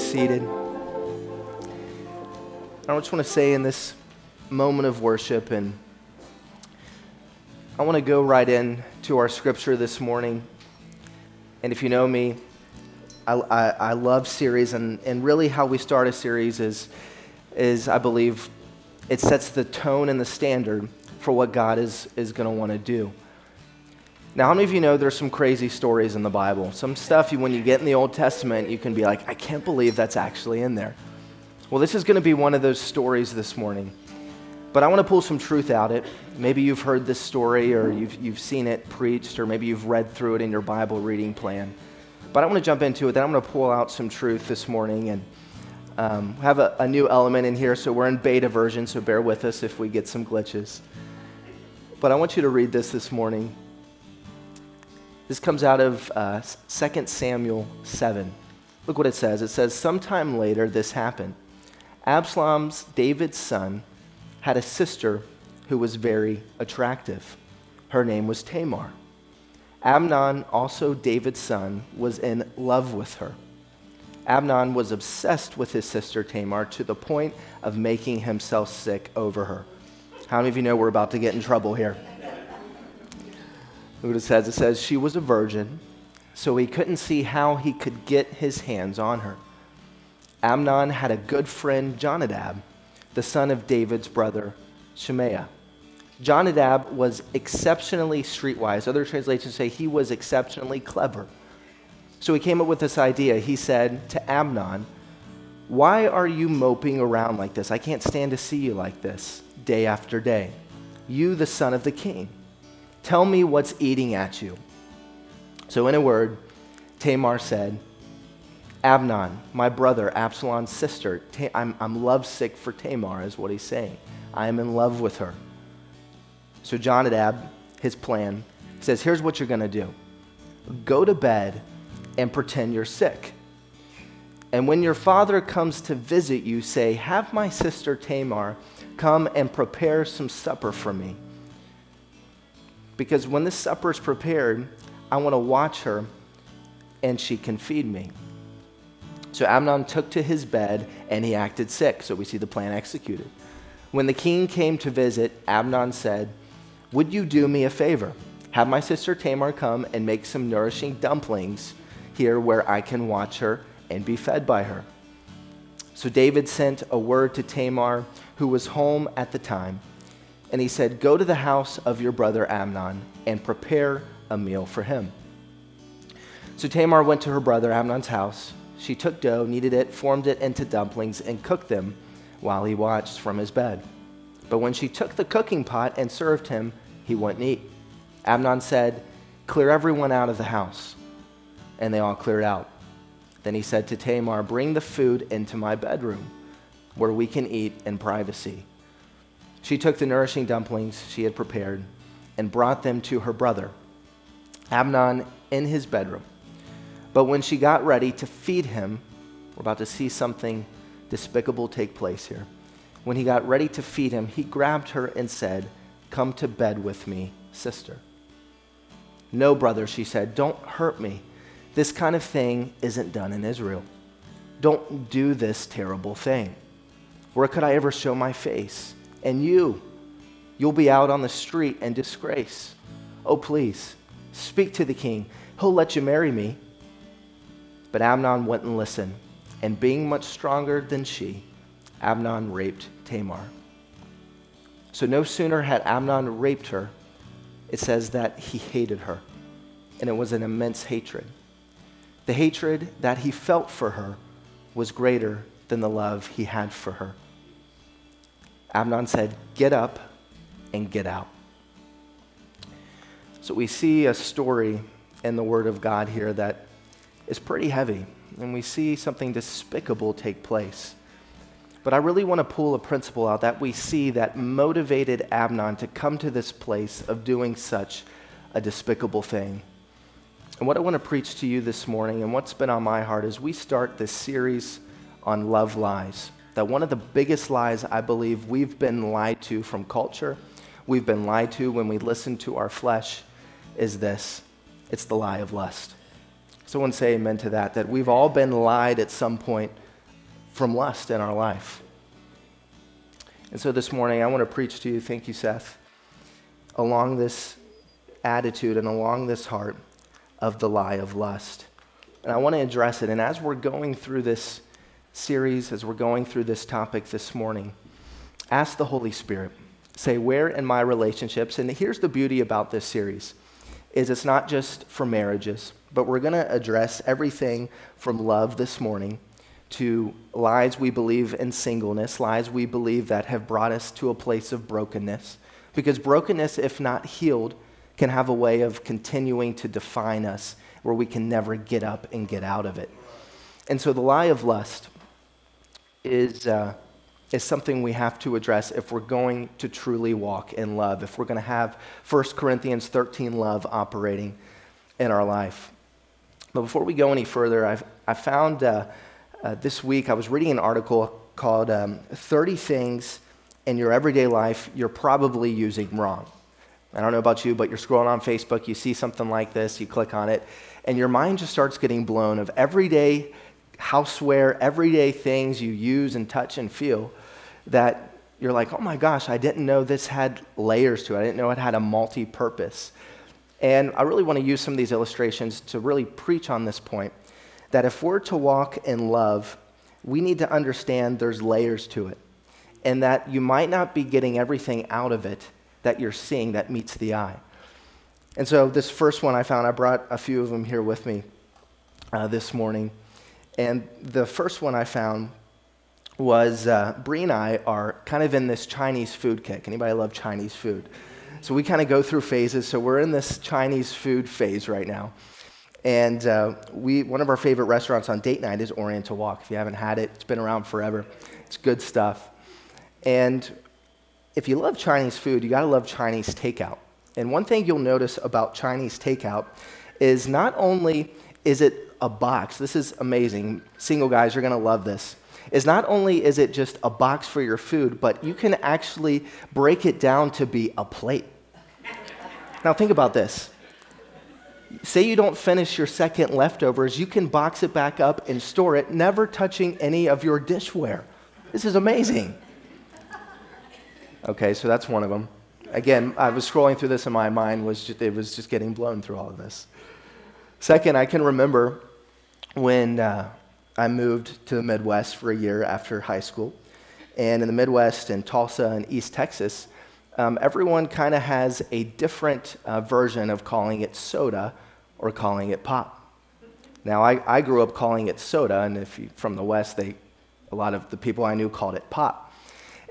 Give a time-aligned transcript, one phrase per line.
[0.00, 0.42] seated.
[2.88, 3.94] I just want to say in this
[4.48, 5.78] moment of worship, and
[7.78, 10.42] I want to go right in to our scripture this morning.
[11.62, 12.36] And if you know me,
[13.26, 16.88] I, I, I love series, and, and really how we start a series is,
[17.54, 18.48] is, I believe,
[19.08, 20.88] it sets the tone and the standard
[21.20, 23.12] for what God is, is going to want to do.
[24.36, 26.70] Now, how many of you know there's some crazy stories in the Bible?
[26.70, 29.34] Some stuff, you, when you get in the Old Testament, you can be like, I
[29.34, 30.94] can't believe that's actually in there.
[31.68, 33.92] Well, this is going to be one of those stories this morning.
[34.72, 36.04] But I want to pull some truth out it.
[36.36, 40.12] Maybe you've heard this story or you've, you've seen it preached or maybe you've read
[40.12, 41.74] through it in your Bible reading plan.
[42.32, 43.12] But I want to jump into it.
[43.12, 45.24] Then I'm going to pull out some truth this morning and
[45.98, 47.74] um, have a, a new element in here.
[47.74, 50.78] So we're in beta version, so bear with us if we get some glitches.
[51.98, 53.56] But I want you to read this this morning.
[55.30, 58.32] This comes out of uh, 2 Samuel 7.
[58.88, 59.42] Look what it says.
[59.42, 61.34] It says, Sometime later, this happened.
[62.04, 63.84] Absalom's, David's son,
[64.40, 65.22] had a sister
[65.68, 67.36] who was very attractive.
[67.90, 68.92] Her name was Tamar.
[69.84, 73.36] Amnon, also David's son, was in love with her.
[74.26, 79.44] Amnon was obsessed with his sister Tamar to the point of making himself sick over
[79.44, 79.64] her.
[80.26, 81.96] How many of you know we're about to get in trouble here?
[84.02, 84.48] Look what it says.
[84.48, 85.78] It says, She was a virgin,
[86.34, 89.36] so he couldn't see how he could get his hands on her.
[90.42, 92.62] Amnon had a good friend, Jonadab,
[93.14, 94.54] the son of David's brother,
[94.96, 95.48] Shimeah.
[96.22, 98.86] Jonadab was exceptionally streetwise.
[98.86, 101.26] Other translations say he was exceptionally clever.
[102.20, 103.38] So he came up with this idea.
[103.38, 104.84] He said to Amnon,
[105.68, 107.70] Why are you moping around like this?
[107.70, 110.50] I can't stand to see you like this day after day.
[111.08, 112.28] You, the son of the king.
[113.02, 114.56] Tell me what's eating at you.
[115.68, 116.36] So, in a word,
[116.98, 117.78] Tamar said,
[118.82, 121.22] Amnon, my brother, Absalom's sister,
[121.54, 123.96] I'm, I'm lovesick for Tamar, is what he's saying.
[124.32, 125.34] I am in love with her.
[126.62, 127.48] So, Jonadab,
[127.80, 128.44] his plan,
[128.80, 129.92] says, Here's what you're going to do
[130.84, 131.62] go to bed
[132.18, 133.32] and pretend you're sick.
[134.52, 138.56] And when your father comes to visit you, say, Have my sister Tamar
[138.96, 141.16] come and prepare some supper for me
[143.00, 144.68] because when this supper is prepared,
[145.10, 146.04] I want to watch her
[147.02, 148.10] and she can feed me.
[149.32, 152.02] So Amnon took to his bed and he acted sick.
[152.02, 153.26] So we see the plan executed.
[153.90, 156.28] When the king came to visit, Amnon said,
[156.92, 158.12] Would you do me a favor?
[158.50, 161.72] Have my sister Tamar come and make some nourishing dumplings
[162.12, 164.84] here where I can watch her and be fed by her.
[165.94, 168.04] So David sent a word to Tamar,
[168.36, 169.80] who was home at the time
[170.52, 174.66] and he said, Go to the house of your brother Amnon and prepare a meal
[174.66, 175.12] for him.
[176.56, 178.52] So Tamar went to her brother Amnon's house.
[178.78, 181.96] She took dough, kneaded it, formed it into dumplings, and cooked them
[182.40, 183.82] while he watched from his bed.
[184.48, 186.72] But when she took the cooking pot and served him,
[187.04, 187.60] he wouldn't eat.
[188.24, 189.02] Amnon said,
[189.46, 190.96] Clear everyone out of the house.
[191.78, 192.68] And they all cleared out.
[193.42, 196.30] Then he said to Tamar, Bring the food into my bedroom,
[196.94, 198.64] where we can eat in privacy.
[199.62, 201.84] She took the nourishing dumplings she had prepared
[202.36, 203.70] and brought them to her brother,
[204.70, 206.22] Amnon, in his bedroom.
[207.12, 209.00] But when she got ready to feed him,
[209.54, 210.64] we're about to see something
[211.10, 212.46] despicable take place here.
[213.04, 215.68] When he got ready to feed him, he grabbed her and said,
[216.10, 217.98] Come to bed with me, sister.
[219.32, 221.22] No, brother, she said, don't hurt me.
[221.74, 223.84] This kind of thing isn't done in Israel.
[224.60, 226.54] Don't do this terrible thing.
[227.32, 228.94] Where could I ever show my face?
[229.22, 229.80] And you,
[230.58, 232.74] you'll be out on the street in disgrace.
[233.24, 233.96] Oh, please,
[234.32, 235.26] speak to the king.
[235.58, 236.56] He'll let you marry me.
[237.92, 239.14] But Amnon wouldn't listen.
[239.62, 241.42] And being much stronger than she,
[242.00, 243.44] Amnon raped Tamar.
[244.92, 246.90] So no sooner had Amnon raped her,
[247.68, 249.20] it says that he hated her.
[250.00, 251.26] And it was an immense hatred.
[252.26, 254.16] The hatred that he felt for her
[254.74, 257.14] was greater than the love he had for her.
[258.74, 259.98] Amnon said, Get up
[260.72, 261.28] and get out.
[263.40, 264.80] So we see a story
[265.24, 266.66] in the Word of God here that
[267.26, 268.06] is pretty heavy,
[268.38, 270.94] and we see something despicable take place.
[271.82, 275.76] But I really want to pull a principle out that we see that motivated Amnon
[275.76, 278.04] to come to this place of doing such
[278.52, 279.62] a despicable thing.
[280.58, 283.02] And what I want to preach to you this morning, and what's been on my
[283.02, 284.80] heart, is we start this series
[285.22, 289.62] on love lies that one of the biggest lies I believe we've been lied to
[289.62, 290.36] from culture,
[290.86, 293.22] we've been lied to when we listen to our flesh,
[293.76, 294.42] is this
[294.90, 295.94] it's the lie of lust.
[296.66, 299.72] Someone say amen to that, that we've all been lied at some point
[300.52, 301.82] from lust in our life.
[303.50, 305.76] And so this morning, I want to preach to you, thank you, Seth,
[306.76, 307.56] along this
[308.22, 309.76] attitude and along this heart
[310.38, 311.66] of the lie of lust.
[312.22, 313.08] And I want to address it.
[313.08, 314.60] And as we're going through this
[315.12, 317.72] series, as we're going through this topic this morning,
[318.50, 319.50] ask the Holy Spirit,
[319.96, 323.34] say, where in my relationships, and here's the beauty about this series,
[323.92, 328.80] is it's not just for marriages, but we're going to address everything from love this
[328.80, 329.18] morning
[329.70, 334.14] to lies we believe in singleness, lies we believe that have brought us to a
[334.14, 335.38] place of brokenness.
[335.74, 337.54] Because brokenness, if not healed,
[337.96, 342.06] can have a way of continuing to define us where we can never get up
[342.12, 342.90] and get out of it.
[343.68, 344.88] And so the lie of lust
[346.04, 346.74] is, uh,
[347.32, 351.18] is something we have to address if we're going to truly walk in love, if
[351.18, 351.76] we're going to have
[352.08, 354.36] 1 Corinthians 13 love operating
[354.98, 355.72] in our life.
[356.52, 358.62] But before we go any further, I've, I found.
[358.62, 358.86] Uh,
[359.42, 363.20] uh, this week I was reading an article called um, 30 Things
[363.64, 366.30] in Your Everyday Life You're Probably Using Wrong.
[366.92, 369.80] I don't know about you, but you're scrolling on Facebook, you see something like this,
[369.80, 370.46] you click on it,
[370.84, 373.32] and your mind just starts getting blown of everyday
[373.80, 377.10] houseware, everyday things you use and touch and feel
[377.66, 381.20] that you're like, oh my gosh, I didn't know this had layers to it.
[381.20, 382.92] I didn't know it had a multi purpose.
[383.60, 386.80] And I really want to use some of these illustrations to really preach on this
[386.80, 387.12] point
[387.70, 389.56] that if we're to walk in love,
[390.02, 392.18] we need to understand there's layers to it.
[392.84, 395.50] And that you might not be getting everything out of it
[395.82, 397.36] that you're seeing that meets the eye.
[398.36, 401.04] And so, this first one I found, I brought a few of them here with
[401.04, 401.24] me
[402.12, 402.90] uh, this morning.
[403.60, 405.32] And the first one I found
[406.16, 409.68] was uh, Bree and I are kind of in this Chinese food kick.
[409.68, 410.88] Anybody love Chinese food?
[411.42, 412.66] So, we kind of go through phases.
[412.66, 415.12] So, we're in this Chinese food phase right now.
[415.84, 419.42] And uh, we, one of our favorite restaurants on date night is Oriental Wok.
[419.42, 421.04] If you haven't had it, it's been around forever.
[421.44, 422.30] It's good stuff.
[423.02, 423.50] And
[424.36, 426.78] if you love Chinese food, you got to love Chinese takeout.
[427.18, 429.48] And one thing you'll notice about Chinese takeout
[430.00, 431.12] is not only
[431.44, 433.62] is it a box, this is amazing.
[433.78, 435.16] Single guys, you're going to love this.
[435.50, 439.24] Is not only is it just a box for your food, but you can actually
[439.52, 441.24] break it down to be a plate.
[442.64, 443.50] Now, think about this
[444.82, 448.76] say you don't finish your second leftovers, you can box it back up and store
[448.76, 451.02] it, never touching any of your dishware.
[451.52, 452.36] This is amazing.
[454.28, 455.28] Okay, so that's one of them.
[455.72, 458.74] Again, I was scrolling through this and my mind was just, it was just getting
[458.74, 459.66] blown through all of this.
[460.60, 461.82] Second, I can remember
[462.54, 463.30] when uh,
[463.76, 466.52] I moved to the Midwest for a year after high school.
[467.16, 469.68] And in the Midwest, in Tulsa and East Texas,
[470.18, 474.52] um, everyone kind of has a different uh, version of calling it soda
[474.98, 475.96] or calling it pop.
[476.84, 479.94] Now, I, I grew up calling it soda, and if you, from the West, they,
[480.50, 482.32] a lot of the people I knew called it pop.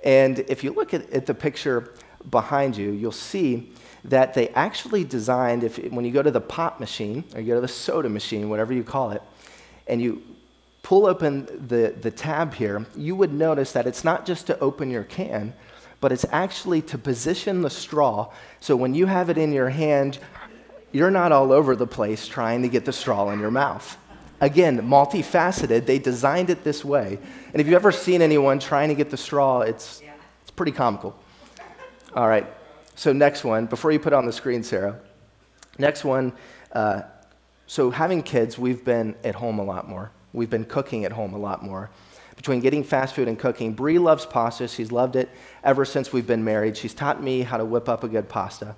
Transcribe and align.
And 0.04 0.40
if 0.40 0.64
you 0.64 0.72
look 0.72 0.94
at, 0.94 1.10
at 1.12 1.26
the 1.26 1.34
picture 1.34 1.94
behind 2.30 2.78
you, 2.78 2.92
you'll 2.92 3.12
see 3.12 3.74
that 4.06 4.34
they 4.34 4.50
actually 4.50 5.04
designed, 5.04 5.64
if, 5.64 5.78
when 5.92 6.06
you 6.06 6.12
go 6.12 6.24
to 6.24 6.32
the 6.32 6.42
pop 6.42 6.80
machine, 6.80 7.26
or 7.34 7.42
you 7.42 7.48
go 7.48 7.56
to 7.56 7.62
the 7.62 7.68
soda 7.68 8.10
machine, 8.10 8.50
whatever 8.50 8.74
you 8.74 8.84
call 8.84 9.12
it, 9.12 9.22
and 9.90 10.02
you 10.02 10.22
pull 10.84 11.06
open 11.06 11.46
the, 11.68 11.94
the 12.00 12.12
tab 12.12 12.54
here, 12.54 12.86
you 12.96 13.16
would 13.16 13.34
notice 13.34 13.74
that 13.74 13.86
it's 13.86 14.04
not 14.04 14.26
just 14.26 14.48
to 14.48 14.60
open 14.60 14.90
your 14.90 15.04
can, 15.04 15.54
but 16.00 16.12
it's 16.12 16.26
actually 16.32 16.82
to 16.82 16.98
position 16.98 17.62
the 17.62 17.70
straw 17.70 18.32
so 18.60 18.76
when 18.76 18.94
you 18.94 19.06
have 19.06 19.30
it 19.30 19.38
in 19.38 19.52
your 19.52 19.70
hand, 19.70 20.20
you're 20.92 21.12
not 21.12 21.32
all 21.32 21.52
over 21.52 21.76
the 21.76 21.88
place 21.88 22.28
trying 22.28 22.62
to 22.62 22.70
get 22.70 22.86
the 22.86 22.94
straw 22.94 23.30
in 23.30 23.40
your 23.40 23.52
mouth. 23.52 23.98
Again, 24.42 24.80
multifaceted, 24.82 25.86
they 25.86 26.00
designed 26.00 26.50
it 26.50 26.64
this 26.64 26.86
way. 26.86 27.20
And 27.52 27.62
if 27.62 27.68
you've 27.68 27.76
ever 27.76 27.92
seen 27.92 28.22
anyone 28.22 28.60
trying 28.60 28.88
to 28.90 28.96
get 28.96 29.10
the 29.10 29.18
straw, 29.18 29.62
it's, 29.62 30.02
it's 30.42 30.52
pretty 30.52 30.72
comical. 30.72 31.16
All 32.16 32.28
right, 32.28 32.48
so 32.96 33.14
next 33.14 33.44
one, 33.44 33.66
before 33.66 33.92
you 33.92 34.00
put 34.00 34.14
on 34.14 34.26
the 34.26 34.34
screen, 34.34 34.64
Sarah. 34.64 35.00
Next 35.78 36.04
one, 36.04 36.34
uh, 36.72 37.02
so 37.70 37.92
having 37.92 38.24
kids, 38.24 38.58
we've 38.58 38.84
been 38.84 39.16
at 39.24 39.36
home 39.36 39.60
a 39.60 39.64
lot 39.64 39.88
more. 39.88 40.10
We've 40.34 40.50
been 40.50 40.66
cooking 40.66 41.06
at 41.06 41.12
home 41.12 41.36
a 41.36 41.38
lot 41.38 41.64
more 41.64 41.92
between 42.36 42.62
getting 42.62 42.84
fast 42.84 43.14
food 43.14 43.28
and 43.28 43.38
cooking. 43.38 43.74
Bree 43.74 44.00
loves 44.00 44.26
pasta. 44.26 44.68
She's 44.68 44.92
loved 44.92 45.16
it 45.16 45.30
ever 45.64 45.86
since 45.86 46.12
we've 46.12 46.26
been 46.26 46.44
married. 46.44 46.76
She's 46.78 46.96
taught 46.96 47.22
me 47.22 47.44
how 47.44 47.58
to 47.58 47.66
whip 47.66 47.88
up 47.88 48.04
a 48.04 48.08
good 48.08 48.28
pasta. 48.28 48.76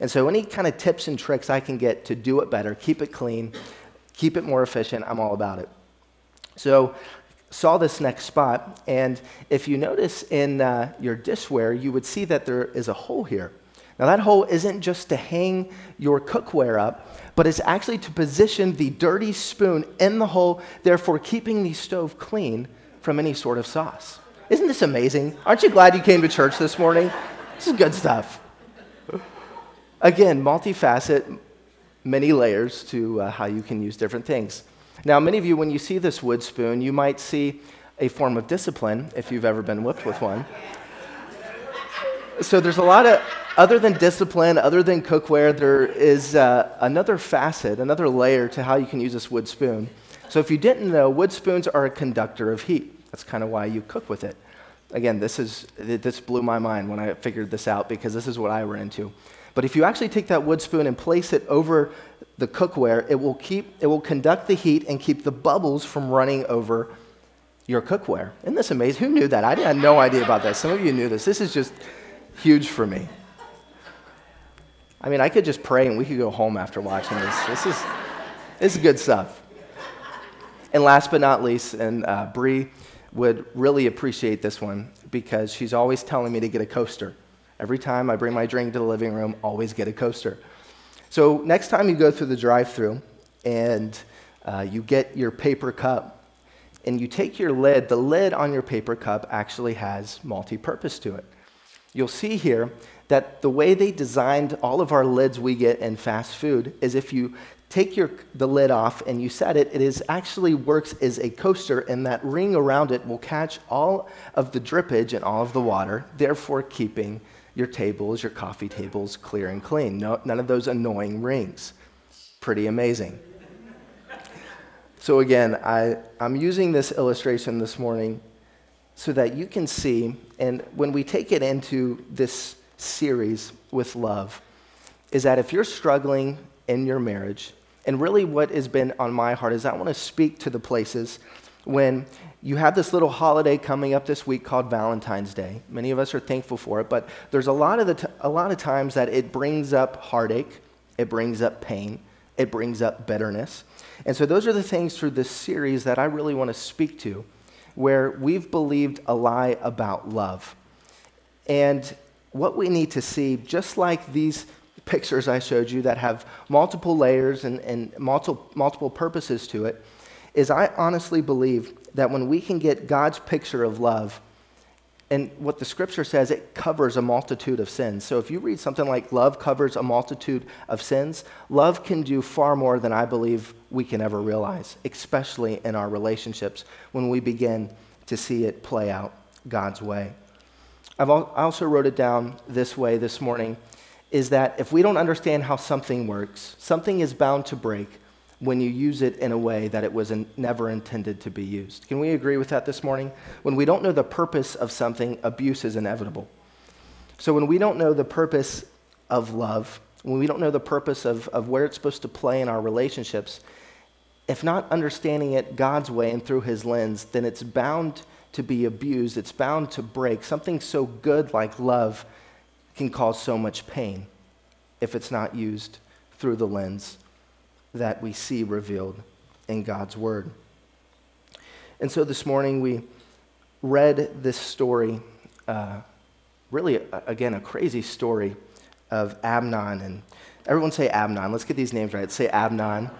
And 0.00 0.10
so, 0.10 0.26
any 0.26 0.42
kind 0.42 0.66
of 0.66 0.78
tips 0.78 1.06
and 1.06 1.18
tricks 1.18 1.50
I 1.50 1.60
can 1.60 1.76
get 1.76 2.06
to 2.06 2.14
do 2.14 2.40
it 2.40 2.50
better, 2.50 2.74
keep 2.74 3.02
it 3.02 3.08
clean, 3.08 3.52
keep 4.14 4.38
it 4.38 4.44
more 4.44 4.62
efficient, 4.62 5.04
I'm 5.06 5.20
all 5.20 5.34
about 5.34 5.58
it. 5.58 5.68
So, 6.56 6.94
saw 7.50 7.76
this 7.76 8.00
next 8.00 8.24
spot, 8.24 8.80
and 8.86 9.20
if 9.50 9.68
you 9.68 9.76
notice 9.76 10.22
in 10.22 10.62
uh, 10.62 10.94
your 10.98 11.14
dishware, 11.14 11.78
you 11.78 11.92
would 11.92 12.06
see 12.06 12.24
that 12.24 12.46
there 12.46 12.64
is 12.64 12.88
a 12.88 12.94
hole 12.94 13.24
here. 13.24 13.52
Now, 14.00 14.06
that 14.06 14.20
hole 14.20 14.44
isn't 14.44 14.80
just 14.80 15.10
to 15.10 15.16
hang 15.16 15.70
your 15.98 16.22
cookware 16.22 16.80
up, 16.80 17.06
but 17.40 17.46
it's 17.46 17.60
actually 17.64 17.96
to 17.96 18.10
position 18.10 18.74
the 18.74 18.90
dirty 18.90 19.32
spoon 19.32 19.86
in 19.98 20.18
the 20.18 20.26
hole, 20.26 20.60
therefore 20.82 21.18
keeping 21.18 21.62
the 21.62 21.72
stove 21.72 22.18
clean 22.18 22.68
from 23.00 23.18
any 23.18 23.32
sort 23.32 23.56
of 23.56 23.66
sauce. 23.66 24.18
Isn't 24.50 24.66
this 24.66 24.82
amazing? 24.82 25.38
Aren't 25.46 25.62
you 25.62 25.70
glad 25.70 25.94
you 25.94 26.02
came 26.02 26.20
to 26.20 26.28
church 26.28 26.58
this 26.58 26.78
morning? 26.78 27.10
This 27.54 27.68
is 27.68 27.72
good 27.72 27.94
stuff. 27.94 28.42
Again, 30.02 30.44
multifaceted, 30.44 31.38
many 32.04 32.34
layers 32.34 32.84
to 32.90 33.22
uh, 33.22 33.30
how 33.30 33.46
you 33.46 33.62
can 33.62 33.82
use 33.82 33.96
different 33.96 34.26
things. 34.26 34.62
Now, 35.06 35.18
many 35.18 35.38
of 35.38 35.46
you, 35.46 35.56
when 35.56 35.70
you 35.70 35.78
see 35.78 35.96
this 35.96 36.22
wood 36.22 36.42
spoon, 36.42 36.82
you 36.82 36.92
might 36.92 37.18
see 37.18 37.62
a 37.98 38.08
form 38.08 38.36
of 38.36 38.48
discipline 38.48 39.10
if 39.16 39.32
you've 39.32 39.46
ever 39.46 39.62
been 39.62 39.82
whipped 39.82 40.04
with 40.04 40.20
one. 40.20 40.44
So, 42.40 42.60
there's 42.60 42.78
a 42.78 42.82
lot 42.82 43.06
of, 43.06 43.20
other 43.56 43.78
than 43.78 43.92
discipline, 43.94 44.56
other 44.56 44.82
than 44.82 45.02
cookware, 45.02 45.56
there 45.56 45.84
is 45.86 46.34
uh, 46.34 46.74
another 46.80 47.18
facet, 47.18 47.78
another 47.78 48.08
layer 48.08 48.48
to 48.48 48.62
how 48.62 48.76
you 48.76 48.86
can 48.86 49.00
use 49.00 49.12
this 49.12 49.30
wood 49.30 49.46
spoon. 49.46 49.90
So 50.30 50.38
if 50.38 50.48
you 50.48 50.58
didn't 50.58 50.90
know, 50.90 51.10
wood 51.10 51.32
spoons 51.32 51.66
are 51.66 51.84
a 51.84 51.90
conductor 51.90 52.52
of 52.52 52.62
heat. 52.62 53.10
That's 53.10 53.24
kind 53.24 53.42
of 53.42 53.50
why 53.50 53.66
you 53.66 53.82
cook 53.82 54.08
with 54.08 54.22
it. 54.22 54.36
Again, 54.92 55.18
this, 55.18 55.40
is, 55.40 55.66
this 55.76 56.20
blew 56.20 56.40
my 56.40 56.60
mind 56.60 56.88
when 56.88 57.00
I 57.00 57.14
figured 57.14 57.50
this 57.50 57.66
out 57.66 57.88
because 57.88 58.14
this 58.14 58.28
is 58.28 58.38
what 58.38 58.52
I 58.52 58.62
ran 58.62 58.82
into. 58.82 59.12
But 59.54 59.64
if 59.64 59.74
you 59.74 59.82
actually 59.82 60.08
take 60.08 60.28
that 60.28 60.44
wood 60.44 60.62
spoon 60.62 60.86
and 60.86 60.96
place 60.96 61.32
it 61.32 61.44
over 61.48 61.90
the 62.38 62.46
cookware, 62.46 63.04
it 63.10 63.16
will, 63.16 63.34
keep, 63.34 63.74
it 63.80 63.88
will 63.88 64.00
conduct 64.00 64.46
the 64.46 64.54
heat 64.54 64.86
and 64.88 65.00
keep 65.00 65.24
the 65.24 65.32
bubbles 65.32 65.84
from 65.84 66.08
running 66.08 66.46
over 66.46 66.88
your 67.66 67.82
cookware. 67.82 68.30
Isn't 68.44 68.54
this 68.54 68.70
amazing? 68.70 69.00
Who 69.00 69.12
knew 69.12 69.26
that? 69.26 69.42
I 69.42 69.56
had 69.56 69.76
no 69.76 69.98
idea 69.98 70.22
about 70.22 70.44
this. 70.44 70.58
Some 70.58 70.70
of 70.70 70.84
you 70.84 70.92
knew 70.92 71.08
this. 71.08 71.24
This 71.24 71.40
is 71.40 71.52
just 71.52 71.72
huge 72.42 72.68
for 72.68 72.86
me. 72.86 73.08
I 75.00 75.08
mean, 75.08 75.20
I 75.20 75.28
could 75.28 75.44
just 75.44 75.62
pray 75.62 75.86
and 75.86 75.96
we 75.96 76.04
could 76.04 76.18
go 76.18 76.30
home 76.30 76.56
after 76.56 76.80
watching 76.80 77.18
this. 77.18 77.46
This 77.46 77.66
is, 77.66 77.82
this 78.58 78.76
is 78.76 78.82
good 78.82 78.98
stuff. 78.98 79.42
And 80.72 80.84
last 80.84 81.10
but 81.10 81.20
not 81.20 81.42
least, 81.42 81.74
and 81.74 82.04
uh, 82.06 82.30
Bree 82.32 82.68
would 83.12 83.44
really 83.54 83.86
appreciate 83.86 84.42
this 84.42 84.60
one 84.60 84.92
because 85.10 85.52
she's 85.52 85.72
always 85.72 86.02
telling 86.02 86.32
me 86.32 86.40
to 86.40 86.48
get 86.48 86.60
a 86.60 86.66
coaster. 86.66 87.14
Every 87.58 87.78
time 87.78 88.08
I 88.08 88.16
bring 88.16 88.32
my 88.32 88.46
drink 88.46 88.72
to 88.74 88.78
the 88.78 88.84
living 88.84 89.12
room, 89.12 89.36
always 89.42 89.72
get 89.72 89.88
a 89.88 89.92
coaster. 89.92 90.38
So 91.08 91.38
next 91.38 91.68
time 91.68 91.88
you 91.88 91.96
go 91.96 92.10
through 92.10 92.28
the 92.28 92.36
drive-through 92.36 93.02
and 93.44 93.98
uh, 94.44 94.66
you 94.70 94.82
get 94.82 95.16
your 95.16 95.30
paper 95.30 95.72
cup 95.72 96.24
and 96.84 97.00
you 97.00 97.08
take 97.08 97.38
your 97.38 97.52
lid, 97.52 97.88
the 97.88 97.96
lid 97.96 98.32
on 98.32 98.52
your 98.52 98.62
paper 98.62 98.94
cup 98.94 99.26
actually 99.30 99.74
has 99.74 100.20
multi-purpose 100.22 100.98
to 101.00 101.16
it. 101.16 101.24
You'll 101.92 102.08
see 102.08 102.36
here 102.36 102.70
that 103.08 103.42
the 103.42 103.50
way 103.50 103.74
they 103.74 103.90
designed 103.90 104.56
all 104.62 104.80
of 104.80 104.92
our 104.92 105.04
lids 105.04 105.40
we 105.40 105.54
get 105.54 105.80
in 105.80 105.96
fast 105.96 106.36
food 106.36 106.72
is 106.80 106.94
if 106.94 107.12
you 107.12 107.34
take 107.68 107.96
your, 107.96 108.10
the 108.34 108.46
lid 108.46 108.70
off 108.70 109.02
and 109.06 109.20
you 109.20 109.28
set 109.28 109.56
it, 109.56 109.68
it 109.72 109.80
is 109.80 110.02
actually 110.08 110.54
works 110.54 110.92
as 111.00 111.18
a 111.18 111.30
coaster, 111.30 111.80
and 111.80 112.06
that 112.06 112.24
ring 112.24 112.54
around 112.54 112.92
it 112.92 113.06
will 113.06 113.18
catch 113.18 113.58
all 113.68 114.08
of 114.34 114.52
the 114.52 114.60
drippage 114.60 115.12
and 115.12 115.24
all 115.24 115.42
of 115.42 115.52
the 115.52 115.60
water, 115.60 116.04
therefore 116.16 116.62
keeping 116.62 117.20
your 117.54 117.66
tables, 117.66 118.22
your 118.22 118.30
coffee 118.30 118.68
tables 118.68 119.16
clear 119.16 119.48
and 119.48 119.62
clean. 119.62 119.98
No, 119.98 120.20
none 120.24 120.38
of 120.38 120.46
those 120.46 120.68
annoying 120.68 121.22
rings. 121.22 121.72
Pretty 122.40 122.66
amazing. 122.66 123.18
So, 125.00 125.20
again, 125.20 125.56
I, 125.64 125.96
I'm 126.20 126.36
using 126.36 126.72
this 126.72 126.92
illustration 126.92 127.58
this 127.58 127.78
morning 127.78 128.20
so 129.00 129.14
that 129.14 129.34
you 129.34 129.46
can 129.46 129.66
see, 129.66 130.14
and 130.38 130.60
when 130.76 130.92
we 130.92 131.02
take 131.02 131.32
it 131.32 131.42
into 131.42 132.04
this 132.10 132.56
series 132.76 133.50
with 133.70 133.96
love 133.96 134.42
is 135.10 135.22
that 135.22 135.38
if 135.38 135.54
you're 135.54 135.64
struggling 135.64 136.36
in 136.68 136.84
your 136.84 136.98
marriage, 136.98 137.54
and 137.86 137.98
really 137.98 138.26
what 138.26 138.50
has 138.50 138.68
been 138.68 138.92
on 138.98 139.10
my 139.10 139.32
heart 139.32 139.54
is 139.54 139.64
I 139.64 139.72
want 139.72 139.88
to 139.88 139.94
speak 139.94 140.38
to 140.40 140.50
the 140.50 140.60
places 140.60 141.18
when 141.64 142.04
you 142.42 142.56
have 142.56 142.74
this 142.74 142.92
little 142.92 143.08
holiday 143.08 143.56
coming 143.56 143.94
up 143.94 144.04
this 144.04 144.26
week 144.26 144.44
called 144.44 144.68
Valentine's 144.68 145.32
Day. 145.32 145.62
Many 145.70 145.92
of 145.92 145.98
us 145.98 146.14
are 146.14 146.20
thankful 146.20 146.58
for 146.58 146.78
it, 146.78 146.90
but 146.90 147.08
there's 147.30 147.46
a 147.46 147.52
lot 147.52 147.80
of, 147.80 147.86
the 147.86 147.94
t- 147.94 148.06
a 148.20 148.28
lot 148.28 148.50
of 148.50 148.58
times 148.58 148.92
that 148.96 149.08
it 149.08 149.32
brings 149.32 149.72
up 149.72 149.96
heartache, 149.96 150.60
it 150.98 151.08
brings 151.08 151.40
up 151.40 151.62
pain, 151.62 152.00
it 152.36 152.50
brings 152.50 152.82
up 152.82 153.06
bitterness. 153.06 153.64
And 154.04 154.14
so 154.14 154.26
those 154.26 154.46
are 154.46 154.52
the 154.52 154.62
things 154.62 154.98
through 154.98 155.12
this 155.12 155.30
series 155.30 155.84
that 155.84 155.98
I 155.98 156.04
really 156.04 156.34
want 156.34 156.48
to 156.48 156.54
speak 156.54 156.98
to, 156.98 157.24
where 157.80 158.10
we've 158.10 158.50
believed 158.50 159.00
a 159.06 159.14
lie 159.14 159.56
about 159.62 160.10
love. 160.10 160.54
And 161.46 161.96
what 162.32 162.56
we 162.56 162.68
need 162.68 162.90
to 162.92 163.02
see, 163.02 163.36
just 163.36 163.78
like 163.78 164.12
these 164.12 164.46
pictures 164.84 165.28
I 165.28 165.38
showed 165.38 165.70
you 165.70 165.82
that 165.82 165.98
have 165.98 166.26
multiple 166.48 166.96
layers 166.96 167.44
and, 167.44 167.58
and 167.60 167.98
multiple, 167.98 168.50
multiple 168.54 168.90
purposes 168.90 169.46
to 169.48 169.64
it, 169.64 169.84
is 170.34 170.50
I 170.50 170.66
honestly 170.76 171.22
believe 171.22 171.72
that 171.94 172.10
when 172.10 172.28
we 172.28 172.40
can 172.40 172.58
get 172.58 172.86
God's 172.86 173.18
picture 173.18 173.64
of 173.64 173.80
love, 173.80 174.20
and 175.10 175.30
what 175.38 175.58
the 175.58 175.64
scripture 175.64 176.04
says, 176.04 176.30
it 176.30 176.54
covers 176.54 176.96
a 176.96 177.02
multitude 177.02 177.58
of 177.58 177.68
sins. 177.68 178.04
So 178.04 178.20
if 178.20 178.30
you 178.30 178.38
read 178.38 178.60
something 178.60 178.86
like 178.86 179.10
love 179.10 179.40
covers 179.40 179.74
a 179.74 179.82
multitude 179.82 180.46
of 180.68 180.80
sins, 180.80 181.24
love 181.48 181.82
can 181.82 182.02
do 182.02 182.22
far 182.22 182.54
more 182.54 182.78
than 182.78 182.92
I 182.92 183.06
believe 183.06 183.52
we 183.70 183.82
can 183.82 184.00
ever 184.00 184.20
realize, 184.20 184.76
especially 184.84 185.60
in 185.64 185.74
our 185.74 185.88
relationships 185.88 186.64
when 186.92 187.08
we 187.08 187.18
begin 187.18 187.74
to 188.06 188.16
see 188.16 188.44
it 188.44 188.62
play 188.62 188.88
out 188.88 189.12
God's 189.48 189.82
way. 189.82 190.12
I've 190.96 191.10
al- 191.10 191.32
I 191.34 191.42
also 191.42 191.66
wrote 191.66 191.86
it 191.86 191.96
down 191.96 192.36
this 192.46 192.76
way 192.76 192.96
this 192.96 193.20
morning 193.20 193.56
is 194.12 194.30
that 194.30 194.58
if 194.60 194.72
we 194.72 194.82
don't 194.82 194.96
understand 194.96 195.44
how 195.44 195.56
something 195.56 196.06
works, 196.06 196.54
something 196.58 197.00
is 197.00 197.14
bound 197.14 197.46
to 197.46 197.56
break 197.56 197.88
when 198.40 198.60
you 198.60 198.70
use 198.70 199.02
it 199.02 199.18
in 199.18 199.32
a 199.32 199.38
way 199.38 199.68
that 199.68 199.84
it 199.84 199.92
was 199.92 200.10
in, 200.10 200.26
never 200.36 200.70
intended 200.70 201.20
to 201.20 201.30
be 201.30 201.44
used. 201.44 201.86
Can 201.88 202.00
we 202.00 202.10
agree 202.10 202.38
with 202.38 202.48
that 202.48 202.64
this 202.64 202.82
morning? 202.82 203.12
When 203.42 203.54
we 203.54 203.66
don't 203.66 203.82
know 203.82 203.92
the 203.92 204.02
purpose 204.02 204.54
of 204.54 204.72
something, 204.72 205.18
abuse 205.22 205.64
is 205.64 205.76
inevitable. 205.76 206.26
So 207.18 207.34
when 207.34 207.46
we 207.46 207.58
don't 207.58 207.76
know 207.76 207.92
the 207.92 208.04
purpose 208.04 208.64
of 209.10 209.34
love, 209.34 209.78
when 210.02 210.18
we 210.18 210.26
don't 210.26 210.40
know 210.40 210.50
the 210.50 210.58
purpose 210.58 211.04
of, 211.04 211.28
of 211.28 211.50
where 211.50 211.66
it's 211.66 211.76
supposed 211.76 212.00
to 212.02 212.08
play 212.08 212.40
in 212.40 212.48
our 212.48 212.62
relationships, 212.62 213.40
if 214.26 214.42
not 214.42 214.70
understanding 214.72 215.32
it 215.34 215.54
God's 215.54 215.90
way 215.90 216.10
and 216.10 216.24
through 216.24 216.40
His 216.40 216.64
lens, 216.64 217.04
then 217.04 217.26
it's 217.26 217.42
bound 217.42 218.02
to 218.32 218.42
be 218.42 218.64
abused, 218.64 219.18
it's 219.18 219.32
bound 219.32 219.70
to 219.72 219.82
break. 219.82 220.24
Something 220.24 220.60
so 220.60 220.86
good 220.86 221.34
like 221.34 221.58
love 221.58 222.06
can 222.74 222.88
cause 222.88 223.20
so 223.20 223.36
much 223.36 223.66
pain 223.66 224.06
if 224.80 224.94
it's 224.94 225.10
not 225.10 225.34
used 225.34 225.78
through 226.12 226.36
the 226.36 226.46
lens 226.46 226.96
that 227.74 228.02
we 228.02 228.12
see 228.12 228.42
revealed 228.42 229.00
in 229.48 229.62
God's 229.62 229.96
Word. 229.96 230.30
And 231.80 231.90
so 231.90 232.04
this 232.04 232.26
morning 232.26 232.60
we 232.60 232.82
read 233.62 234.22
this 234.22 234.36
story, 234.36 235.00
uh, 235.48 235.80
really, 236.50 236.80
again, 237.06 237.34
a 237.34 237.40
crazy 237.40 237.82
story 237.82 238.36
of 238.90 239.16
Amnon. 239.22 239.80
And 239.80 240.02
everyone 240.46 240.72
say 240.72 240.88
Amnon. 240.88 241.32
Let's 241.32 241.44
get 241.44 241.56
these 241.56 241.72
names 241.72 241.92
right. 241.92 242.10
Say 242.10 242.28
Amnon. 242.28 242.90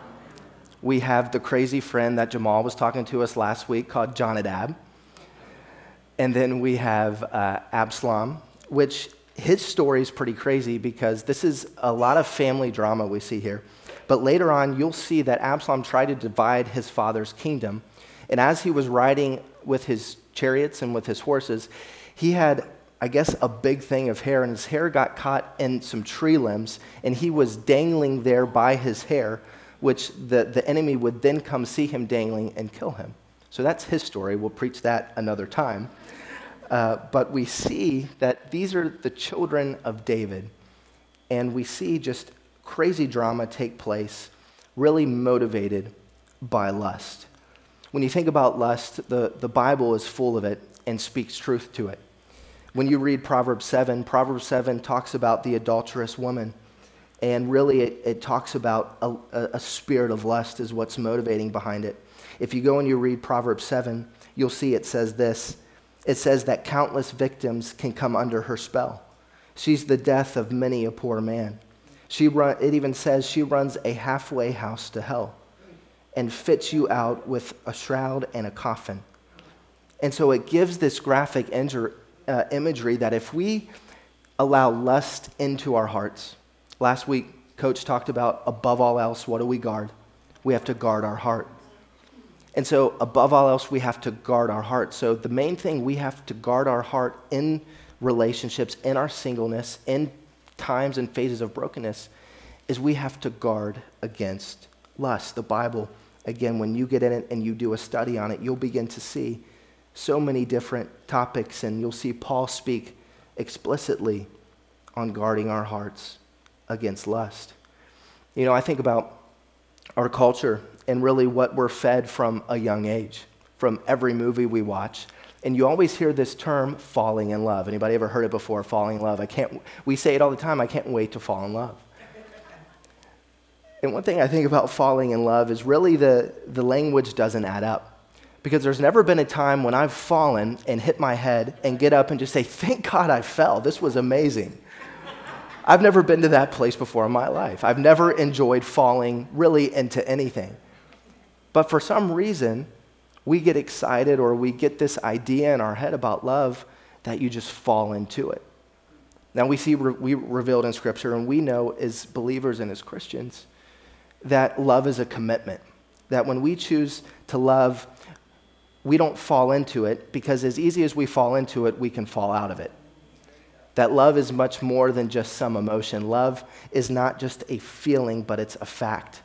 We 0.83 1.01
have 1.01 1.33
the 1.33 1.41
crazy 1.41 1.81
friend 1.81 2.19
that 2.19 2.31
Jamal 2.31 2.63
was 2.63 2.75
talking 2.75 3.05
to 3.07 3.23
us 3.23 3.37
last 3.37 3.69
week 3.69 3.89
called 3.89 4.17
Jonadab. 4.17 4.75
And 6.19 6.35
then 6.35 6.61
we 6.61 6.77
have 6.77 7.23
uh, 7.23 7.61
Absalom, 7.73 8.41
which 8.69 9.11
his 9.35 9.65
story 9.65 10.03
is 10.03 10.11
pretty 10.11 10.35
crazy 10.35 10.79
because 10.79 11.23
this 11.23 11.45
is 11.45 11.67
a 11.79 11.93
lot 11.93 12.17
of 12.17 12.27
family 12.27 12.71
drama 12.71 13.07
we 13.07 13.21
see 13.21 13.41
here. 13.41 13.63
But 14.11 14.25
later 14.25 14.51
on, 14.51 14.77
you'll 14.77 14.93
see 14.93 15.23
that 15.23 15.41
Absalom 15.41 15.85
tried 15.85 16.07
to 16.07 16.17
divide 16.17 16.67
his 16.67 16.91
father's 16.91 17.33
kingdom. 17.33 17.81
And 18.29 18.41
as 18.41 18.65
he 18.65 18.73
was 18.73 18.89
riding 18.89 19.41
with 19.65 19.85
his 19.85 20.17
chariots 20.33 20.83
and 20.83 20.93
with 20.93 21.07
his 21.07 21.21
horses, 21.21 21.69
he 22.13 22.33
had, 22.33 22.69
I 23.01 23.07
guess, 23.07 23.37
a 23.41 23.49
big 23.49 23.83
thing 23.83 24.09
of 24.09 24.19
hair, 24.23 24.43
and 24.43 24.51
his 24.51 24.67
hair 24.67 24.91
got 24.91 25.15
caught 25.15 25.55
in 25.61 25.81
some 25.81 26.03
tree 26.03 26.39
limbs, 26.39 26.81
and 27.05 27.15
he 27.15 27.31
was 27.31 27.55
dangling 27.55 28.25
there 28.25 28.47
by 28.47 28.75
his 28.75 29.05
hair, 29.05 29.41
which 29.79 30.09
the, 30.09 30.43
the 30.43 30.67
enemy 30.67 30.97
would 30.97 31.23
then 31.23 31.41
come 31.41 31.65
see 31.65 31.87
him 31.87 32.07
dangling 32.07 32.53
and 32.57 32.73
kill 32.73 32.91
him. 32.91 33.15
So 33.51 33.63
that's 33.63 33.85
his 33.85 34.03
story. 34.03 34.35
We'll 34.35 34.51
preach 34.51 34.83
that 34.83 35.13
another 35.15 35.47
time. 35.47 35.89
Uh, 36.69 36.97
but 37.13 37.31
we 37.31 37.45
see 37.45 38.09
that 38.19 38.51
these 38.51 38.75
are 38.75 38.89
the 38.89 39.11
children 39.11 39.79
of 39.85 40.05
David. 40.05 40.51
And 41.31 41.55
we 41.55 41.63
see 41.63 42.01
just 42.01 42.33
crazy 42.71 43.09
drama 43.09 43.49
take 43.49 43.79
place, 43.79 44.31
really 44.77 45.05
motivated 45.05 45.93
by 46.41 46.71
lust. 46.71 47.27
When 47.91 48.05
you 48.05 48.09
think 48.09 48.29
about 48.29 48.61
lust, 48.61 49.09
the, 49.09 49.33
the 49.37 49.49
Bible 49.49 49.97
is 49.97 50.07
full 50.07 50.37
of 50.37 50.45
it 50.45 50.63
and 50.87 51.01
speaks 51.01 51.37
truth 51.37 51.73
to 51.73 51.89
it. 51.89 51.99
When 52.73 52.87
you 52.87 53.01
read 53.01 53.25
Proverbs 53.25 53.65
7, 53.65 54.05
Proverbs 54.05 54.47
7 54.47 54.79
talks 54.79 55.15
about 55.15 55.43
the 55.43 55.57
adulterous 55.57 56.17
woman. 56.17 56.55
And 57.21 57.51
really, 57.51 57.81
it, 57.81 58.03
it 58.05 58.23
talks 58.23 58.55
about 58.55 58.97
a, 59.03 59.17
a 59.55 59.59
spirit 59.59 60.13
of 60.13 60.25
lust, 60.25 60.61
is 60.61 60.73
what's 60.73 60.97
motivating 60.97 61.51
behind 61.51 61.85
it. 61.85 61.97
If 62.39 62.55
you 62.55 62.63
go 62.63 62.79
and 62.79 62.87
you 62.87 62.99
read 62.99 63.21
Proverbs 63.21 63.65
7, 63.65 64.09
you'll 64.37 64.49
see 64.49 64.75
it 64.75 64.87
says 64.87 65.15
this 65.15 65.57
it 66.07 66.15
says 66.15 66.45
that 66.45 66.63
countless 66.65 67.11
victims 67.11 67.73
can 67.73 67.93
come 67.93 68.15
under 68.15 68.43
her 68.43 68.57
spell. 68.57 69.03
She's 69.57 69.87
the 69.87 69.97
death 69.97 70.37
of 70.37 70.53
many 70.53 70.85
a 70.85 70.93
poor 70.93 71.21
man. 71.21 71.59
She 72.11 72.27
run, 72.27 72.57
it 72.61 72.75
even 72.75 72.93
says 72.93 73.25
she 73.25 73.45
runs 73.45 73.79
a 73.85 73.93
halfway 73.93 74.51
house 74.51 74.91
to 74.91 75.01
hell 75.01 75.33
and 76.17 76.33
fits 76.33 76.73
you 76.73 76.91
out 76.91 77.29
with 77.29 77.55
a 77.67 77.73
shroud 77.73 78.27
and 78.35 78.49
a 78.49 78.51
coffin. 78.51 79.05
And 80.03 80.13
so 80.13 80.33
it 80.33 80.49
gives 80.49 80.79
this 80.79 80.99
graphic 80.99 81.47
uh, 81.55 82.45
imagery 82.51 82.97
that 82.97 83.13
if 83.13 83.33
we 83.33 83.71
allow 84.41 84.71
lust 84.71 85.31
into 85.39 85.77
our 85.77 85.87
hearts, 85.87 86.35
last 86.81 87.07
week, 87.07 87.27
Coach 87.57 87.85
talked 87.85 88.09
about 88.09 88.43
above 88.45 88.81
all 88.81 88.99
else, 88.99 89.29
what 89.29 89.39
do 89.39 89.47
we 89.47 89.59
guard? 89.59 89.91
We 90.43 90.53
have 90.55 90.65
to 90.65 90.75
guard 90.75 91.05
our 91.05 91.15
heart. 91.15 91.47
And 92.57 92.67
so, 92.67 92.97
above 93.01 93.33
all 93.33 93.49
else, 93.49 93.71
we 93.71 93.79
have 93.79 94.01
to 94.01 94.11
guard 94.11 94.51
our 94.51 94.63
heart. 94.63 94.95
So, 94.95 95.15
the 95.15 95.29
main 95.29 95.55
thing 95.55 95.85
we 95.85 95.95
have 95.97 96.27
to 96.27 96.35
guard 96.35 96.67
our 96.67 96.83
heart 96.83 97.17
in 97.31 97.61
relationships, 98.01 98.77
in 98.83 98.97
our 98.97 99.09
singleness, 99.09 99.79
in 99.87 100.11
times 100.61 100.99
and 100.99 101.11
phases 101.11 101.41
of 101.41 101.53
brokenness, 101.53 102.09
is 102.69 102.79
we 102.79 102.95
have 102.95 103.19
to 103.21 103.31
guard 103.31 103.83
against 104.03 104.69
lust. 104.97 105.35
The 105.35 105.43
Bible, 105.43 105.89
again, 106.25 106.61
when 106.61 106.77
you 106.77 106.87
get 106.87 107.03
in 107.03 107.13
it 107.13 107.27
and 107.31 107.43
you 107.43 107.55
do 107.55 107.73
a 107.73 107.79
study 107.79 108.17
on 108.19 108.31
it, 108.31 108.41
you'll 108.41 108.55
begin 108.55 108.87
to 108.89 109.01
see 109.01 109.43
so 109.95 110.21
many 110.21 110.45
different 110.45 110.89
topics, 111.09 111.65
and 111.65 111.81
you'll 111.81 111.91
see 111.91 112.13
Paul 112.13 112.47
speak 112.47 112.97
explicitly 113.37 114.27
on 114.95 115.13
guarding 115.13 115.49
our 115.49 115.65
hearts 115.65 116.19
against 116.69 117.07
lust. 117.07 117.55
You 118.35 118.45
know, 118.45 118.53
I 118.53 118.61
think 118.61 118.79
about 118.79 119.19
our 119.97 120.09
culture 120.09 120.61
and 120.87 121.03
really 121.03 121.27
what 121.27 121.55
we're 121.57 121.69
fed 121.69 122.09
from 122.09 122.45
a 122.49 122.57
young 122.57 122.87
age. 122.87 123.25
from 123.61 123.79
every 123.87 124.15
movie 124.15 124.47
we 124.47 124.63
watch. 124.63 125.07
And 125.43 125.57
you 125.57 125.67
always 125.67 125.97
hear 125.97 126.13
this 126.13 126.35
term, 126.35 126.77
falling 126.77 127.31
in 127.31 127.45
love. 127.45 127.67
Anybody 127.67 127.95
ever 127.95 128.09
heard 128.09 128.25
it 128.25 128.31
before, 128.31 128.63
falling 128.63 128.97
in 128.99 129.03
love? 129.03 129.21
I 129.21 129.27
can't, 129.27 129.63
we 129.85 129.97
say 129.97 130.15
it 130.15 130.21
all 130.21 130.31
the 130.31 130.37
time, 130.37 130.61
I 130.61 130.67
can't 130.67 130.89
wait 130.89 131.13
to 131.13 131.21
fall 131.21 131.45
in 131.45 131.55
love. 131.55 131.81
And 133.83 133.95
one 133.95 134.03
thing 134.03 134.21
I 134.21 134.27
think 134.27 134.47
about 134.47 134.69
falling 134.69 135.11
in 135.11 135.25
love 135.25 135.51
is 135.51 135.65
really 135.65 135.97
the, 135.97 136.35
the 136.47 136.63
language 136.63 137.15
doesn't 137.15 137.45
add 137.45 137.65
up. 137.65 137.87
Because 138.43 138.63
there's 138.63 138.81
never 138.81 139.03
been 139.03 139.19
a 139.19 139.25
time 139.25 139.65
when 139.65 139.75
I've 139.75 139.93
fallen 139.93 140.59
and 140.67 140.81
hit 140.81 140.99
my 140.99 141.15
head 141.15 141.59
and 141.63 141.79
get 141.79 141.93
up 141.93 142.11
and 142.11 142.19
just 142.19 142.33
say, 142.33 142.43
Thank 142.43 142.91
God 142.91 143.11
I 143.11 143.21
fell. 143.21 143.61
This 143.61 143.83
was 143.83 143.97
amazing. 143.97 144.59
I've 145.65 145.83
never 145.83 146.03
been 146.03 146.23
to 146.23 146.29
that 146.29 146.51
place 146.51 146.75
before 146.75 147.05
in 147.05 147.13
my 147.13 147.29
life. 147.29 147.65
I've 147.65 147.79
never 147.79 148.11
enjoyed 148.13 148.65
falling 148.65 149.29
really 149.33 149.73
into 149.75 150.07
anything. 150.09 150.57
But 151.53 151.69
for 151.69 151.81
some 151.81 152.13
reason, 152.13 152.67
we 153.25 153.41
get 153.41 153.57
excited 153.57 154.19
or 154.19 154.35
we 154.35 154.53
get 154.53 154.79
this 154.79 154.99
idea 155.05 155.55
in 155.55 155.61
our 155.61 155.75
head 155.75 155.95
about 155.95 156.25
love 156.25 156.65
that 157.03 157.21
you 157.21 157.31
just 157.31 157.51
fall 157.51 157.93
into 157.93 158.31
it. 158.31 158.43
Now, 159.33 159.47
we 159.47 159.57
see 159.57 159.75
re- 159.75 159.93
we 159.93 160.15
revealed 160.15 160.65
in 160.65 160.73
Scripture, 160.73 161.15
and 161.15 161.27
we 161.27 161.41
know 161.41 161.71
as 161.71 162.05
believers 162.05 162.61
and 162.61 162.71
as 162.71 162.83
Christians 162.83 163.47
that 164.25 164.61
love 164.61 164.87
is 164.87 164.99
a 164.99 165.07
commitment. 165.07 165.61
That 166.09 166.27
when 166.27 166.43
we 166.43 166.57
choose 166.57 167.03
to 167.29 167.39
love, 167.39 167.87
we 168.85 168.97
don't 168.97 169.17
fall 169.17 169.53
into 169.53 169.85
it 169.85 170.13
because 170.13 170.45
as 170.45 170.59
easy 170.59 170.83
as 170.83 170.97
we 170.97 171.07
fall 171.07 171.37
into 171.37 171.67
it, 171.67 171.79
we 171.79 171.91
can 171.91 172.07
fall 172.07 172.33
out 172.33 172.51
of 172.51 172.61
it. 172.61 172.73
That 173.77 173.93
love 173.93 174.19
is 174.19 174.33
much 174.33 174.61
more 174.61 174.93
than 174.93 175.09
just 175.09 175.35
some 175.35 175.57
emotion. 175.57 176.09
Love 176.09 176.45
is 176.73 176.91
not 176.91 177.19
just 177.19 177.45
a 177.49 177.59
feeling, 177.59 178.23
but 178.23 178.41
it's 178.41 178.57
a 178.61 178.67
fact. 178.67 179.23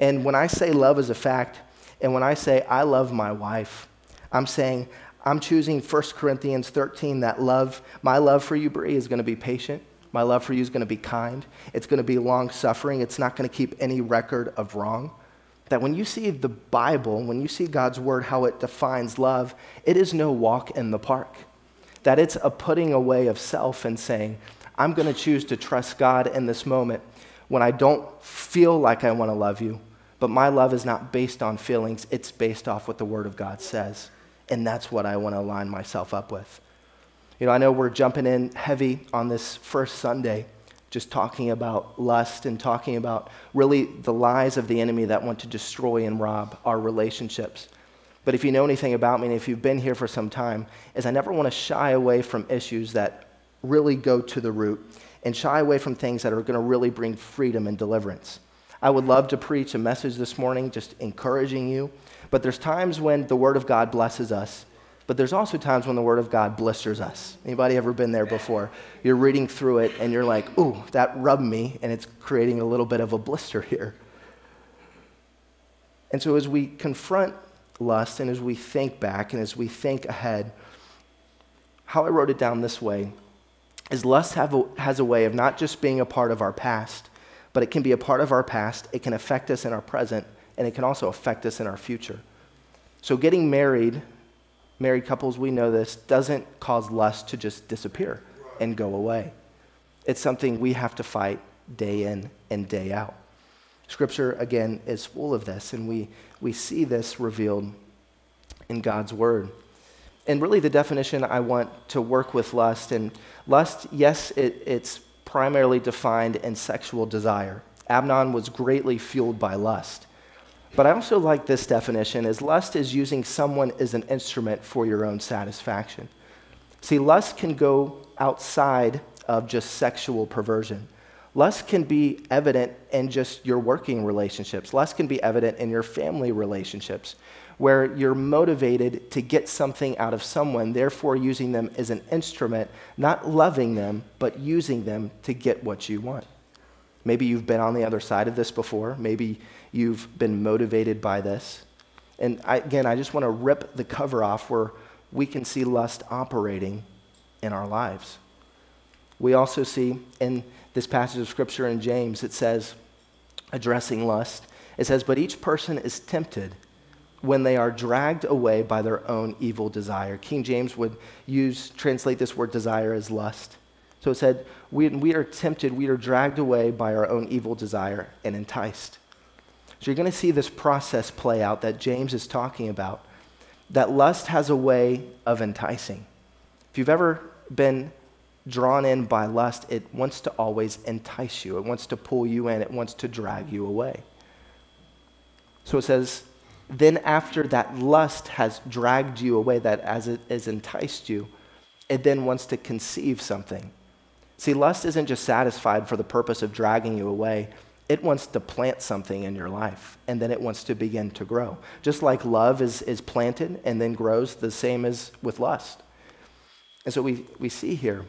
And 0.00 0.24
when 0.24 0.34
I 0.34 0.46
say 0.46 0.72
love 0.72 0.98
is 0.98 1.10
a 1.10 1.14
fact, 1.14 1.60
and 2.00 2.12
when 2.12 2.22
I 2.22 2.34
say 2.34 2.62
I 2.62 2.82
love 2.82 3.12
my 3.12 3.32
wife, 3.32 3.88
I'm 4.32 4.46
saying 4.46 4.88
I'm 5.24 5.40
choosing 5.40 5.80
1 5.80 6.02
Corinthians 6.14 6.70
13 6.70 7.20
that 7.20 7.42
love, 7.42 7.82
my 8.02 8.18
love 8.18 8.44
for 8.44 8.54
you, 8.54 8.70
Bree, 8.70 8.94
is 8.94 9.08
going 9.08 9.18
to 9.18 9.24
be 9.24 9.34
patient. 9.34 9.82
My 10.12 10.22
love 10.22 10.44
for 10.44 10.52
you 10.52 10.62
is 10.62 10.70
going 10.70 10.80
to 10.80 10.86
be 10.86 10.96
kind. 10.96 11.44
It's 11.74 11.86
going 11.86 11.98
to 11.98 12.04
be 12.04 12.18
long 12.18 12.48
suffering. 12.50 13.00
It's 13.00 13.18
not 13.18 13.34
going 13.34 13.48
to 13.48 13.54
keep 13.54 13.74
any 13.80 14.00
record 14.00 14.54
of 14.56 14.76
wrong. 14.76 15.10
That 15.68 15.82
when 15.82 15.94
you 15.94 16.04
see 16.04 16.30
the 16.30 16.48
Bible, 16.48 17.24
when 17.24 17.42
you 17.42 17.48
see 17.48 17.66
God's 17.66 17.98
word, 17.98 18.24
how 18.24 18.44
it 18.44 18.60
defines 18.60 19.18
love, 19.18 19.54
it 19.84 19.96
is 19.96 20.14
no 20.14 20.30
walk 20.30 20.70
in 20.70 20.92
the 20.92 20.98
park. 20.98 21.34
That 22.04 22.20
it's 22.20 22.36
a 22.42 22.50
putting 22.50 22.92
away 22.92 23.26
of 23.26 23.36
self 23.38 23.84
and 23.84 23.98
saying, 23.98 24.38
I'm 24.78 24.94
going 24.94 25.12
to 25.12 25.18
choose 25.18 25.44
to 25.46 25.56
trust 25.56 25.98
God 25.98 26.28
in 26.28 26.46
this 26.46 26.64
moment 26.64 27.02
when 27.48 27.62
I 27.62 27.72
don't 27.72 28.06
feel 28.22 28.78
like 28.78 29.02
I 29.02 29.10
want 29.10 29.30
to 29.30 29.34
love 29.34 29.60
you, 29.60 29.80
but 30.18 30.30
my 30.30 30.48
love 30.48 30.72
is 30.72 30.84
not 30.84 31.12
based 31.12 31.42
on 31.42 31.56
feelings, 31.56 32.06
it's 32.10 32.30
based 32.30 32.68
off 32.68 32.88
what 32.88 32.98
the 32.98 33.04
Word 33.04 33.26
of 33.26 33.36
God 33.36 33.60
says. 33.60 34.10
And 34.48 34.66
that's 34.66 34.92
what 34.92 35.06
I 35.06 35.16
want 35.16 35.34
to 35.34 35.40
align 35.40 35.68
myself 35.68 36.14
up 36.14 36.30
with. 36.30 36.60
You 37.40 37.46
know, 37.46 37.52
I 37.52 37.58
know 37.58 37.72
we're 37.72 37.90
jumping 37.90 38.26
in 38.26 38.52
heavy 38.52 39.00
on 39.12 39.28
this 39.28 39.56
first 39.56 39.96
Sunday, 39.96 40.46
just 40.90 41.10
talking 41.10 41.50
about 41.50 42.00
lust 42.00 42.46
and 42.46 42.58
talking 42.58 42.96
about 42.96 43.28
really 43.52 43.84
the 43.84 44.12
lies 44.12 44.56
of 44.56 44.68
the 44.68 44.80
enemy 44.80 45.04
that 45.06 45.22
want 45.22 45.40
to 45.40 45.46
destroy 45.46 46.06
and 46.06 46.20
rob 46.20 46.56
our 46.64 46.78
relationships. 46.78 47.68
But 48.24 48.34
if 48.34 48.44
you 48.44 48.52
know 48.52 48.64
anything 48.64 48.94
about 48.94 49.20
me, 49.20 49.26
and 49.26 49.36
if 49.36 49.48
you've 49.48 49.62
been 49.62 49.78
here 49.78 49.94
for 49.94 50.08
some 50.08 50.30
time, 50.30 50.66
is 50.94 51.06
I 51.06 51.10
never 51.10 51.32
want 51.32 51.46
to 51.46 51.50
shy 51.50 51.90
away 51.90 52.22
from 52.22 52.46
issues 52.48 52.92
that 52.94 53.28
really 53.62 53.96
go 53.96 54.20
to 54.20 54.40
the 54.40 54.52
root 54.52 54.84
and 55.22 55.36
shy 55.36 55.60
away 55.60 55.78
from 55.78 55.94
things 55.94 56.22
that 56.22 56.32
are 56.32 56.40
going 56.40 56.54
to 56.54 56.60
really 56.60 56.90
bring 56.90 57.14
freedom 57.14 57.66
and 57.66 57.76
deliverance. 57.76 58.40
I 58.82 58.90
would 58.90 59.04
love 59.04 59.28
to 59.28 59.36
preach 59.36 59.74
a 59.74 59.78
message 59.78 60.16
this 60.16 60.38
morning 60.38 60.70
just 60.70 60.94
encouraging 61.00 61.68
you, 61.68 61.90
but 62.30 62.42
there's 62.42 62.58
times 62.58 63.00
when 63.00 63.26
the 63.26 63.36
Word 63.36 63.56
of 63.56 63.66
God 63.66 63.90
blesses 63.90 64.32
us 64.32 64.66
but 65.06 65.16
there's 65.16 65.32
also 65.32 65.56
times 65.56 65.86
when 65.86 65.94
the 65.94 66.02
Word 66.02 66.18
of 66.18 66.30
God 66.30 66.56
blisters 66.56 67.00
us. 67.00 67.36
Anybody 67.44 67.76
ever 67.76 67.92
been 67.92 68.10
there 68.10 68.26
before? 68.26 68.70
You're 69.04 69.16
reading 69.16 69.46
through 69.46 69.78
it 69.78 69.92
and 70.00 70.12
you're 70.12 70.24
like, 70.24 70.58
ooh, 70.58 70.82
that 70.92 71.16
rubbed 71.16 71.42
me, 71.42 71.78
and 71.80 71.92
it's 71.92 72.06
creating 72.20 72.60
a 72.60 72.64
little 72.64 72.86
bit 72.86 73.00
of 73.00 73.12
a 73.12 73.18
blister 73.18 73.62
here. 73.62 73.94
And 76.10 76.20
so 76.20 76.34
as 76.34 76.48
we 76.48 76.66
confront 76.66 77.34
lust 77.78 78.20
and 78.20 78.30
as 78.30 78.40
we 78.40 78.54
think 78.54 78.98
back 78.98 79.32
and 79.32 79.40
as 79.40 79.56
we 79.56 79.68
think 79.68 80.06
ahead, 80.06 80.52
how 81.84 82.04
I 82.04 82.08
wrote 82.08 82.30
it 82.30 82.38
down 82.38 82.60
this 82.62 82.82
way 82.82 83.12
is 83.92 84.04
lust 84.04 84.36
a, 84.36 84.64
has 84.78 84.98
a 84.98 85.04
way 85.04 85.24
of 85.24 85.34
not 85.34 85.56
just 85.56 85.80
being 85.80 86.00
a 86.00 86.06
part 86.06 86.32
of 86.32 86.40
our 86.40 86.52
past, 86.52 87.10
but 87.56 87.62
it 87.62 87.70
can 87.70 87.82
be 87.82 87.92
a 87.92 87.96
part 87.96 88.20
of 88.20 88.32
our 88.32 88.42
past, 88.42 88.86
it 88.92 89.02
can 89.02 89.14
affect 89.14 89.50
us 89.50 89.64
in 89.64 89.72
our 89.72 89.80
present, 89.80 90.26
and 90.58 90.68
it 90.68 90.74
can 90.74 90.84
also 90.84 91.08
affect 91.08 91.46
us 91.46 91.58
in 91.58 91.66
our 91.66 91.78
future. 91.78 92.20
So 93.00 93.16
getting 93.16 93.48
married 93.48 94.02
married 94.78 95.06
couples, 95.06 95.38
we 95.38 95.50
know 95.50 95.70
this, 95.70 95.96
doesn't 95.96 96.44
cause 96.60 96.90
lust 96.90 97.28
to 97.28 97.36
just 97.38 97.66
disappear 97.66 98.22
and 98.60 98.76
go 98.76 98.94
away. 98.94 99.32
It's 100.04 100.20
something 100.20 100.60
we 100.60 100.74
have 100.74 100.94
to 100.96 101.02
fight 101.02 101.40
day 101.74 102.02
in 102.02 102.28
and 102.50 102.68
day 102.68 102.92
out. 102.92 103.14
Scripture, 103.88 104.32
again, 104.32 104.82
is 104.86 105.06
full 105.06 105.32
of 105.32 105.46
this, 105.46 105.72
and 105.72 105.88
we, 105.88 106.08
we 106.42 106.52
see 106.52 106.84
this 106.84 107.18
revealed 107.18 107.72
in 108.68 108.82
God's 108.82 109.14
Word. 109.14 109.48
And 110.26 110.42
really, 110.42 110.60
the 110.60 110.68
definition 110.68 111.24
I 111.24 111.40
want 111.40 111.70
to 111.88 112.02
work 112.02 112.34
with 112.34 112.52
lust, 112.52 112.92
and 112.92 113.12
lust, 113.46 113.86
yes, 113.92 114.30
it, 114.32 114.62
it's 114.66 115.00
primarily 115.26 115.78
defined 115.78 116.36
in 116.36 116.56
sexual 116.56 117.04
desire. 117.04 117.62
Amnon 117.90 118.32
was 118.32 118.48
greatly 118.48 118.96
fueled 118.96 119.38
by 119.38 119.54
lust. 119.54 120.06
But 120.74 120.86
I 120.86 120.92
also 120.92 121.18
like 121.18 121.44
this 121.44 121.66
definition 121.66 122.24
as 122.24 122.40
lust 122.40 122.74
is 122.76 122.94
using 122.94 123.24
someone 123.24 123.72
as 123.78 123.92
an 123.92 124.02
instrument 124.04 124.64
for 124.64 124.86
your 124.86 125.04
own 125.04 125.20
satisfaction. 125.20 126.08
See, 126.80 126.98
lust 126.98 127.36
can 127.36 127.54
go 127.54 128.06
outside 128.18 129.00
of 129.28 129.46
just 129.46 129.72
sexual 129.72 130.26
perversion. 130.26 130.88
Lust 131.34 131.68
can 131.68 131.84
be 131.84 132.24
evident 132.30 132.72
in 132.92 133.10
just 133.10 133.44
your 133.44 133.58
working 133.58 134.04
relationships. 134.04 134.72
Lust 134.72 134.96
can 134.96 135.06
be 135.06 135.22
evident 135.22 135.58
in 135.58 135.68
your 135.68 135.82
family 135.82 136.32
relationships, 136.32 137.16
where 137.58 137.94
you're 137.96 138.14
motivated 138.14 139.10
to 139.10 139.22
get 139.22 139.48
something 139.48 139.96
out 139.98 140.12
of 140.12 140.22
someone, 140.22 140.72
therefore 140.72 141.16
using 141.16 141.52
them 141.52 141.70
as 141.76 141.90
an 141.90 142.02
instrument, 142.12 142.70
not 142.96 143.28
loving 143.28 143.74
them, 143.74 144.04
but 144.18 144.38
using 144.38 144.84
them 144.84 145.10
to 145.22 145.32
get 145.32 145.64
what 145.64 145.88
you 145.88 146.00
want. 146.00 146.26
Maybe 147.04 147.24
you've 147.24 147.46
been 147.46 147.60
on 147.60 147.74
the 147.74 147.84
other 147.84 148.00
side 148.00 148.28
of 148.28 148.36
this 148.36 148.50
before. 148.50 148.96
Maybe 148.98 149.40
you've 149.72 150.18
been 150.18 150.42
motivated 150.42 151.00
by 151.00 151.20
this. 151.20 151.64
And 152.18 152.40
I, 152.44 152.56
again, 152.58 152.84
I 152.84 152.96
just 152.96 153.14
want 153.14 153.24
to 153.24 153.30
rip 153.30 153.74
the 153.76 153.84
cover 153.84 154.22
off 154.24 154.50
where 154.50 154.72
we 155.12 155.24
can 155.24 155.44
see 155.44 155.64
lust 155.64 156.02
operating 156.10 156.82
in 157.42 157.52
our 157.52 157.66
lives. 157.66 158.18
We 159.18 159.34
also 159.34 159.62
see 159.62 160.00
in 160.20 160.44
this 160.74 160.86
passage 160.86 161.20
of 161.20 161.28
scripture 161.28 161.68
in 161.68 161.80
James, 161.80 162.22
it 162.22 162.32
says, 162.32 162.74
addressing 163.52 164.06
lust, 164.06 164.46
it 164.76 164.86
says, 164.86 165.02
But 165.02 165.16
each 165.16 165.40
person 165.40 165.78
is 165.78 166.00
tempted 166.00 166.54
when 167.26 167.42
they 167.42 167.56
are 167.56 167.70
dragged 167.70 168.24
away 168.24 168.62
by 168.62 168.82
their 168.82 169.08
own 169.10 169.36
evil 169.40 169.68
desire. 169.68 170.16
King 170.16 170.42
James 170.42 170.76
would 170.76 170.96
use, 171.26 171.70
translate 171.70 172.18
this 172.18 172.36
word 172.36 172.52
desire 172.52 172.92
as 172.92 173.10
lust. 173.10 173.56
So 174.00 174.12
it 174.12 174.14
said, 174.14 174.46
we, 174.70 174.88
we 174.88 175.14
are 175.14 175.24
tempted, 175.24 175.72
we 175.72 175.88
are 175.88 175.96
dragged 175.96 176.38
away 176.38 176.70
by 176.70 176.94
our 176.94 177.08
own 177.08 177.26
evil 177.28 177.54
desire 177.54 178.08
and 178.24 178.36
enticed. 178.36 178.98
So 179.80 179.90
you're 179.90 179.96
going 179.96 180.10
to 180.10 180.16
see 180.16 180.30
this 180.30 180.48
process 180.48 181.10
play 181.10 181.42
out 181.42 181.62
that 181.62 181.78
James 181.78 182.14
is 182.14 182.26
talking 182.26 182.68
about. 182.68 183.04
That 183.70 183.90
lust 183.90 184.28
has 184.28 184.48
a 184.48 184.56
way 184.56 185.04
of 185.26 185.42
enticing. 185.42 186.06
If 186.70 186.78
you've 186.78 186.88
ever 186.88 187.20
been 187.52 187.92
drawn 188.46 188.84
in 188.84 189.06
by 189.06 189.26
lust, 189.26 189.66
it 189.68 189.92
wants 189.92 190.20
to 190.22 190.30
always 190.30 190.78
entice 190.84 191.44
you, 191.44 191.58
it 191.58 191.64
wants 191.64 191.86
to 191.86 191.96
pull 191.96 192.26
you 192.26 192.48
in, 192.48 192.62
it 192.62 192.70
wants 192.70 192.94
to 192.94 193.08
drag 193.08 193.52
you 193.52 193.66
away. 193.66 194.02
So 195.64 195.78
it 195.78 195.82
says, 195.82 196.22
then 196.68 196.98
after 196.98 197.44
that 197.44 197.78
lust 197.78 198.28
has 198.28 198.60
dragged 198.68 199.20
you 199.20 199.36
away, 199.36 199.58
that 199.60 199.80
as 199.80 200.08
it 200.08 200.20
has 200.28 200.48
enticed 200.48 201.08
you, 201.08 201.28
it 201.88 202.02
then 202.02 202.24
wants 202.24 202.46
to 202.46 202.56
conceive 202.56 203.20
something. 203.20 203.70
See, 204.38 204.52
lust 204.52 204.84
isn't 204.84 205.06
just 205.06 205.24
satisfied 205.24 205.88
for 205.88 205.96
the 205.96 206.04
purpose 206.04 206.42
of 206.42 206.52
dragging 206.52 206.98
you 206.98 207.08
away, 207.08 207.48
it 207.88 208.02
wants 208.02 208.26
to 208.26 208.40
plant 208.40 208.82
something 208.82 209.22
in 209.22 209.36
your 209.36 209.48
life 209.48 209.96
and 210.08 210.20
then 210.20 210.32
it 210.32 210.40
wants 210.40 210.64
to 210.64 210.74
begin 210.74 211.10
to 211.12 211.24
grow. 211.24 211.56
Just 211.82 212.02
like 212.02 212.24
love 212.24 212.60
is, 212.60 212.82
is 212.82 213.00
planted 213.00 213.60
and 213.64 213.80
then 213.80 213.92
grows, 213.92 214.34
the 214.34 214.50
same 214.50 214.84
as 214.84 215.12
with 215.22 215.38
lust. 215.38 215.82
And 216.84 216.92
so 216.92 217.00
we, 217.00 217.26
we 217.38 217.48
see 217.48 217.76
here 217.76 218.04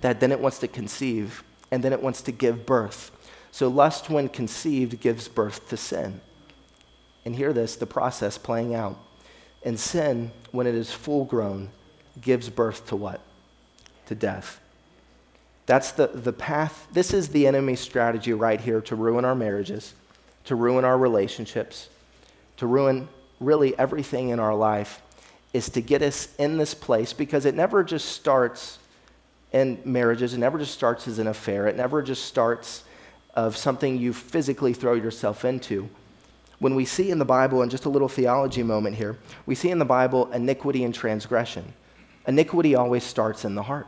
that 0.00 0.20
then 0.20 0.32
it 0.32 0.40
wants 0.40 0.58
to 0.60 0.68
conceive 0.68 1.44
and 1.70 1.82
then 1.82 1.92
it 1.92 2.02
wants 2.02 2.22
to 2.22 2.32
give 2.32 2.64
birth. 2.64 3.10
So 3.50 3.68
lust, 3.68 4.08
when 4.08 4.28
conceived, 4.28 5.00
gives 5.00 5.28
birth 5.28 5.68
to 5.68 5.76
sin. 5.76 6.20
And 7.26 7.36
hear 7.36 7.52
this 7.52 7.76
the 7.76 7.86
process 7.86 8.38
playing 8.38 8.74
out. 8.74 8.96
And 9.62 9.78
sin, 9.78 10.30
when 10.52 10.66
it 10.66 10.76
is 10.76 10.92
full 10.92 11.24
grown, 11.24 11.70
gives 12.20 12.48
birth 12.48 12.86
to 12.86 12.96
what? 12.96 13.20
To 14.06 14.14
death. 14.14 14.60
That's 15.66 15.90
the, 15.90 16.06
the 16.06 16.32
path. 16.32 16.86
This 16.92 17.12
is 17.12 17.30
the 17.30 17.48
enemy's 17.48 17.80
strategy 17.80 18.32
right 18.32 18.60
here 18.60 18.80
to 18.82 18.94
ruin 18.94 19.24
our 19.24 19.34
marriages, 19.34 19.94
to 20.44 20.54
ruin 20.54 20.84
our 20.84 20.96
relationships, 20.96 21.88
to 22.58 22.66
ruin 22.68 23.08
really 23.40 23.76
everything 23.76 24.28
in 24.28 24.38
our 24.38 24.54
life 24.54 25.02
is 25.52 25.68
to 25.70 25.80
get 25.80 26.02
us 26.02 26.34
in 26.36 26.58
this 26.58 26.74
place 26.74 27.12
because 27.12 27.44
it 27.44 27.54
never 27.54 27.82
just 27.82 28.10
starts 28.10 28.78
in 29.52 29.80
marriages, 29.84 30.34
it 30.34 30.38
never 30.38 30.58
just 30.58 30.74
starts 30.74 31.08
as 31.08 31.18
an 31.18 31.26
affair, 31.26 31.66
it 31.66 31.76
never 31.76 32.02
just 32.02 32.24
starts 32.24 32.84
of 33.34 33.56
something 33.56 33.98
you 33.98 34.12
physically 34.12 34.72
throw 34.72 34.94
yourself 34.94 35.44
into. 35.44 35.88
When 36.58 36.74
we 36.74 36.84
see 36.84 37.10
in 37.10 37.18
the 37.18 37.24
Bible, 37.24 37.62
and 37.62 37.70
just 37.70 37.84
a 37.84 37.90
little 37.90 38.08
theology 38.08 38.62
moment 38.62 38.96
here, 38.96 39.18
we 39.44 39.54
see 39.54 39.70
in 39.70 39.78
the 39.78 39.84
Bible 39.84 40.30
iniquity 40.32 40.84
and 40.84 40.94
transgression. 40.94 41.74
Iniquity 42.26 42.74
always 42.74 43.04
starts 43.04 43.44
in 43.44 43.54
the 43.54 43.64
heart. 43.64 43.86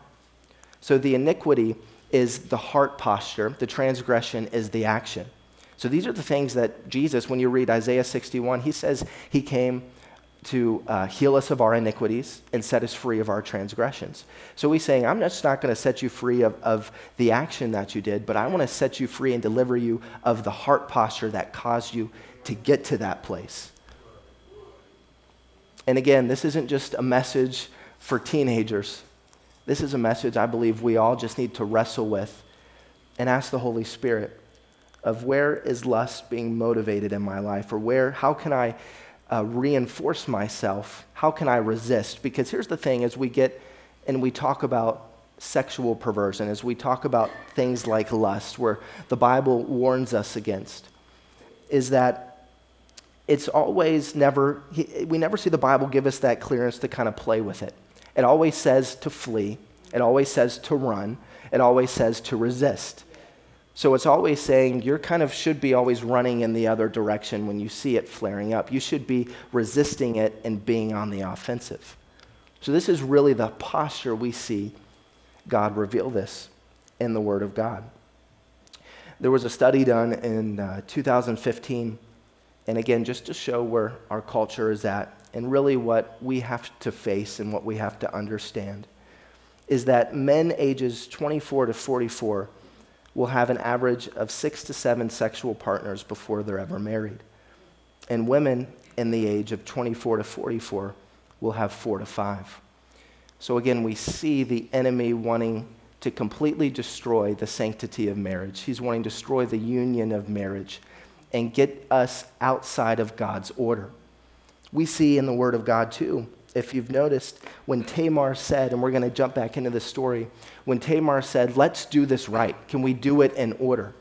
So 0.81 0.99
the 0.99 1.15
iniquity 1.15 1.77
is 2.11 2.49
the 2.49 2.57
heart 2.57 2.99
posture, 2.99 3.55
the 3.59 3.67
transgression 3.67 4.47
is 4.49 4.71
the 4.71 4.85
action. 4.85 5.27
So 5.77 5.89
these 5.89 6.07
are 6.07 6.13
the 6.13 6.23
things 6.23 6.55
that 6.55 6.89
Jesus, 6.89 7.29
when 7.29 7.39
you 7.39 7.49
read 7.49 7.71
Isaiah 7.71 8.05
61, 8.05 8.63
he 8.63 8.73
says 8.73 9.05
he 9.31 9.43
came 9.43 9.83
to 10.45 10.83
uh, 10.87 11.07
heal 11.07 11.37
us 11.37 11.51
of 11.51 11.61
our 11.61 11.75
iniquities 11.75 12.43
and 12.53 12.65
set 12.65 12.83
us 12.83 12.95
free 12.95 13.19
of 13.19 13.29
our 13.29 13.43
transgressions. 13.43 14.25
So 14.57 14.71
he's 14.73 14.85
saying, 14.85 15.05
I'm 15.05 15.21
just 15.21 15.43
not 15.43 15.61
going 15.61 15.75
to 15.75 15.81
set 15.81 16.01
you 16.01 16.09
free 16.09 16.43
of, 16.43 16.61
of 16.63 16.93
the 17.17 17.33
action 17.33 17.73
that 17.73 17.95
you 17.95 18.01
did, 18.01 18.25
but 18.25 18.37
I 18.37 18.47
want 18.47 18.63
to 18.63 18.69
set 18.69 19.01
you 19.01 19.07
free 19.07 19.35
and 19.35 19.43
deliver 19.43 19.77
you 19.77 20.01
of 20.23 20.45
the 20.45 20.51
heart 20.51 20.89
posture 20.89 21.31
that 21.31 21.53
caused 21.53 21.95
you 21.95 22.11
to 22.49 22.55
get 22.55 22.83
to 22.85 22.97
that 22.97 23.23
place. 23.23 23.71
And 25.87 25.99
again, 25.99 26.29
this 26.29 26.47
isn't 26.47 26.69
just 26.69 26.95
a 26.95 27.03
message 27.03 27.69
for 27.99 28.19
teenagers. 28.19 29.03
This 29.67 29.83
is 29.83 29.93
a 29.93 29.99
message 29.99 30.39
I 30.39 30.47
believe 30.47 30.81
we 30.81 30.97
all 30.97 31.15
just 31.15 31.37
need 31.37 31.53
to 31.57 31.65
wrestle 31.67 32.09
with 32.09 32.43
and 33.19 33.29
ask 33.29 33.51
the 33.51 33.59
Holy 33.59 33.85
Spirit 33.85 34.41
of 35.05 35.25
where 35.25 35.57
is 35.57 35.85
lust 35.85 36.31
being 36.31 36.57
motivated 36.57 37.13
in 37.13 37.21
my 37.21 37.39
life 37.39 37.71
or 37.71 37.79
where 37.79 38.13
how 38.13 38.33
can 38.33 38.55
I 38.55 38.77
uh, 39.31 39.45
reinforce 39.45 40.27
myself? 40.27 41.05
How 41.13 41.31
can 41.31 41.49
I 41.49 41.57
resist? 41.57 42.23
Because 42.23 42.51
here's 42.51 42.69
the 42.69 42.79
thing 42.79 43.05
as 43.05 43.15
we 43.15 43.29
get 43.29 43.61
and 44.07 44.23
we 44.23 44.31
talk 44.31 44.63
about 44.63 45.11
sexual 45.37 45.95
perversion, 45.95 46.49
as 46.49 46.65
we 46.65 46.75
talk 46.75 47.05
about 47.05 47.31
things 47.55 47.87
like 47.87 48.11
lust, 48.11 48.59
where 48.59 48.81
the 49.09 49.19
Bible 49.19 49.65
warns 49.65 50.15
us 50.15 50.35
against, 50.35 50.89
is 51.69 51.91
that 51.91 52.28
it's 53.29 53.47
always 53.47 54.15
never, 54.15 54.63
we 55.07 55.19
never 55.19 55.37
see 55.37 55.51
the 55.51 55.59
Bible 55.59 55.87
give 55.87 56.07
us 56.07 56.19
that 56.21 56.41
clearance 56.41 56.79
to 56.79 56.89
kind 56.89 57.09
of 57.09 57.15
play 57.15 57.43
with 57.43 57.63
it. 57.63 57.75
It 58.17 58.25
always 58.25 58.57
says 58.57 58.95
to 58.97 59.11
flee, 59.11 59.59
it 59.93 60.01
always 60.01 60.31
says 60.31 60.59
to 60.59 60.75
run, 60.75 61.19
it 61.53 61.61
always 61.61 61.91
says 61.91 62.21
to 62.23 62.37
resist. 62.37 63.05
So 63.75 63.95
it's 63.95 64.07
always 64.07 64.41
saying 64.41 64.83
you're 64.83 64.99
kind 64.99 65.23
of 65.23 65.33
should 65.33 65.61
be 65.61 65.75
always 65.75 66.03
running 66.03 66.41
in 66.41 66.53
the 66.53 66.67
other 66.67 66.89
direction 66.89 67.47
when 67.47 67.61
you 67.61 67.69
see 67.69 67.97
it 67.97 68.09
flaring 68.09 68.53
up. 68.53 68.73
You 68.73 68.81
should 68.81 69.07
be 69.07 69.29
resisting 69.53 70.17
it 70.17 70.41
and 70.43 70.65
being 70.65 70.95
on 70.95 71.11
the 71.11 71.21
offensive. 71.21 71.97
So 72.61 72.73
this 72.73 72.89
is 72.89 73.03
really 73.03 73.35
the 73.35 73.49
posture 73.49 74.17
we 74.17 74.33
see 74.33 74.73
God 75.47 75.77
reveal 75.77 76.11
this 76.11 76.49
in 76.99 77.15
the 77.15 77.21
Word 77.21 77.43
of 77.43 77.55
God. 77.55 77.85
There 79.21 79.31
was 79.31 79.45
a 79.45 79.51
study 79.51 79.85
done 79.85 80.13
in 80.13 80.59
uh, 80.59 80.81
2015, 80.87 81.99
and 82.69 82.77
again, 82.77 83.03
just 83.03 83.25
to 83.27 83.35
show 83.35 83.63
where 83.63 83.95
our 84.11 84.21
culture 84.21 84.71
is 84.71 84.85
at 84.85 85.19
and 85.33 85.51
really 85.51 85.75
what 85.75 86.23
we 86.23 86.41
have 86.41 86.79
to 86.81 86.93
face 86.93 87.41
and 87.41 87.51
what 87.51 87.65
we 87.65 87.79
have 87.79 87.99
to 88.01 88.15
understand, 88.15 88.87
is 89.69 89.87
that 89.87 90.15
men 90.15 90.53
ages 90.59 91.09
24 91.09 91.67
to 91.67 91.73
44 91.73 92.49
will 93.15 93.27
have 93.27 93.49
an 93.49 93.57
average 93.57 94.09
of 94.09 94.31
six 94.31 94.63
to 94.65 94.75
seven 94.75 95.09
sexual 95.09 95.55
partners 95.55 96.03
before 96.03 96.43
they're 96.43 96.59
ever 96.59 96.79
married. 96.79 97.21
And 98.11 98.29
women 98.29 98.67
in 98.99 99.11
the 99.13 99.27
age 99.27 99.51
of 99.51 99.65
24 99.65 100.19
to 100.19 100.25
44 100.25 100.95
will 101.41 101.53
have 101.53 101.73
four 101.73 101.99
to 101.99 102.07
five. 102.07 102.61
So 103.39 103.57
again, 103.57 103.83
we 103.83 103.95
see 103.95 104.43
the 104.43 104.69
enemy 104.75 105.15
wanting 105.15 105.67
to 106.01 106.11
completely 106.11 106.69
destroy 106.69 107.35
the 107.35 107.47
sanctity 107.47 108.09
of 108.09 108.19
marriage. 108.19 108.61
He's 108.61 108.81
wanting 108.81 109.05
to 109.05 109.09
destroy 109.09 109.47
the 109.47 109.57
union 109.57 110.13
of 110.13 110.29
marriage 110.29 110.81
and 111.33 111.53
get 111.53 111.87
us 111.91 112.25
outside 112.41 113.01
of 113.01 113.17
God's 113.17 113.51
order. 113.57 113.91
We 114.73 114.87
see 114.87 115.19
in 115.19 115.27
the 115.27 115.35
Word 115.35 115.55
of 115.55 115.65
God, 115.65 115.93
too, 115.93 116.27
if 116.55 116.75
you've 116.75 116.91
noticed, 116.91 117.41
when 117.67 117.85
Tamar 117.85 118.35
said, 118.35 118.73
and 118.73 118.83
we're 118.83 118.91
going 118.91 119.03
to 119.03 119.11
jump 119.11 119.35
back 119.35 119.57
into 119.57 119.71
the 119.71 119.81
story, 119.81 120.29
when 120.65 120.81
Tamar 120.81 121.23
said, 121.23 121.57
Let's 121.57 121.85
do 121.85 122.07
this 122.07 122.29
right, 122.29 122.57
can 122.69 122.83
we 122.83 122.95
do 122.95 123.23
it 123.23 123.35
in 123.35 123.53
order? 123.55 123.95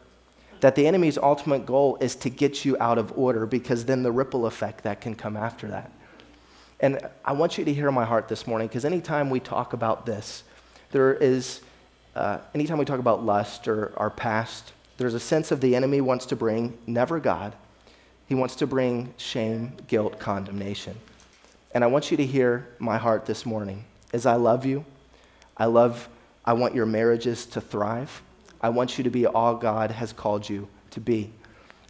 That 0.61 0.75
the 0.75 0.87
enemy's 0.87 1.17
ultimate 1.17 1.65
goal 1.65 1.97
is 2.01 2.15
to 2.17 2.29
get 2.29 2.65
you 2.65 2.75
out 2.79 2.97
of 2.97 3.15
order 3.17 3.45
because 3.45 3.85
then 3.85 4.03
the 4.03 4.11
ripple 4.11 4.45
effect 4.45 4.83
that 4.83 5.01
can 5.01 5.13
come 5.13 5.37
after 5.37 5.67
that. 5.67 5.91
And 6.79 6.99
I 7.25 7.33
want 7.33 7.57
you 7.57 7.65
to 7.65 7.73
hear 7.73 7.91
my 7.91 8.05
heart 8.05 8.27
this 8.27 8.47
morning 8.47 8.67
because 8.67 8.85
anytime 8.85 9.29
we 9.29 9.39
talk 9.39 9.73
about 9.73 10.05
this, 10.05 10.43
there 10.91 11.13
is, 11.13 11.61
uh, 12.15 12.39
anytime 12.55 12.77
we 12.77 12.85
talk 12.85 12.99
about 12.99 13.23
lust 13.23 13.67
or 13.67 13.93
our 13.97 14.09
past, 14.09 14.73
there's 14.97 15.13
a 15.13 15.19
sense 15.19 15.51
of 15.51 15.61
the 15.61 15.75
enemy 15.75 16.01
wants 16.01 16.25
to 16.27 16.35
bring 16.35 16.77
never 16.85 17.19
God. 17.19 17.55
He 18.25 18.35
wants 18.35 18.55
to 18.57 18.67
bring 18.67 19.13
shame, 19.17 19.73
guilt, 19.87 20.19
condemnation. 20.19 20.97
And 21.73 21.83
I 21.83 21.87
want 21.87 22.11
you 22.11 22.17
to 22.17 22.25
hear 22.25 22.67
my 22.79 22.97
heart 22.97 23.25
this 23.25 23.45
morning 23.45 23.85
as 24.11 24.25
I 24.25 24.35
love 24.35 24.65
you. 24.65 24.85
I 25.55 25.65
love, 25.65 26.09
I 26.43 26.53
want 26.53 26.75
your 26.75 26.85
marriages 26.85 27.45
to 27.47 27.61
thrive. 27.61 28.21
I 28.59 28.69
want 28.69 28.97
you 28.97 29.03
to 29.03 29.09
be 29.09 29.25
all 29.27 29.55
God 29.55 29.91
has 29.91 30.11
called 30.11 30.49
you 30.49 30.67
to 30.91 30.99
be. 30.99 31.31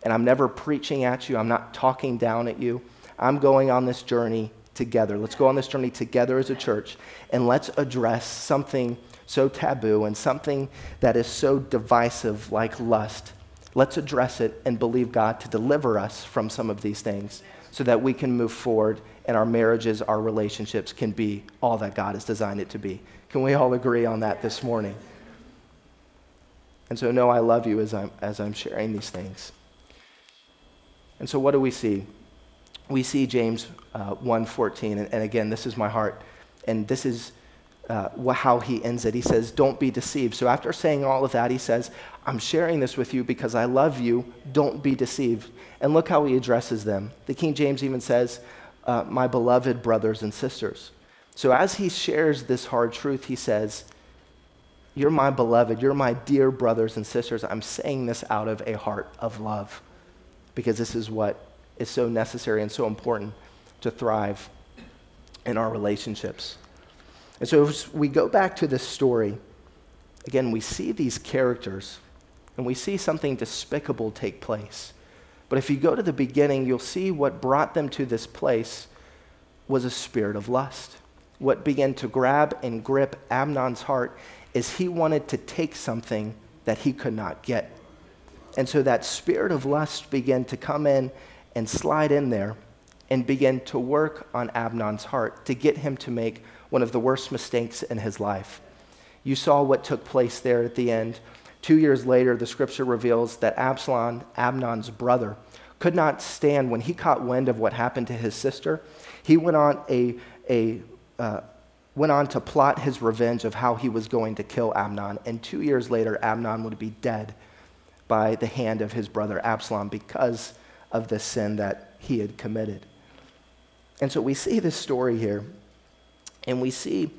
And 0.03 0.13
I'm 0.13 0.25
never 0.25 0.47
preaching 0.47 1.03
at 1.03 1.29
you, 1.29 1.37
I'm 1.37 1.47
not 1.47 1.73
talking 1.73 2.17
down 2.17 2.47
at 2.47 2.59
you. 2.59 2.81
I'm 3.17 3.39
going 3.39 3.71
on 3.71 3.85
this 3.85 4.03
journey 4.03 4.51
together. 4.77 5.17
Let's 5.17 5.35
go 5.35 5.47
on 5.47 5.55
this 5.55 5.67
journey 5.67 5.89
together 5.89 6.37
as 6.37 6.49
a 6.49 6.55
church 6.55 6.97
and 7.31 7.47
let's 7.47 7.69
address 7.77 8.25
something 8.25 8.97
so 9.25 9.49
taboo 9.49 10.05
and 10.05 10.15
something 10.15 10.69
that 11.01 11.17
is 11.17 11.27
so 11.27 11.59
divisive 11.59 12.51
like 12.51 12.79
lust. 12.79 13.33
Let's 13.75 13.97
address 13.97 14.39
it 14.39 14.61
and 14.65 14.79
believe 14.79 15.11
God 15.11 15.39
to 15.41 15.49
deliver 15.49 15.99
us 15.99 16.23
from 16.23 16.49
some 16.49 16.69
of 16.69 16.81
these 16.81 17.01
things 17.01 17.43
so 17.71 17.83
that 17.83 18.01
we 18.01 18.13
can 18.13 18.31
move 18.31 18.53
forward 18.53 19.01
and 19.25 19.35
our 19.35 19.45
marriages, 19.45 20.01
our 20.01 20.21
relationships 20.21 20.93
can 20.93 21.11
be 21.11 21.43
all 21.61 21.77
that 21.79 21.93
God 21.93 22.15
has 22.15 22.23
designed 22.23 22.61
it 22.61 22.69
to 22.69 22.79
be. 22.79 23.01
Can 23.29 23.41
we 23.41 23.53
all 23.53 23.73
agree 23.73 24.05
on 24.05 24.21
that 24.21 24.41
this 24.41 24.63
morning? 24.63 24.95
And 26.89 26.97
so, 26.97 27.11
no, 27.11 27.29
I 27.29 27.39
love 27.39 27.67
you 27.67 27.81
as 27.81 27.93
I'm, 27.93 28.11
as 28.21 28.39
I'm 28.39 28.53
sharing 28.53 28.93
these 28.93 29.09
things. 29.09 29.51
And 31.19 31.29
so, 31.29 31.37
what 31.37 31.51
do 31.51 31.59
we 31.59 31.71
see? 31.71 32.05
We 32.89 33.03
see 33.03 33.27
James 33.27 33.67
uh, 33.93 34.15
1.14, 34.15 34.93
and, 34.93 35.13
and 35.13 35.23
again, 35.23 35.49
this 35.49 35.65
is 35.65 35.75
my 35.75 35.89
heart, 35.89 36.21
and 36.67 36.87
this 36.87 37.05
is 37.05 37.31
uh, 37.89 38.33
how 38.33 38.59
he 38.59 38.83
ends 38.83 39.05
it. 39.05 39.13
He 39.13 39.21
says, 39.21 39.51
Don't 39.51 39.79
be 39.79 39.91
deceived. 39.91 40.35
So, 40.35 40.47
after 40.47 40.73
saying 40.73 41.05
all 41.05 41.23
of 41.23 41.31
that, 41.31 41.51
he 41.51 41.57
says, 41.57 41.91
I'm 42.25 42.39
sharing 42.39 42.79
this 42.79 42.97
with 42.97 43.13
you 43.13 43.23
because 43.23 43.55
I 43.55 43.65
love 43.65 43.99
you. 43.99 44.33
Don't 44.51 44.83
be 44.83 44.95
deceived. 44.95 45.49
And 45.79 45.93
look 45.93 46.09
how 46.09 46.25
he 46.25 46.35
addresses 46.35 46.83
them. 46.83 47.11
The 47.27 47.33
King 47.33 47.53
James 47.53 47.83
even 47.83 48.01
says, 48.01 48.41
uh, 48.87 49.03
my 49.07 49.27
beloved 49.27 49.81
brothers 49.81 50.23
and 50.23 50.33
sisters. 50.33 50.91
So 51.35 51.51
as 51.51 51.75
he 51.75 51.89
shares 51.89 52.43
this 52.43 52.65
hard 52.65 52.93
truth, 52.93 53.25
he 53.25 53.35
says, 53.35 53.85
You're 54.95 55.11
my 55.11 55.29
beloved, 55.29 55.81
you're 55.81 55.93
my 55.93 56.13
dear 56.13 56.49
brothers 56.49 56.97
and 56.97 57.05
sisters. 57.05 57.43
I'm 57.43 57.61
saying 57.61 58.07
this 58.07 58.23
out 58.29 58.47
of 58.47 58.63
a 58.65 58.77
heart 58.77 59.13
of 59.19 59.39
love 59.39 59.81
because 60.55 60.77
this 60.77 60.95
is 60.95 61.11
what 61.11 61.46
is 61.79 61.89
so 61.89 62.09
necessary 62.09 62.61
and 62.61 62.71
so 62.71 62.87
important 62.87 63.33
to 63.81 63.91
thrive 63.91 64.49
in 65.45 65.57
our 65.57 65.69
relationships. 65.69 66.57
And 67.39 67.47
so 67.47 67.67
as 67.67 67.91
we 67.93 68.07
go 68.07 68.27
back 68.27 68.55
to 68.57 68.67
this 68.67 68.85
story, 68.85 69.37
again, 70.25 70.51
we 70.51 70.59
see 70.59 70.91
these 70.91 71.17
characters 71.17 71.99
and 72.57 72.65
we 72.65 72.73
see 72.73 72.97
something 72.97 73.35
despicable 73.35 74.11
take 74.11 74.41
place. 74.41 74.93
But 75.49 75.59
if 75.59 75.69
you 75.69 75.77
go 75.77 75.95
to 75.95 76.03
the 76.03 76.13
beginning, 76.13 76.65
you'll 76.65 76.79
see 76.79 77.11
what 77.11 77.41
brought 77.41 77.73
them 77.73 77.87
to 77.89 78.05
this 78.05 78.27
place 78.27 78.87
was 79.67 79.85
a 79.85 79.89
spirit 79.89 80.35
of 80.35 80.49
lust. 80.49 80.97
What 81.39 81.63
began 81.63 81.93
to 81.95 82.07
grab 82.07 82.57
and 82.63 82.83
grip 82.83 83.15
Amnon's 83.29 83.83
heart 83.83 84.17
is 84.53 84.77
he 84.77 84.87
wanted 84.87 85.27
to 85.29 85.37
take 85.37 85.75
something 85.75 86.33
that 86.65 86.79
he 86.79 86.91
could 86.91 87.13
not 87.13 87.43
get. 87.43 87.71
And 88.57 88.67
so 88.67 88.81
that 88.81 89.05
spirit 89.05 89.51
of 89.51 89.65
lust 89.65 90.09
began 90.09 90.43
to 90.45 90.57
come 90.57 90.87
in 90.87 91.11
and 91.57 91.67
slide 91.67 92.11
in 92.11 92.29
there 92.29 92.55
and 93.09 93.25
begin 93.25 93.59
to 93.61 93.79
work 93.79 94.29
on 94.33 94.49
Amnon's 94.51 95.05
heart 95.05 95.45
to 95.45 95.53
get 95.53 95.77
him 95.79 95.97
to 95.97 96.11
make 96.11 96.43
one 96.69 96.81
of 96.81 96.91
the 96.91 96.99
worst 96.99 97.31
mistakes 97.31 97.83
in 97.83 97.97
his 97.97 98.19
life. 98.19 98.61
You 99.23 99.35
saw 99.35 99.61
what 99.61 99.83
took 99.83 100.05
place 100.05 100.39
there 100.39 100.63
at 100.63 100.75
the 100.75 100.91
end 100.91 101.19
Two 101.67 101.77
years 101.77 102.05
later, 102.05 102.37
the 102.37 102.45
scripture 102.45 102.85
reveals 102.85 103.37
that 103.37 103.57
Absalom, 103.57 104.23
Amnon's 104.37 104.89
brother, 104.89 105.35
could 105.79 105.95
not 105.95 106.21
stand 106.21 106.71
when 106.71 106.79
he 106.79 106.93
caught 106.93 107.21
wind 107.21 107.49
of 107.49 107.59
what 107.59 107.73
happened 107.73 108.07
to 108.07 108.13
his 108.13 108.33
sister. 108.33 108.81
He 109.21 109.35
went 109.35 109.57
on 109.57 109.81
a, 109.89 110.15
a 110.49 110.81
uh, 111.19 111.41
went 111.93 112.11
on 112.11 112.27
to 112.27 112.39
plot 112.39 112.79
his 112.79 113.01
revenge 113.01 113.43
of 113.43 113.55
how 113.55 113.75
he 113.75 113.89
was 113.89 114.07
going 114.07 114.35
to 114.35 114.43
kill 114.43 114.71
Amnon. 114.77 115.19
And 115.25 115.43
two 115.43 115.61
years 115.61 115.89
later, 115.89 116.17
Amnon 116.21 116.63
would 116.63 116.79
be 116.79 116.91
dead 117.01 117.33
by 118.07 118.35
the 118.35 118.47
hand 118.47 118.81
of 118.81 118.93
his 118.93 119.09
brother 119.09 119.43
Absalom 119.43 119.89
because 119.89 120.53
of 120.91 121.07
the 121.07 121.19
sin 121.19 121.57
that 121.57 121.93
he 121.99 122.19
had 122.19 122.37
committed. 122.37 122.85
And 124.01 124.11
so 124.11 124.21
we 124.21 124.33
see 124.33 124.59
this 124.59 124.75
story 124.75 125.17
here, 125.17 125.43
and 126.45 126.61
we 126.61 126.71
see 126.71 127.09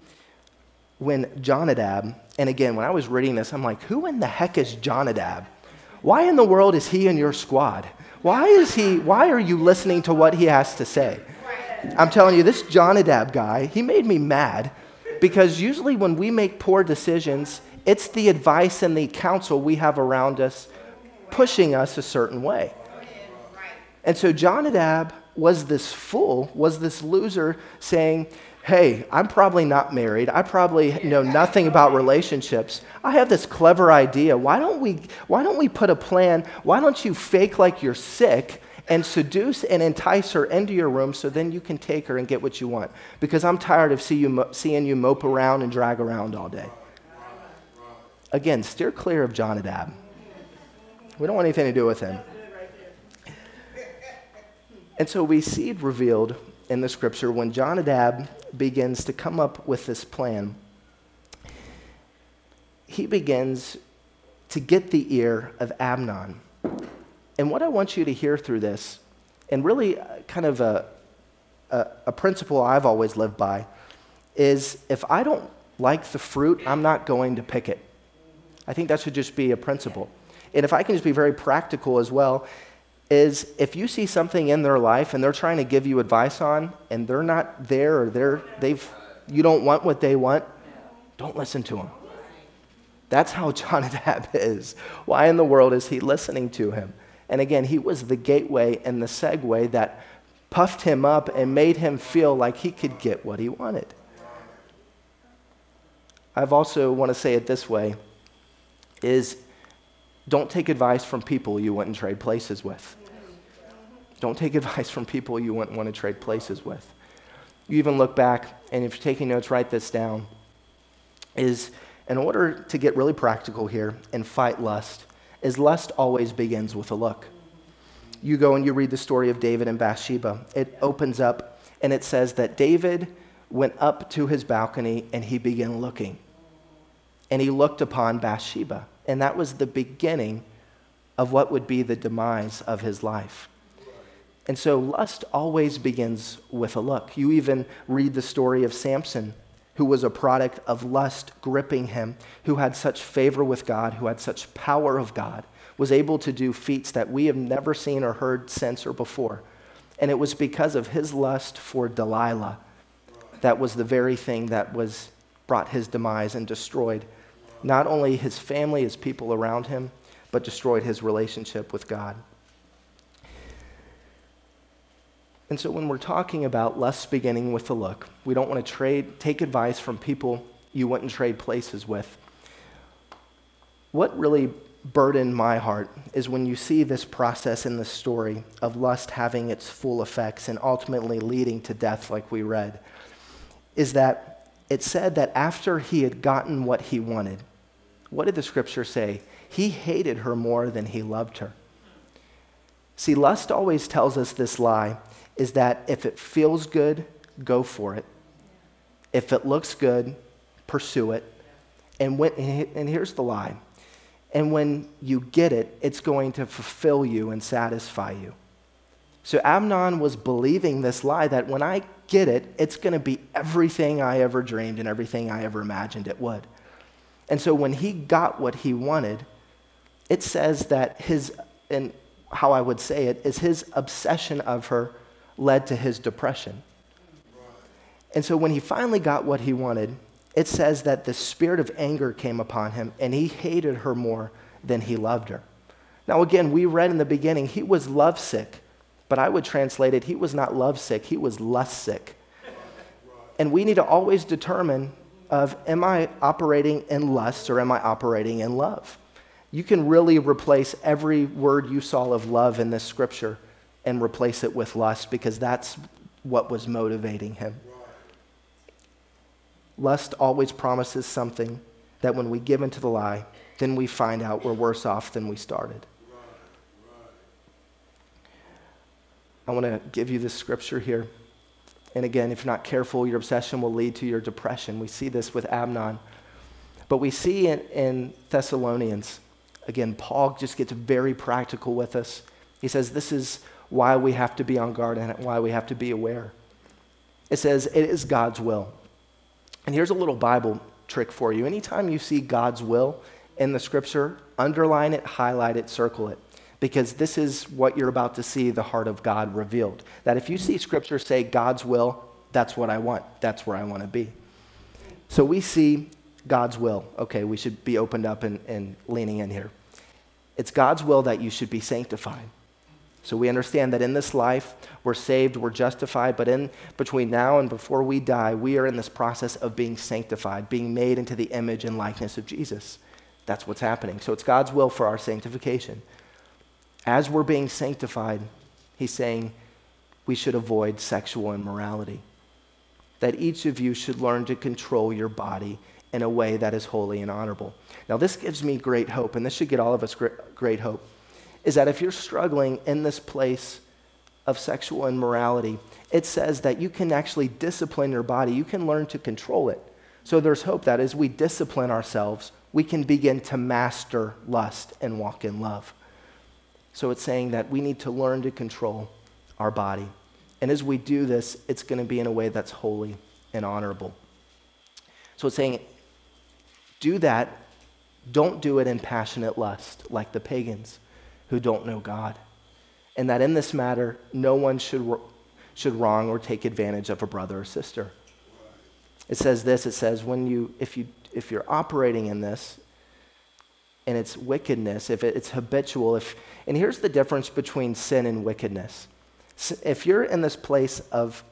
when 0.98 1.30
Jonadab, 1.40 2.14
and 2.38 2.48
again, 2.48 2.76
when 2.76 2.86
I 2.86 2.90
was 2.90 3.08
reading 3.08 3.34
this, 3.34 3.52
I'm 3.52 3.62
like, 3.62 3.82
who 3.82 4.06
in 4.06 4.20
the 4.20 4.26
heck 4.26 4.58
is 4.58 4.74
Jonadab? 4.74 5.46
Why 6.02 6.22
in 6.22 6.36
the 6.36 6.44
world 6.44 6.74
is 6.74 6.88
he 6.88 7.08
in 7.08 7.16
your 7.16 7.32
squad? 7.32 7.86
Why 8.22 8.46
is 8.46 8.74
he, 8.74 8.98
why 8.98 9.30
are 9.30 9.38
you 9.38 9.56
listening 9.56 10.02
to 10.02 10.14
what 10.14 10.34
he 10.34 10.46
has 10.46 10.74
to 10.76 10.84
say? 10.84 11.20
I'm 11.96 12.10
telling 12.10 12.36
you, 12.36 12.42
this 12.42 12.62
Jonadab 12.62 13.32
guy, 13.32 13.66
he 13.66 13.82
made 13.82 14.06
me 14.06 14.18
mad 14.18 14.72
because 15.20 15.60
usually 15.60 15.96
when 15.96 16.16
we 16.16 16.30
make 16.30 16.58
poor 16.58 16.82
decisions, 16.82 17.60
it's 17.86 18.08
the 18.08 18.28
advice 18.28 18.82
and 18.82 18.96
the 18.96 19.06
counsel 19.06 19.60
we 19.60 19.76
have 19.76 19.98
around 19.98 20.40
us 20.40 20.68
pushing 21.30 21.74
us 21.74 21.98
a 21.98 22.02
certain 22.02 22.42
way. 22.42 22.72
And 24.04 24.16
so 24.16 24.32
Jonadab 24.32 25.12
was 25.36 25.66
this 25.66 25.92
fool, 25.92 26.50
was 26.54 26.80
this 26.80 27.02
loser 27.02 27.56
saying, 27.80 28.26
Hey, 28.64 29.06
I'm 29.10 29.28
probably 29.28 29.64
not 29.64 29.94
married. 29.94 30.28
I 30.28 30.42
probably 30.42 30.92
know 31.02 31.22
nothing 31.22 31.66
about 31.66 31.94
relationships. 31.94 32.82
I 33.02 33.12
have 33.12 33.30
this 33.30 33.46
clever 33.46 33.90
idea. 33.90 34.36
Why 34.36 34.58
don't 34.58 34.80
we, 34.80 35.00
why 35.26 35.42
don't 35.42 35.56
we 35.56 35.70
put 35.70 35.88
a 35.88 35.96
plan? 35.96 36.44
Why 36.64 36.78
don't 36.78 37.02
you 37.02 37.14
fake 37.14 37.58
like 37.58 37.82
you're 37.82 37.94
sick 37.94 38.60
and 38.86 39.06
seduce 39.06 39.64
and 39.64 39.82
entice 39.82 40.32
her 40.32 40.44
into 40.44 40.74
your 40.74 40.90
room 40.90 41.14
so 41.14 41.30
then 41.30 41.50
you 41.50 41.60
can 41.62 41.78
take 41.78 42.08
her 42.08 42.18
and 42.18 42.28
get 42.28 42.42
what 42.42 42.60
you 42.60 42.68
want? 42.68 42.90
Because 43.20 43.42
I'm 43.42 43.56
tired 43.56 43.90
of 43.90 44.02
see 44.02 44.16
you, 44.16 44.46
seeing 44.50 44.84
you 44.84 44.96
mope 44.96 45.24
around 45.24 45.62
and 45.62 45.72
drag 45.72 45.98
around 45.98 46.34
all 46.34 46.50
day. 46.50 46.68
Again, 48.32 48.62
steer 48.62 48.92
clear 48.92 49.22
of 49.22 49.32
Jonadab. 49.32 49.94
We 51.18 51.26
don't 51.26 51.36
want 51.36 51.46
anything 51.46 51.64
to 51.64 51.72
do 51.72 51.86
with 51.86 52.00
him. 52.00 52.18
And 54.98 55.08
so 55.08 55.22
we 55.22 55.40
see 55.40 55.72
revealed 55.72 56.34
in 56.68 56.80
the 56.80 56.88
scripture 56.88 57.30
when 57.30 57.52
Jonadab 57.52 58.28
begins 58.56 59.04
to 59.04 59.12
come 59.12 59.38
up 59.38 59.66
with 59.66 59.86
this 59.86 60.04
plan. 60.04 60.56
He 62.86 63.06
begins 63.06 63.76
to 64.48 64.60
get 64.60 64.90
the 64.90 65.14
ear 65.14 65.52
of 65.60 65.72
Amnon. 65.78 66.40
And 67.38 67.50
what 67.50 67.62
I 67.62 67.68
want 67.68 67.96
you 67.96 68.04
to 68.04 68.12
hear 68.12 68.36
through 68.36 68.60
this, 68.60 68.98
and 69.50 69.64
really 69.64 69.98
uh, 69.98 70.04
kind 70.26 70.44
of 70.46 70.60
a, 70.60 70.86
a, 71.70 71.86
a 72.06 72.12
principle 72.12 72.60
I've 72.60 72.84
always 72.84 73.16
lived 73.16 73.36
by, 73.36 73.66
is 74.34 74.78
if 74.88 75.08
I 75.10 75.22
don't 75.22 75.48
like 75.78 76.04
the 76.06 76.18
fruit, 76.18 76.60
I'm 76.66 76.82
not 76.82 77.06
going 77.06 77.36
to 77.36 77.42
pick 77.42 77.68
it. 77.68 77.78
I 78.66 78.72
think 78.72 78.88
that 78.88 79.00
should 79.00 79.14
just 79.14 79.36
be 79.36 79.52
a 79.52 79.56
principle. 79.56 80.10
And 80.52 80.64
if 80.64 80.72
I 80.72 80.82
can 80.82 80.94
just 80.94 81.04
be 81.04 81.12
very 81.12 81.32
practical 81.32 81.98
as 81.98 82.10
well, 82.10 82.46
is 83.10 83.52
if 83.58 83.74
you 83.74 83.88
see 83.88 84.06
something 84.06 84.48
in 84.48 84.62
their 84.62 84.78
life 84.78 85.14
and 85.14 85.24
they're 85.24 85.32
trying 85.32 85.56
to 85.56 85.64
give 85.64 85.86
you 85.86 85.98
advice 85.98 86.40
on 86.40 86.72
and 86.90 87.08
they're 87.08 87.22
not 87.22 87.68
there 87.68 88.02
or 88.02 88.10
they're 88.10 88.42
they've 88.60 88.86
you 89.30 89.42
don't 89.42 89.64
want 89.64 89.84
what 89.84 90.00
they 90.00 90.16
want, 90.16 90.44
don't 91.16 91.36
listen 91.36 91.62
to 91.64 91.76
them. 91.76 91.90
That's 93.08 93.32
how 93.32 93.52
Jonadab 93.52 94.28
is. 94.34 94.74
Why 95.04 95.28
in 95.28 95.36
the 95.36 95.44
world 95.44 95.72
is 95.72 95.88
he 95.88 96.00
listening 96.00 96.50
to 96.50 96.70
him? 96.70 96.94
And 97.28 97.40
again, 97.40 97.64
he 97.64 97.78
was 97.78 98.04
the 98.04 98.16
gateway 98.16 98.80
and 98.84 99.02
the 99.02 99.06
segue 99.06 99.70
that 99.72 100.02
puffed 100.50 100.82
him 100.82 101.04
up 101.04 101.28
and 101.34 101.54
made 101.54 101.76
him 101.76 101.98
feel 101.98 102.34
like 102.34 102.56
he 102.58 102.70
could 102.70 102.98
get 102.98 103.24
what 103.24 103.38
he 103.38 103.48
wanted. 103.48 103.86
I've 106.34 106.52
also 106.52 106.92
want 106.92 107.10
to 107.10 107.14
say 107.14 107.34
it 107.34 107.46
this 107.46 107.68
way 107.68 107.96
is 109.02 109.36
don't 110.28 110.50
take 110.50 110.68
advice 110.68 111.04
from 111.04 111.22
people 111.22 111.58
you 111.58 111.74
wouldn't 111.74 111.96
trade 111.96 112.20
places 112.20 112.62
with. 112.62 112.96
Don't 114.20 114.36
take 114.36 114.54
advice 114.62 114.90
from 114.90 115.06
people 115.06 115.38
you 115.38 115.54
wouldn't 115.54 115.76
want 115.76 115.86
to 115.86 115.92
trade 115.92 116.20
places 116.20 116.64
with. 116.64 116.86
You 117.68 117.78
even 117.78 117.98
look 117.98 118.16
back, 118.16 118.62
and 118.72 118.84
if 118.84 118.94
you're 118.94 119.02
taking 119.02 119.28
notes, 119.28 119.50
write 119.50 119.70
this 119.70 119.90
down. 119.90 120.26
Is 121.36 121.70
in 122.08 122.16
order 122.16 122.64
to 122.68 122.78
get 122.78 122.96
really 122.96 123.12
practical 123.12 123.66
here 123.66 123.96
and 124.12 124.26
fight 124.26 124.60
lust, 124.60 125.04
is 125.42 125.58
lust 125.58 125.92
always 125.96 126.32
begins 126.32 126.74
with 126.74 126.90
a 126.90 126.94
look. 126.94 127.26
You 128.22 128.36
go 128.36 128.54
and 128.54 128.64
you 128.64 128.72
read 128.72 128.90
the 128.90 128.96
story 128.96 129.30
of 129.30 129.38
David 129.38 129.68
and 129.68 129.78
Bathsheba. 129.78 130.44
It 130.56 130.76
opens 130.82 131.20
up 131.20 131.60
and 131.80 131.92
it 131.92 132.02
says 132.02 132.32
that 132.34 132.56
David 132.56 133.06
went 133.50 133.74
up 133.78 134.10
to 134.10 134.26
his 134.26 134.42
balcony 134.42 135.04
and 135.12 135.24
he 135.24 135.38
began 135.38 135.80
looking. 135.80 136.18
And 137.30 137.40
he 137.40 137.50
looked 137.50 137.80
upon 137.80 138.18
Bathsheba. 138.18 138.86
And 139.06 139.22
that 139.22 139.36
was 139.36 139.54
the 139.54 139.66
beginning 139.66 140.42
of 141.16 141.32
what 141.32 141.52
would 141.52 141.66
be 141.66 141.82
the 141.82 141.96
demise 141.96 142.62
of 142.62 142.80
his 142.80 143.02
life. 143.02 143.48
And 144.48 144.58
so 144.58 144.78
lust 144.78 145.24
always 145.32 145.76
begins 145.78 146.38
with 146.50 146.74
a 146.74 146.80
look. 146.80 147.16
You 147.16 147.30
even 147.32 147.66
read 147.86 148.14
the 148.14 148.22
story 148.22 148.64
of 148.64 148.72
Samson, 148.72 149.34
who 149.74 149.84
was 149.84 150.02
a 150.02 150.10
product 150.10 150.58
of 150.66 150.82
lust 150.82 151.32
gripping 151.42 151.88
him, 151.88 152.16
who 152.44 152.56
had 152.56 152.74
such 152.74 153.02
favor 153.02 153.44
with 153.44 153.66
God, 153.66 153.94
who 153.94 154.06
had 154.06 154.20
such 154.20 154.52
power 154.54 154.98
of 154.98 155.12
God, 155.12 155.44
was 155.76 155.92
able 155.92 156.18
to 156.18 156.32
do 156.32 156.52
feats 156.52 156.90
that 156.92 157.10
we 157.10 157.26
have 157.26 157.36
never 157.36 157.74
seen 157.74 158.02
or 158.02 158.14
heard 158.14 158.48
since 158.48 158.86
or 158.86 158.92
before. 158.94 159.42
And 159.98 160.10
it 160.10 160.18
was 160.18 160.32
because 160.34 160.74
of 160.74 160.88
his 160.88 161.12
lust 161.12 161.58
for 161.58 161.88
Delilah 161.88 162.58
that 163.40 163.58
was 163.58 163.74
the 163.74 163.84
very 163.84 164.16
thing 164.16 164.46
that 164.46 164.72
was 164.72 165.10
brought 165.46 165.68
his 165.68 165.88
demise 165.88 166.34
and 166.34 166.46
destroyed 166.46 167.04
not 167.62 167.86
only 167.86 168.16
his 168.16 168.38
family, 168.38 168.82
his 168.82 168.96
people 168.96 169.32
around 169.32 169.66
him, 169.66 169.90
but 170.30 170.44
destroyed 170.44 170.82
his 170.82 171.02
relationship 171.02 171.72
with 171.72 171.88
God. 171.88 172.16
And 175.50 175.58
so 175.58 175.70
when 175.70 175.88
we're 175.88 175.98
talking 175.98 176.44
about 176.44 176.78
lust 176.78 177.10
beginning 177.10 177.52
with 177.52 177.70
a 177.70 177.74
look, 177.74 178.08
we 178.24 178.34
don't 178.34 178.48
want 178.48 178.64
to 178.64 178.72
trade, 178.72 179.18
take 179.18 179.40
advice 179.40 179.80
from 179.80 179.96
people 179.96 180.46
you 180.72 180.86
wouldn't 180.86 181.10
trade 181.10 181.38
places 181.38 181.88
with. 181.88 182.18
What 183.92 184.18
really 184.18 184.50
burdened 184.84 185.34
my 185.34 185.58
heart 185.58 185.90
is 186.12 186.28
when 186.28 186.46
you 186.46 186.54
see 186.54 186.82
this 186.82 187.04
process 187.04 187.66
in 187.66 187.78
the 187.78 187.84
story 187.84 188.44
of 188.60 188.76
lust 188.76 189.12
having 189.12 189.50
its 189.50 189.68
full 189.68 190.02
effects 190.02 190.48
and 190.48 190.58
ultimately 190.62 191.18
leading 191.18 191.60
to 191.62 191.74
death, 191.74 192.10
like 192.10 192.30
we 192.30 192.42
read, 192.42 192.78
is 193.74 193.94
that 193.94 194.50
it 194.68 194.82
said 194.82 195.14
that 195.14 195.32
after 195.34 195.78
he 195.78 196.02
had 196.02 196.20
gotten 196.20 196.64
what 196.64 196.82
he 196.82 197.00
wanted, 197.00 197.42
what 198.10 198.26
did 198.26 198.34
the 198.34 198.42
scripture 198.42 198.84
say? 198.84 199.22
He 199.48 199.70
hated 199.70 200.18
her 200.18 200.36
more 200.36 200.68
than 200.70 200.86
he 200.86 201.02
loved 201.02 201.38
her. 201.38 201.52
See, 202.96 203.14
lust 203.14 203.50
always 203.50 203.88
tells 203.88 204.18
us 204.18 204.32
this 204.32 204.58
lie 204.58 204.98
is 205.38 205.52
that 205.52 205.84
if 205.88 206.04
it 206.04 206.18
feels 206.18 206.66
good, 206.66 207.06
go 207.42 207.62
for 207.62 207.94
it. 207.94 208.04
If 209.12 209.32
it 209.32 209.46
looks 209.46 209.74
good, 209.74 210.14
pursue 210.66 211.12
it. 211.12 211.24
And, 211.98 212.18
when, 212.18 212.32
and 212.34 212.88
here's 212.88 213.14
the 213.14 213.22
lie. 213.22 213.56
And 214.32 214.52
when 214.52 214.88
you 215.00 215.20
get 215.20 215.52
it, 215.52 215.78
it's 215.80 216.00
going 216.00 216.32
to 216.32 216.44
fulfill 216.44 217.06
you 217.06 217.30
and 217.30 217.42
satisfy 217.42 218.10
you. 218.10 218.34
So 219.22 219.40
Amnon 219.44 219.98
was 219.98 220.16
believing 220.16 220.82
this 220.82 221.04
lie 221.04 221.28
that 221.28 221.48
when 221.48 221.62
I 221.62 221.82
get 222.06 222.28
it, 222.28 222.52
it's 222.58 222.76
going 222.76 222.92
to 222.92 222.98
be 222.98 223.20
everything 223.34 224.02
I 224.02 224.20
ever 224.20 224.42
dreamed 224.42 224.78
and 224.78 224.88
everything 224.88 225.30
I 225.30 225.44
ever 225.44 225.60
imagined 225.60 226.08
it 226.08 226.20
would. 226.20 226.46
And 227.28 227.40
so 227.40 227.54
when 227.54 227.74
he 227.74 227.92
got 227.92 228.40
what 228.40 228.56
he 228.56 228.74
wanted, 228.74 229.24
it 230.08 230.22
says 230.22 230.66
that 230.66 231.00
his, 231.00 231.32
and 231.68 231.92
how 232.32 232.52
I 232.52 232.60
would 232.60 232.80
say 232.80 233.06
it, 233.06 233.20
is 233.24 233.38
his 233.38 233.66
obsession 233.74 234.40
of 234.42 234.68
her 234.68 234.92
led 235.38 235.66
to 235.68 235.76
his 235.76 235.98
depression. 235.98 236.62
And 238.14 238.24
so 238.24 238.36
when 238.36 238.50
he 238.50 238.60
finally 238.60 238.98
got 238.98 239.24
what 239.24 239.40
he 239.40 239.52
wanted, 239.52 239.96
it 240.34 240.48
says 240.48 240.82
that 240.82 241.04
the 241.04 241.14
spirit 241.14 241.60
of 241.60 241.70
anger 241.76 242.12
came 242.12 242.40
upon 242.40 242.72
him 242.72 242.92
and 242.98 243.14
he 243.14 243.28
hated 243.28 243.76
her 243.76 243.94
more 243.94 244.30
than 244.62 244.82
he 244.82 244.96
loved 244.96 245.28
her. 245.28 245.42
Now, 246.06 246.22
again, 246.22 246.52
we 246.52 246.64
read 246.66 246.90
in 246.90 246.98
the 246.98 247.04
beginning, 247.04 247.46
he 247.46 247.62
was 247.62 247.88
lovesick, 247.88 248.62
but 249.08 249.18
I 249.18 249.28
would 249.28 249.44
translate 249.44 249.94
it, 249.94 250.04
he 250.04 250.14
was 250.14 250.34
not 250.34 250.54
lovesick, 250.54 251.06
he 251.06 251.16
was 251.16 251.38
lust 251.38 251.82
sick. 251.82 252.16
And 253.38 253.52
we 253.52 253.64
need 253.64 253.76
to 253.76 253.84
always 253.84 254.24
determine 254.24 254.92
of 255.30 255.56
am 255.66 255.84
I 255.84 256.08
operating 256.22 256.82
in 256.88 257.14
lust 257.14 257.50
or 257.50 257.60
am 257.60 257.70
I 257.70 257.80
operating 257.80 258.40
in 258.40 258.56
love? 258.56 258.98
You 259.50 259.62
can 259.62 259.86
really 259.86 260.18
replace 260.18 260.74
every 260.82 261.26
word 261.26 261.68
you 261.68 261.80
saw 261.80 262.12
of 262.12 262.30
love 262.30 262.58
in 262.58 262.70
this 262.70 262.82
scripture 262.82 263.38
and 263.84 264.02
replace 264.02 264.44
it 264.44 264.54
with 264.54 264.76
lust 264.76 265.10
because 265.10 265.38
that's 265.38 265.76
what 266.22 266.50
was 266.50 266.68
motivating 266.68 267.34
him. 267.34 267.54
Lust 269.78 270.14
always 270.14 270.52
promises 270.52 271.06
something 271.06 271.60
that 272.00 272.14
when 272.14 272.30
we 272.30 272.40
give 272.40 272.62
into 272.62 272.80
the 272.80 272.88
lie, 272.88 273.24
then 273.58 273.76
we 273.76 273.86
find 273.86 274.22
out 274.22 274.44
we're 274.44 274.52
worse 274.52 274.84
off 274.84 275.12
than 275.12 275.28
we 275.28 275.36
started. 275.36 275.86
I 279.46 279.52
want 279.52 279.64
to 279.64 279.80
give 279.92 280.10
you 280.10 280.18
this 280.18 280.34
scripture 280.34 280.78
here. 280.78 281.08
And 281.94 282.04
again, 282.04 282.30
if 282.30 282.44
you're 282.44 282.52
not 282.52 282.64
careful, 282.64 283.06
your 283.06 283.16
obsession 283.16 283.62
will 283.62 283.72
lead 283.72 283.96
to 283.96 284.06
your 284.06 284.20
depression. 284.20 284.78
We 284.78 284.88
see 284.88 285.08
this 285.08 285.32
with 285.32 285.50
Amnon. 285.50 285.98
But 286.88 286.98
we 286.98 287.10
see 287.10 287.48
in, 287.48 287.60
in 287.72 288.14
Thessalonians, 288.30 289.20
again, 289.66 289.94
Paul 289.94 290.36
just 290.38 290.56
gets 290.56 290.72
very 290.72 291.14
practical 291.14 291.74
with 291.74 291.96
us. 291.96 292.22
He 292.60 292.68
says 292.68 292.90
this 292.90 293.10
is 293.10 293.40
why 293.70 293.96
we 293.96 294.12
have 294.12 294.36
to 294.36 294.44
be 294.44 294.58
on 294.58 294.72
guard 294.72 294.98
and 294.98 295.16
why 295.18 295.40
we 295.40 295.50
have 295.50 295.66
to 295.66 295.74
be 295.74 295.90
aware. 295.90 296.32
It 297.30 297.38
says, 297.38 297.66
It 297.66 297.88
is 297.88 298.04
God's 298.04 298.40
will. 298.40 298.72
And 299.66 299.74
here's 299.74 299.90
a 299.90 299.94
little 299.94 300.16
Bible 300.16 300.60
trick 300.86 301.12
for 301.12 301.32
you. 301.32 301.44
Anytime 301.46 301.88
you 301.88 301.98
see 301.98 302.20
God's 302.20 302.62
will 302.62 303.00
in 303.36 303.52
the 303.52 303.60
scripture, 303.60 304.18
underline 304.38 304.94
it, 304.94 305.04
highlight 305.04 305.56
it, 305.56 305.68
circle 305.68 306.08
it. 306.08 306.18
Because 306.60 306.94
this 306.94 307.18
is 307.18 307.48
what 307.50 307.76
you're 307.76 307.88
about 307.88 308.16
to 308.16 308.22
see 308.22 308.50
the 308.50 308.62
heart 308.62 308.88
of 308.88 309.02
God 309.02 309.34
revealed. 309.34 309.84
That 310.04 310.16
if 310.16 310.28
you 310.28 310.38
see 310.38 310.58
scripture 310.58 310.98
say 310.98 311.22
God's 311.22 311.64
will, 311.64 312.04
that's 312.32 312.56
what 312.56 312.70
I 312.70 312.78
want. 312.78 313.04
That's 313.20 313.46
where 313.46 313.56
I 313.56 313.62
want 313.62 313.82
to 313.82 313.88
be. 313.88 314.10
So 315.08 315.24
we 315.24 315.40
see 315.40 315.90
God's 316.26 316.58
will. 316.58 316.84
Okay, 316.98 317.24
we 317.24 317.36
should 317.36 317.64
be 317.64 317.78
opened 317.78 318.06
up 318.06 318.22
and, 318.24 318.40
and 318.48 318.74
leaning 318.88 319.18
in 319.18 319.30
here. 319.30 319.50
It's 320.36 320.50
God's 320.50 320.82
will 320.82 321.02
that 321.02 321.20
you 321.20 321.30
should 321.30 321.50
be 321.50 321.60
sanctified. 321.60 322.28
So 323.02 323.16
we 323.16 323.28
understand 323.28 323.72
that 323.72 323.82
in 323.82 323.94
this 323.94 324.12
life, 324.12 324.54
we're 324.84 324.94
saved, 324.94 325.36
we're 325.36 325.50
justified, 325.50 326.16
but 326.16 326.28
in 326.28 326.50
between 326.76 327.10
now 327.10 327.38
and 327.38 327.48
before 327.48 327.82
we 327.82 328.00
die, 328.00 328.34
we 328.34 328.58
are 328.58 328.66
in 328.66 328.76
this 328.76 328.88
process 328.88 329.36
of 329.36 329.56
being 329.56 329.76
sanctified, 329.76 330.48
being 330.48 330.74
made 330.74 330.98
into 330.98 331.16
the 331.16 331.24
image 331.24 331.64
and 331.64 331.78
likeness 331.78 332.18
of 332.18 332.26
Jesus. 332.26 332.78
That's 333.24 333.46
what's 333.46 333.60
happening. 333.60 334.00
So 334.00 334.12
it's 334.12 334.22
God's 334.22 334.52
will 334.52 334.70
for 334.70 334.86
our 334.86 334.98
sanctification. 334.98 335.82
As 336.86 337.08
we're 337.08 337.22
being 337.22 337.48
sanctified, 337.48 338.20
he's 338.76 338.92
saying 338.92 339.32
we 340.06 340.14
should 340.14 340.34
avoid 340.34 340.80
sexual 340.80 341.32
immorality. 341.32 342.00
That 343.00 343.20
each 343.20 343.46
of 343.46 343.60
you 343.60 343.74
should 343.74 344.00
learn 344.00 344.24
to 344.26 344.34
control 344.34 344.92
your 344.92 345.08
body 345.08 345.58
in 345.92 346.02
a 346.02 346.08
way 346.08 346.36
that 346.36 346.52
is 346.52 346.66
holy 346.66 347.00
and 347.00 347.10
honorable. 347.10 347.54
Now, 347.88 347.96
this 347.96 348.16
gives 348.16 348.42
me 348.42 348.56
great 348.56 348.90
hope, 348.90 349.16
and 349.16 349.24
this 349.24 349.34
should 349.34 349.48
get 349.48 349.60
all 349.60 349.72
of 349.72 349.82
us 349.82 349.94
great 350.34 350.60
hope 350.60 350.84
is 351.48 351.54
that 351.54 351.66
if 351.66 351.80
you're 351.80 351.90
struggling 351.90 352.60
in 352.66 352.82
this 352.82 353.00
place 353.00 353.60
of 354.26 354.38
sexual 354.38 354.86
immorality, 354.86 355.58
it 355.90 356.04
says 356.04 356.42
that 356.42 356.60
you 356.60 356.68
can 356.68 356.92
actually 356.92 357.26
discipline 357.26 357.90
your 357.90 358.02
body, 358.02 358.32
you 358.32 358.44
can 358.44 358.66
learn 358.66 358.84
to 358.84 358.98
control 358.98 359.48
it. 359.48 359.58
So 360.04 360.20
there's 360.20 360.42
hope 360.42 360.66
that 360.66 360.78
as 360.78 360.94
we 360.94 361.08
discipline 361.08 361.70
ourselves, 361.70 362.32
we 362.52 362.64
can 362.64 362.82
begin 362.82 363.22
to 363.22 363.38
master 363.38 364.12
lust 364.26 364.74
and 364.82 365.00
walk 365.00 365.24
in 365.24 365.40
love. 365.40 365.72
So 366.74 366.90
it's 366.90 367.00
saying 367.00 367.30
that 367.30 367.48
we 367.48 367.62
need 367.62 367.78
to 367.80 367.90
learn 367.90 368.20
to 368.22 368.30
control 368.30 368.90
our 369.38 369.50
body. 369.50 369.88
And 370.42 370.50
as 370.50 370.62
we 370.62 370.76
do 370.76 371.06
this, 371.06 371.38
it's 371.48 371.62
going 371.62 371.78
to 371.78 371.84
be 371.86 371.98
in 371.98 372.06
a 372.06 372.12
way 372.12 372.28
that's 372.28 372.50
holy 372.50 372.98
and 373.32 373.42
honorable. 373.42 373.94
So 375.16 375.28
it's 375.28 375.36
saying, 375.36 375.60
do 376.80 376.98
that. 376.98 377.34
Don't 378.12 378.42
do 378.42 378.58
it 378.58 378.66
in 378.66 378.78
passionate 378.78 379.38
lust 379.38 379.90
like 379.90 380.12
the 380.12 380.20
pagans 380.20 380.78
who 381.28 381.40
don't 381.40 381.66
know 381.66 381.80
God. 381.80 382.16
And 382.96 383.08
that 383.10 383.20
in 383.20 383.34
this 383.34 383.54
matter, 383.54 383.98
no 384.12 384.34
one 384.34 384.58
should, 384.58 384.98
should 385.54 385.74
wrong 385.74 386.08
or 386.08 386.18
take 386.18 386.44
advantage 386.44 386.90
of 386.90 387.02
a 387.02 387.06
brother 387.06 387.40
or 387.40 387.44
sister. 387.44 387.92
It 389.08 389.16
says 389.16 389.44
this 389.44 389.66
it 389.66 389.72
says, 389.72 390.04
when 390.04 390.26
you, 390.26 390.54
if, 390.58 390.76
you, 390.76 390.88
if 391.12 391.30
you're 391.30 391.44
operating 391.48 392.06
in 392.06 392.20
this, 392.20 392.58
and 393.86 393.96
it's 393.96 394.18
wickedness, 394.18 394.90
if 394.90 395.02
it's 395.02 395.30
habitual, 395.30 395.96
if, 395.96 396.14
and 396.46 396.58
here's 396.58 396.80
the 396.80 396.90
difference 396.90 397.30
between 397.30 397.74
sin 397.74 398.04
and 398.04 398.22
wickedness. 398.22 398.86
If 399.64 399.86
you're 399.86 400.04
in 400.04 400.20
this 400.20 400.36
place 400.36 400.80
of 400.92 401.24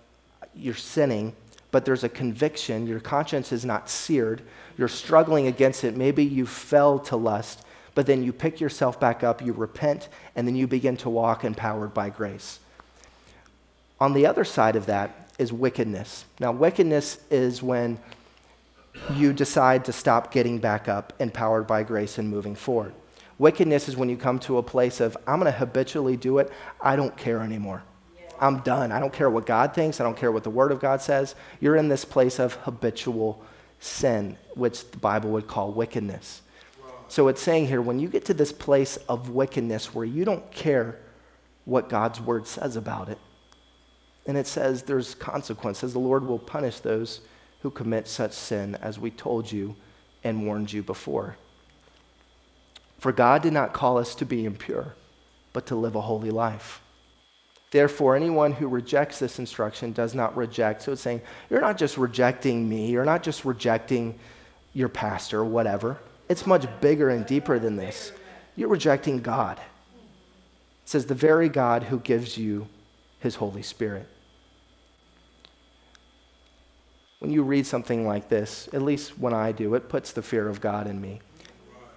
you're 0.54 0.72
sinning, 0.72 1.36
but 1.70 1.84
there's 1.84 2.02
a 2.02 2.08
conviction, 2.08 2.86
your 2.86 3.00
conscience 3.00 3.52
is 3.52 3.66
not 3.66 3.90
seared, 3.90 4.40
you're 4.78 4.88
struggling 4.88 5.46
against 5.48 5.84
it, 5.84 5.98
maybe 5.98 6.24
you 6.24 6.46
fell 6.46 6.98
to 7.00 7.16
lust, 7.16 7.62
but 7.96 8.04
then 8.04 8.22
you 8.22 8.30
pick 8.30 8.60
yourself 8.60 9.00
back 9.00 9.24
up, 9.24 9.42
you 9.42 9.54
repent, 9.54 10.10
and 10.36 10.46
then 10.46 10.54
you 10.54 10.66
begin 10.66 10.98
to 10.98 11.08
walk 11.08 11.44
empowered 11.44 11.94
by 11.94 12.10
grace. 12.10 12.60
On 13.98 14.12
the 14.12 14.26
other 14.26 14.44
side 14.44 14.76
of 14.76 14.84
that 14.84 15.30
is 15.38 15.50
wickedness. 15.50 16.26
Now, 16.38 16.52
wickedness 16.52 17.18
is 17.30 17.62
when 17.62 17.98
you 19.14 19.32
decide 19.32 19.86
to 19.86 19.92
stop 19.92 20.30
getting 20.30 20.58
back 20.58 20.90
up, 20.90 21.14
empowered 21.18 21.66
by 21.66 21.84
grace, 21.84 22.18
and 22.18 22.28
moving 22.28 22.54
forward. 22.54 22.92
Wickedness 23.38 23.88
is 23.88 23.96
when 23.96 24.10
you 24.10 24.18
come 24.18 24.38
to 24.40 24.58
a 24.58 24.62
place 24.62 25.00
of, 25.00 25.16
I'm 25.26 25.40
going 25.40 25.50
to 25.50 25.58
habitually 25.58 26.18
do 26.18 26.36
it, 26.36 26.52
I 26.82 26.96
don't 26.96 27.16
care 27.16 27.40
anymore. 27.40 27.82
I'm 28.38 28.58
done. 28.60 28.92
I 28.92 29.00
don't 29.00 29.12
care 29.12 29.30
what 29.30 29.46
God 29.46 29.74
thinks. 29.74 30.00
I 30.02 30.04
don't 30.04 30.18
care 30.18 30.30
what 30.30 30.44
the 30.44 30.50
Word 30.50 30.70
of 30.70 30.80
God 30.80 31.00
says. 31.00 31.34
You're 31.60 31.76
in 31.76 31.88
this 31.88 32.04
place 32.04 32.38
of 32.38 32.52
habitual 32.52 33.42
sin, 33.80 34.36
which 34.54 34.90
the 34.90 34.98
Bible 34.98 35.30
would 35.30 35.48
call 35.48 35.72
wickedness. 35.72 36.42
So 37.08 37.28
it's 37.28 37.40
saying 37.40 37.68
here 37.68 37.80
when 37.80 37.98
you 37.98 38.08
get 38.08 38.24
to 38.26 38.34
this 38.34 38.52
place 38.52 38.96
of 39.08 39.30
wickedness 39.30 39.94
where 39.94 40.04
you 40.04 40.24
don't 40.24 40.50
care 40.50 40.98
what 41.64 41.88
God's 41.88 42.20
word 42.20 42.46
says 42.46 42.76
about 42.76 43.08
it, 43.08 43.18
and 44.26 44.36
it 44.36 44.46
says 44.46 44.82
there's 44.82 45.14
consequences, 45.14 45.92
the 45.92 45.98
Lord 45.98 46.26
will 46.26 46.38
punish 46.38 46.80
those 46.80 47.20
who 47.60 47.70
commit 47.70 48.08
such 48.08 48.32
sin 48.32 48.74
as 48.76 48.98
we 48.98 49.10
told 49.10 49.50
you 49.50 49.76
and 50.24 50.46
warned 50.46 50.72
you 50.72 50.82
before. 50.82 51.36
For 52.98 53.12
God 53.12 53.42
did 53.42 53.52
not 53.52 53.72
call 53.72 53.98
us 53.98 54.14
to 54.16 54.24
be 54.24 54.44
impure, 54.44 54.94
but 55.52 55.66
to 55.66 55.76
live 55.76 55.94
a 55.94 56.00
holy 56.00 56.30
life. 56.30 56.80
Therefore, 57.70 58.16
anyone 58.16 58.52
who 58.52 58.68
rejects 58.68 59.18
this 59.18 59.38
instruction 59.38 59.92
does 59.92 60.14
not 60.14 60.36
reject. 60.36 60.82
So 60.82 60.92
it's 60.92 61.02
saying, 61.02 61.20
you're 61.50 61.60
not 61.60 61.76
just 61.76 61.98
rejecting 61.98 62.68
me, 62.68 62.90
you're 62.90 63.04
not 63.04 63.22
just 63.22 63.44
rejecting 63.44 64.18
your 64.72 64.88
pastor, 64.88 65.40
or 65.40 65.44
whatever. 65.44 65.98
It's 66.28 66.46
much 66.46 66.66
bigger 66.80 67.08
and 67.08 67.24
deeper 67.24 67.58
than 67.58 67.76
this. 67.76 68.12
You're 68.56 68.68
rejecting 68.68 69.20
God. 69.20 69.58
It 69.58 70.88
says, 70.88 71.06
the 71.06 71.14
very 71.14 71.48
God 71.48 71.84
who 71.84 71.98
gives 71.98 72.38
you 72.38 72.68
his 73.20 73.36
Holy 73.36 73.62
Spirit. 73.62 74.08
When 77.18 77.30
you 77.30 77.42
read 77.42 77.66
something 77.66 78.06
like 78.06 78.28
this, 78.28 78.68
at 78.72 78.82
least 78.82 79.18
when 79.18 79.32
I 79.34 79.52
do, 79.52 79.74
it 79.74 79.88
puts 79.88 80.12
the 80.12 80.22
fear 80.22 80.48
of 80.48 80.60
God 80.60 80.86
in 80.86 81.00
me. 81.00 81.20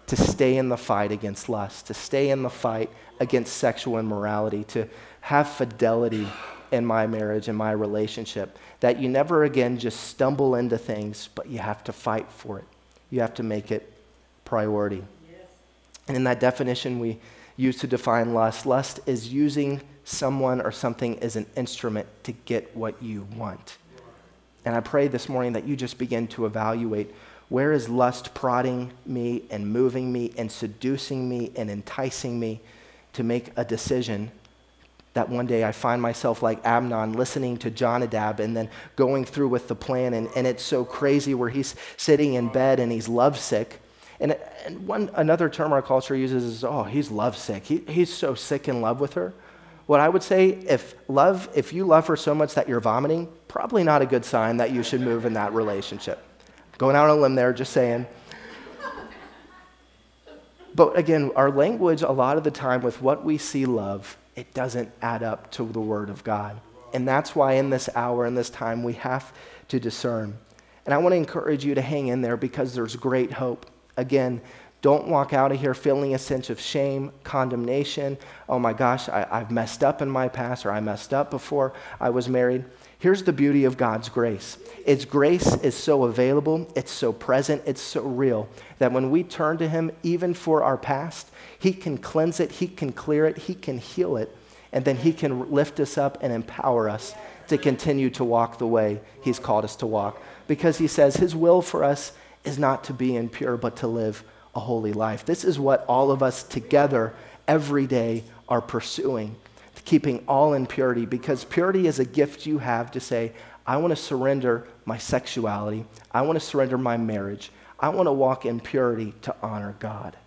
To 0.08 0.16
stay 0.16 0.58
in 0.58 0.70
the 0.70 0.78
fight 0.78 1.12
against 1.12 1.50
lust, 1.50 1.88
to 1.88 1.94
stay 1.94 2.32
in 2.32 2.42
the 2.42 2.50
fight 2.50 2.90
against 3.20 3.58
sexual 3.58 4.00
immorality, 4.00 4.64
to 4.66 4.88
have 5.22 5.48
fidelity 5.48 6.28
in 6.72 6.86
my 6.86 7.06
marriage 7.06 7.48
and 7.48 7.58
my 7.58 7.72
relationship. 7.72 8.58
That 8.80 9.00
you 9.00 9.08
never 9.08 9.44
again 9.44 9.78
just 9.78 10.00
stumble 10.06 10.56
into 10.56 10.78
things, 10.78 11.30
but 11.36 11.48
you 11.48 11.60
have 11.60 11.84
to 11.84 11.94
fight 11.94 12.32
for 12.32 12.58
it. 12.58 12.66
You 13.12 13.22
have 13.22 13.36
to 13.36 13.44
make 13.44 13.72
it 13.72 13.94
priority. 14.50 15.04
Yes. 15.30 15.42
And 16.08 16.18
in 16.18 16.24
that 16.24 16.40
definition 16.40 17.00
we 17.00 17.20
use 17.56 17.78
to 17.78 17.88
define 17.88 18.34
lust, 18.34 18.66
lust 18.66 19.00
is 19.06 19.32
using 19.32 19.80
someone 20.04 20.60
or 20.60 20.72
something 20.72 21.20
as 21.20 21.36
an 21.36 21.46
instrument 21.56 22.08
to 22.24 22.32
get 22.32 22.76
what 22.76 23.02
you 23.02 23.28
want. 23.36 23.78
And 24.66 24.76
I 24.76 24.80
pray 24.80 25.08
this 25.08 25.30
morning 25.30 25.54
that 25.54 25.66
you 25.66 25.76
just 25.76 26.00
begin 26.00 26.28
to 26.30 26.48
evaluate 26.48 27.14
where 27.48 27.72
is 27.72 27.90
lust 27.90 28.34
prodding 28.34 28.92
me 29.06 29.44
and 29.52 29.72
moving 29.72 30.12
me 30.12 30.34
and 30.36 30.52
seducing 30.52 31.30
me 31.30 31.52
and 31.56 31.70
enticing 31.70 32.40
me 32.40 32.60
to 33.14 33.24
make 33.24 33.52
a 33.56 33.64
decision 33.64 34.32
that 35.14 35.30
one 35.30 35.46
day 35.46 35.64
I 35.64 35.72
find 35.72 36.02
myself 36.02 36.42
like 36.42 36.66
Amnon 36.66 37.14
listening 37.14 37.58
to 37.58 37.70
Jonadab 37.70 38.40
and 38.40 38.56
then 38.56 38.70
going 38.96 39.26
through 39.26 39.50
with 39.50 39.68
the 39.68 39.76
plan. 39.76 40.14
And, 40.14 40.28
and 40.36 40.48
it's 40.48 40.64
so 40.64 40.86
crazy 40.86 41.34
where 41.34 41.50
he's 41.50 41.76
sitting 41.98 42.34
in 42.34 42.50
bed 42.50 42.80
and 42.80 42.92
he's 42.92 43.08
lovesick 43.08 43.80
and, 44.20 44.38
and 44.66 44.88
one, 44.88 45.10
another 45.16 45.50
term 45.50 45.72
our 45.72 45.82
culture 45.82 46.16
uses 46.16 46.44
is, 46.44 46.64
oh, 46.64 46.84
he's 46.84 47.10
lovesick. 47.10 47.66
He, 47.66 47.78
he's 47.88 48.14
so 48.14 48.36
sick 48.36 48.68
in 48.68 48.82
love 48.82 49.00
with 49.00 49.14
her. 49.14 49.34
What 49.86 50.00
I 50.00 50.10
would 50.10 50.24
say, 50.24 50.50
if 50.50 50.94
love, 51.08 51.50
if 51.56 51.74
you 51.74 51.86
love 51.86 52.08
her 52.08 52.16
so 52.16 52.36
much 52.36 52.54
that 52.56 52.68
you're 52.68 52.80
vomiting, 52.80 53.28
probably 53.48 53.84
not 53.84 54.02
a 54.02 54.06
good 54.06 54.26
sign 54.26 54.58
that 54.58 54.72
you 54.72 54.84
should 54.84 55.02
move 55.02 55.26
in 55.26 55.34
that 55.34 55.54
relationship. 55.54 56.24
Going 56.78 56.96
out 56.96 57.10
on 57.10 57.18
a 57.18 57.22
limb 57.22 57.36
there, 57.36 57.54
just 57.54 57.74
saying. 57.74 58.06
But 60.76 60.98
again, 60.98 61.32
our 61.36 61.50
language, 61.50 62.04
a 62.04 62.12
lot 62.12 62.38
of 62.38 62.44
the 62.44 62.52
time, 62.52 62.82
with 62.82 63.02
what 63.02 63.26
we 63.26 63.38
see 63.38 63.66
love, 63.66 64.16
it 64.36 64.54
doesn't 64.54 64.92
add 65.02 65.24
up 65.24 65.50
to 65.52 65.66
the 65.66 65.82
Word 65.82 66.10
of 66.10 66.24
God. 66.24 66.60
And 66.94 67.08
that's 67.08 67.36
why 67.36 67.54
in 67.54 67.70
this 67.70 67.90
hour, 67.96 68.26
in 68.26 68.36
this 68.36 68.50
time, 68.50 68.84
we 68.84 68.94
have 68.94 69.34
to 69.70 69.80
discern. 69.80 70.38
And 70.86 70.94
I 70.94 70.98
want 71.00 71.14
to 71.14 71.18
encourage 71.18 71.66
you 71.66 71.76
to 71.76 71.82
hang 71.82 72.08
in 72.08 72.22
there 72.22 72.38
because 72.38 72.74
there's 72.74 72.96
great 72.96 73.34
hope. 73.34 73.66
Again, 74.00 74.42
don't 74.82 75.10
walk 75.10 75.34
out 75.34 75.52
of 75.52 75.60
here 75.60 75.74
feeling 75.74 76.16
a 76.16 76.20
sense 76.20 76.50
of 76.50 76.60
shame, 76.60 77.12
condemnation. 77.26 78.18
Oh 78.48 78.60
my 78.60 78.72
gosh, 78.72 79.10
I, 79.10 79.40
have 79.40 79.52
messed 79.52 79.84
up 79.84 80.02
in 80.02 80.10
my 80.10 80.30
past, 80.30 80.66
or 80.66 80.72
I 80.72 80.80
messed 80.80 81.14
up 81.14 81.30
before 81.30 81.74
I 82.00 82.10
was 82.12 82.30
married. 82.30 82.64
Here's 82.98 83.24
the 83.24 83.34
beauty 83.34 83.66
of 83.66 83.76
God's 83.76 84.08
grace 84.08 84.58
Its 84.86 85.04
grace 85.04 85.56
is 85.56 85.76
so 85.76 86.06
available, 86.06 86.72
it's 86.78 86.92
so 86.92 87.12
present, 87.12 87.62
it's 87.66 87.82
so 87.82 88.04
real 88.04 88.48
that 88.78 88.94
when 88.94 89.12
we 89.12 89.24
turn 89.24 89.58
to 89.58 89.68
Him, 89.68 89.92
even 90.02 90.34
for 90.34 90.64
our 90.64 90.78
past, 90.78 91.30
He 91.60 91.74
can 91.74 91.98
cleanse 91.98 92.40
it, 92.40 92.54
He 92.54 92.68
can 92.68 92.94
clear 92.94 93.26
it, 93.26 93.38
He 93.38 93.56
can 93.56 93.80
heal 93.80 94.16
it, 94.16 94.34
and 94.72 94.86
then 94.86 94.96
He 94.96 95.12
can 95.12 95.52
lift 95.52 95.82
us 95.82 95.98
up 95.98 96.20
and 96.22 96.32
empower 96.32 96.88
us 96.88 97.14
to 97.50 97.58
continue 97.58 98.10
to 98.12 98.24
walk 98.24 98.60
the 98.60 98.68
way 98.68 99.02
He's 99.22 99.40
called 99.40 99.66
us 99.66 99.76
to 99.78 99.88
walk. 99.88 100.22
Because 100.48 100.78
He 100.78 100.88
says 100.88 101.18
His 101.18 101.36
will 101.36 101.62
for 101.62 101.84
us 101.84 102.14
is 102.44 102.58
not 102.58 102.84
to 102.86 102.94
be 102.94 103.16
impure, 103.16 103.58
but 103.58 103.78
to 103.78 103.88
live 103.88 104.24
a 104.56 104.60
holy 104.60 104.94
life. 104.94 105.26
This 105.26 105.44
is 105.44 105.60
what 105.60 105.86
all 105.88 106.12
of 106.12 106.24
us 106.24 106.44
together 106.44 107.14
every 107.48 107.88
day 107.88 108.24
are 108.48 108.62
pursuing, 108.62 109.36
keeping 109.86 110.24
all 110.28 110.54
in 110.54 110.66
purity, 110.66 111.06
because 111.06 111.44
purity 111.44 111.88
is 111.88 112.00
a 112.00 112.06
gift 112.06 112.46
you 112.46 112.60
have 112.60 112.92
to 112.92 113.00
say, 113.00 113.32
I 113.66 113.78
want 113.78 113.92
to 113.92 113.96
surrender 113.96 114.68
my 114.86 114.98
sexuality. 114.98 115.86
I 116.12 116.24
want 116.24 116.40
to 116.40 116.46
surrender 116.46 116.78
my 116.78 116.98
marriage. 116.98 117.52
I 117.80 117.90
want 117.90 118.08
to 118.08 118.12
walk 118.12 118.46
in 118.46 118.60
purity 118.60 119.14
to 119.22 119.36
honor 119.42 119.76
God. 119.80 120.18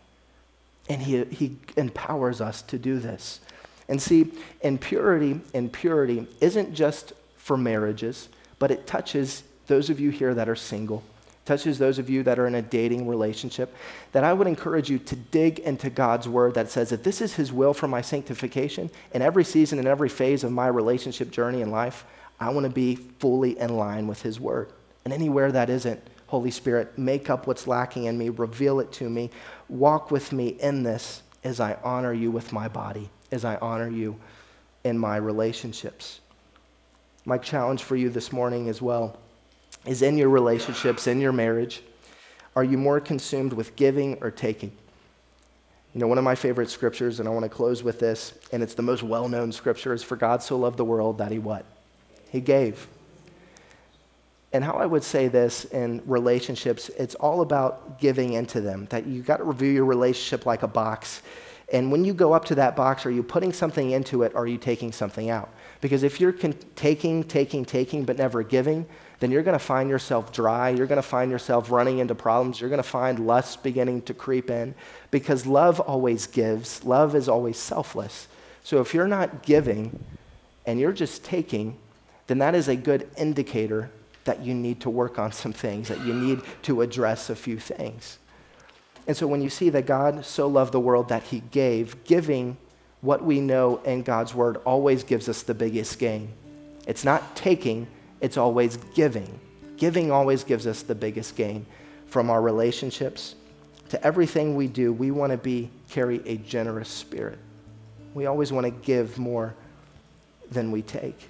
And 0.89 1.03
he, 1.03 1.25
he 1.25 1.57
empowers 1.77 2.41
us 2.41 2.63
to 2.63 2.79
do 2.79 2.99
this. 2.99 3.41
And 3.89 4.01
see, 4.01 4.33
in 4.61 4.79
purity, 4.79 5.41
in 5.53 5.69
purity 5.69 6.27
isn't 6.41 6.75
just 6.75 7.13
for 7.37 7.57
marriages, 7.57 8.29
but 8.59 8.71
it 8.71 8.87
touches 8.87 9.43
those 9.67 9.91
of 9.91 9.99
you 9.99 10.11
here 10.11 10.35
that 10.35 10.49
are 10.49 10.57
single, 10.57 11.03
touches 11.45 11.79
those 11.79 11.99
of 11.99 12.09
you 12.09 12.23
that 12.23 12.39
are 12.39 12.47
in 12.47 12.55
a 12.55 12.63
dating 12.63 13.09
relationship, 13.09 13.75
that 14.13 14.25
I 14.25 14.33
would 14.33 14.47
encourage 14.47 14.89
you 14.89 14.99
to 15.01 15.17
dig 15.17 15.59
into 15.59 15.91
God's 15.91 16.29
word 16.29 16.55
that 16.55 16.71
says 16.71 16.91
that 16.91 17.05
this 17.05 17.21
is 17.21 17.35
his 17.35 17.53
will 17.53 17.75
for 17.75 17.89
my 17.89 18.01
sanctification 18.01 18.91
in 19.13 19.23
every 19.23 19.45
season 19.45 19.79
and 19.79 19.89
every 19.89 20.09
phase 20.09 20.45
of 20.45 20.53
my 20.53 20.69
relationship 20.69 21.31
journey 21.31 21.61
in 21.61 21.71
life. 21.71 22.05
I 22.39 22.51
want 22.51 22.65
to 22.65 22.71
be 22.71 22.97
fully 22.97 23.59
in 23.59 23.77
line 23.77 24.07
with 24.07 24.23
his 24.23 24.39
word. 24.39 24.73
And 25.05 25.13
anywhere 25.13 25.51
that 25.51 25.69
isn't, 25.69 26.01
Holy 26.29 26.51
Spirit, 26.51 26.97
make 26.97 27.29
up 27.29 27.47
what's 27.47 27.67
lacking 27.67 28.05
in 28.05 28.17
me, 28.17 28.29
reveal 28.29 28.81
it 28.81 28.93
to 28.93 29.11
me, 29.11 29.31
walk 29.69 30.11
with 30.11 30.33
me 30.33 30.49
in 30.49 30.83
this 30.83 31.23
as 31.45 31.61
I 31.61 31.77
honor 31.83 32.13
you 32.13 32.31
with 32.31 32.53
my 32.53 32.69
body, 32.69 33.11
as 33.33 33.45
I 33.45 33.57
honor 33.57 33.91
you 33.91 34.17
in 34.85 34.97
my 34.97 35.17
relationships. 35.17 36.21
My 37.25 37.39
challenge 37.39 37.83
for 37.83 37.97
you 37.97 38.11
this 38.11 38.33
morning 38.33 38.69
as 38.69 38.81
well 38.81 39.19
is 39.87 40.03
in 40.03 40.17
your 40.17 40.29
relationships, 40.29 41.07
in 41.07 41.21
your 41.21 41.33
marriage, 41.33 41.83
are 42.55 42.65
you 42.65 42.79
more 42.79 43.01
consumed 43.01 43.53
with 43.53 43.75
giving 43.77 44.19
or 44.23 44.31
taking? 44.31 44.73
You 45.95 46.01
know, 46.01 46.07
one 46.07 46.19
of 46.19 46.25
my 46.25 46.35
favorite 46.35 46.71
scriptures, 46.71 47.21
and 47.21 47.29
I 47.29 47.33
want 47.33 47.45
to 47.45 47.49
close 47.49 47.83
with 47.83 47.99
this, 47.99 48.35
and 48.51 48.63
it's 48.63 48.75
the 48.75 48.83
most 48.83 49.03
well 49.03 49.29
known 49.29 49.53
scripture, 49.53 49.93
is 49.93 50.03
For 50.03 50.17
God 50.17 50.43
so 50.43 50.57
loved 50.57 50.79
the 50.79 50.85
world 50.85 51.19
that 51.19 51.33
he 51.33 51.39
what? 51.39 51.67
He 52.31 52.41
gave. 52.41 52.87
And 54.55 54.63
how 54.63 54.75
I 54.75 54.87
would 54.87 55.03
say 55.03 55.29
this 55.29 55.65
in 55.67 56.03
relationships, 56.07 56.91
it's 56.99 57.15
all 57.17 57.41
about 57.41 57.99
giving 57.99 58.35
into 58.35 58.61
them. 58.61 58.87
That 58.91 59.07
you 59.07 59.23
got 59.23 59.39
to 59.39 59.45
review 59.45 59.71
your 59.71 59.87
relationship 59.87 60.45
like 60.45 60.63
a 60.63 60.69
box. 60.69 61.23
And 61.73 61.91
when 61.91 62.05
you 62.05 62.13
go 62.13 62.35
up 62.35 62.45
to 62.47 62.55
that 62.57 62.77
box, 62.77 63.07
are 63.07 63.11
you 63.11 63.23
putting 63.23 63.53
something 63.53 63.93
into 63.93 64.23
it 64.25 64.33
or 64.35 64.43
are 64.43 64.47
you 64.47 64.59
taking 64.59 64.93
something 64.93 65.31
out? 65.31 65.49
Because 65.81 66.03
if 66.03 66.21
you're 66.21 66.33
con- 66.33 66.55
taking, 66.77 67.25
taking, 67.25 67.65
taking, 67.65 68.05
but 68.05 68.19
never 68.19 68.43
giving, 68.43 68.87
then 69.23 69.31
you're 69.31 69.45
going 69.45 69.57
to 69.57 69.65
find 69.65 69.89
yourself 69.89 70.33
dry. 70.33 70.71
You're 70.71 70.89
going 70.89 70.97
to 70.97 71.03
find 71.03 71.31
yourself 71.31 71.71
running 71.71 72.01
into 72.01 72.13
problems. 72.13 72.61
You're 72.61 72.71
going 72.71 72.83
to 72.83 72.89
find 72.89 73.25
lust 73.25 73.63
beginning 73.63 74.03
to 74.03 74.15
creep 74.15 74.51
in 74.51 74.75
because 75.13 75.47
love 75.47 75.79
always 75.79 76.27
gives. 76.27 76.85
Love 76.85 77.15
is 77.15 77.29
always 77.29 77.57
selfless. 77.57 78.27
So 78.65 78.81
if 78.81 78.93
you're 78.93 79.07
not 79.07 79.45
giving 79.45 80.03
and 80.67 80.81
you're 80.81 80.93
just 80.93 81.23
taking, 81.23 81.79
then 82.27 82.39
that 82.39 82.57
is 82.57 82.67
a 82.67 82.75
good 82.75 83.09
indicator 83.17 83.91
that 84.25 84.41
you 84.43 84.55
need 84.55 84.81
to 84.81 84.91
work 84.91 85.21
on 85.21 85.31
some 85.31 85.53
things, 85.53 85.87
that 85.87 86.05
you 86.05 86.15
need 86.15 86.41
to 86.63 86.83
address 86.83 87.31
a 87.31 87.37
few 87.37 87.61
things. 87.61 88.19
And 89.07 89.17
so 89.17 89.29
when 89.29 89.41
you 89.41 89.51
see 89.51 89.69
that 89.71 89.87
God 89.87 90.25
so 90.25 90.49
loved 90.49 90.73
the 90.73 90.81
world 90.81 91.09
that 91.11 91.23
he 91.23 91.45
gave, 91.53 92.03
giving 92.03 92.57
what 93.01 93.25
we 93.25 93.41
know 93.41 93.77
in 93.85 94.03
God's 94.03 94.35
word 94.35 94.57
always 94.65 95.05
gives 95.05 95.29
us 95.29 95.43
the 95.43 95.55
biggest 95.55 96.01
gain. 96.01 96.31
It's 96.89 97.05
not 97.05 97.37
taking, 97.37 97.87
it's 98.23 98.39
always 98.39 98.79
giving. 98.95 99.41
Giving 99.77 100.11
always 100.13 100.45
gives 100.45 100.67
us 100.67 100.83
the 100.83 100.95
biggest 100.95 101.37
gain 101.37 101.67
from 102.07 102.31
our 102.31 102.41
relationships 102.41 103.35
to 103.91 104.03
everything 104.07 104.55
we 104.55 104.69
do. 104.69 104.93
We 104.93 105.11
want 105.11 105.33
to 105.33 105.37
be 105.37 105.71
carry 105.91 106.23
a 106.25 106.37
generous 106.37 106.89
spirit. 106.89 107.39
We 108.15 108.27
always 108.27 108.53
want 108.53 108.65
to 108.65 108.71
give 108.71 109.19
more 109.19 109.55
than 110.51 110.71
we 110.71 110.83
take. 110.83 111.29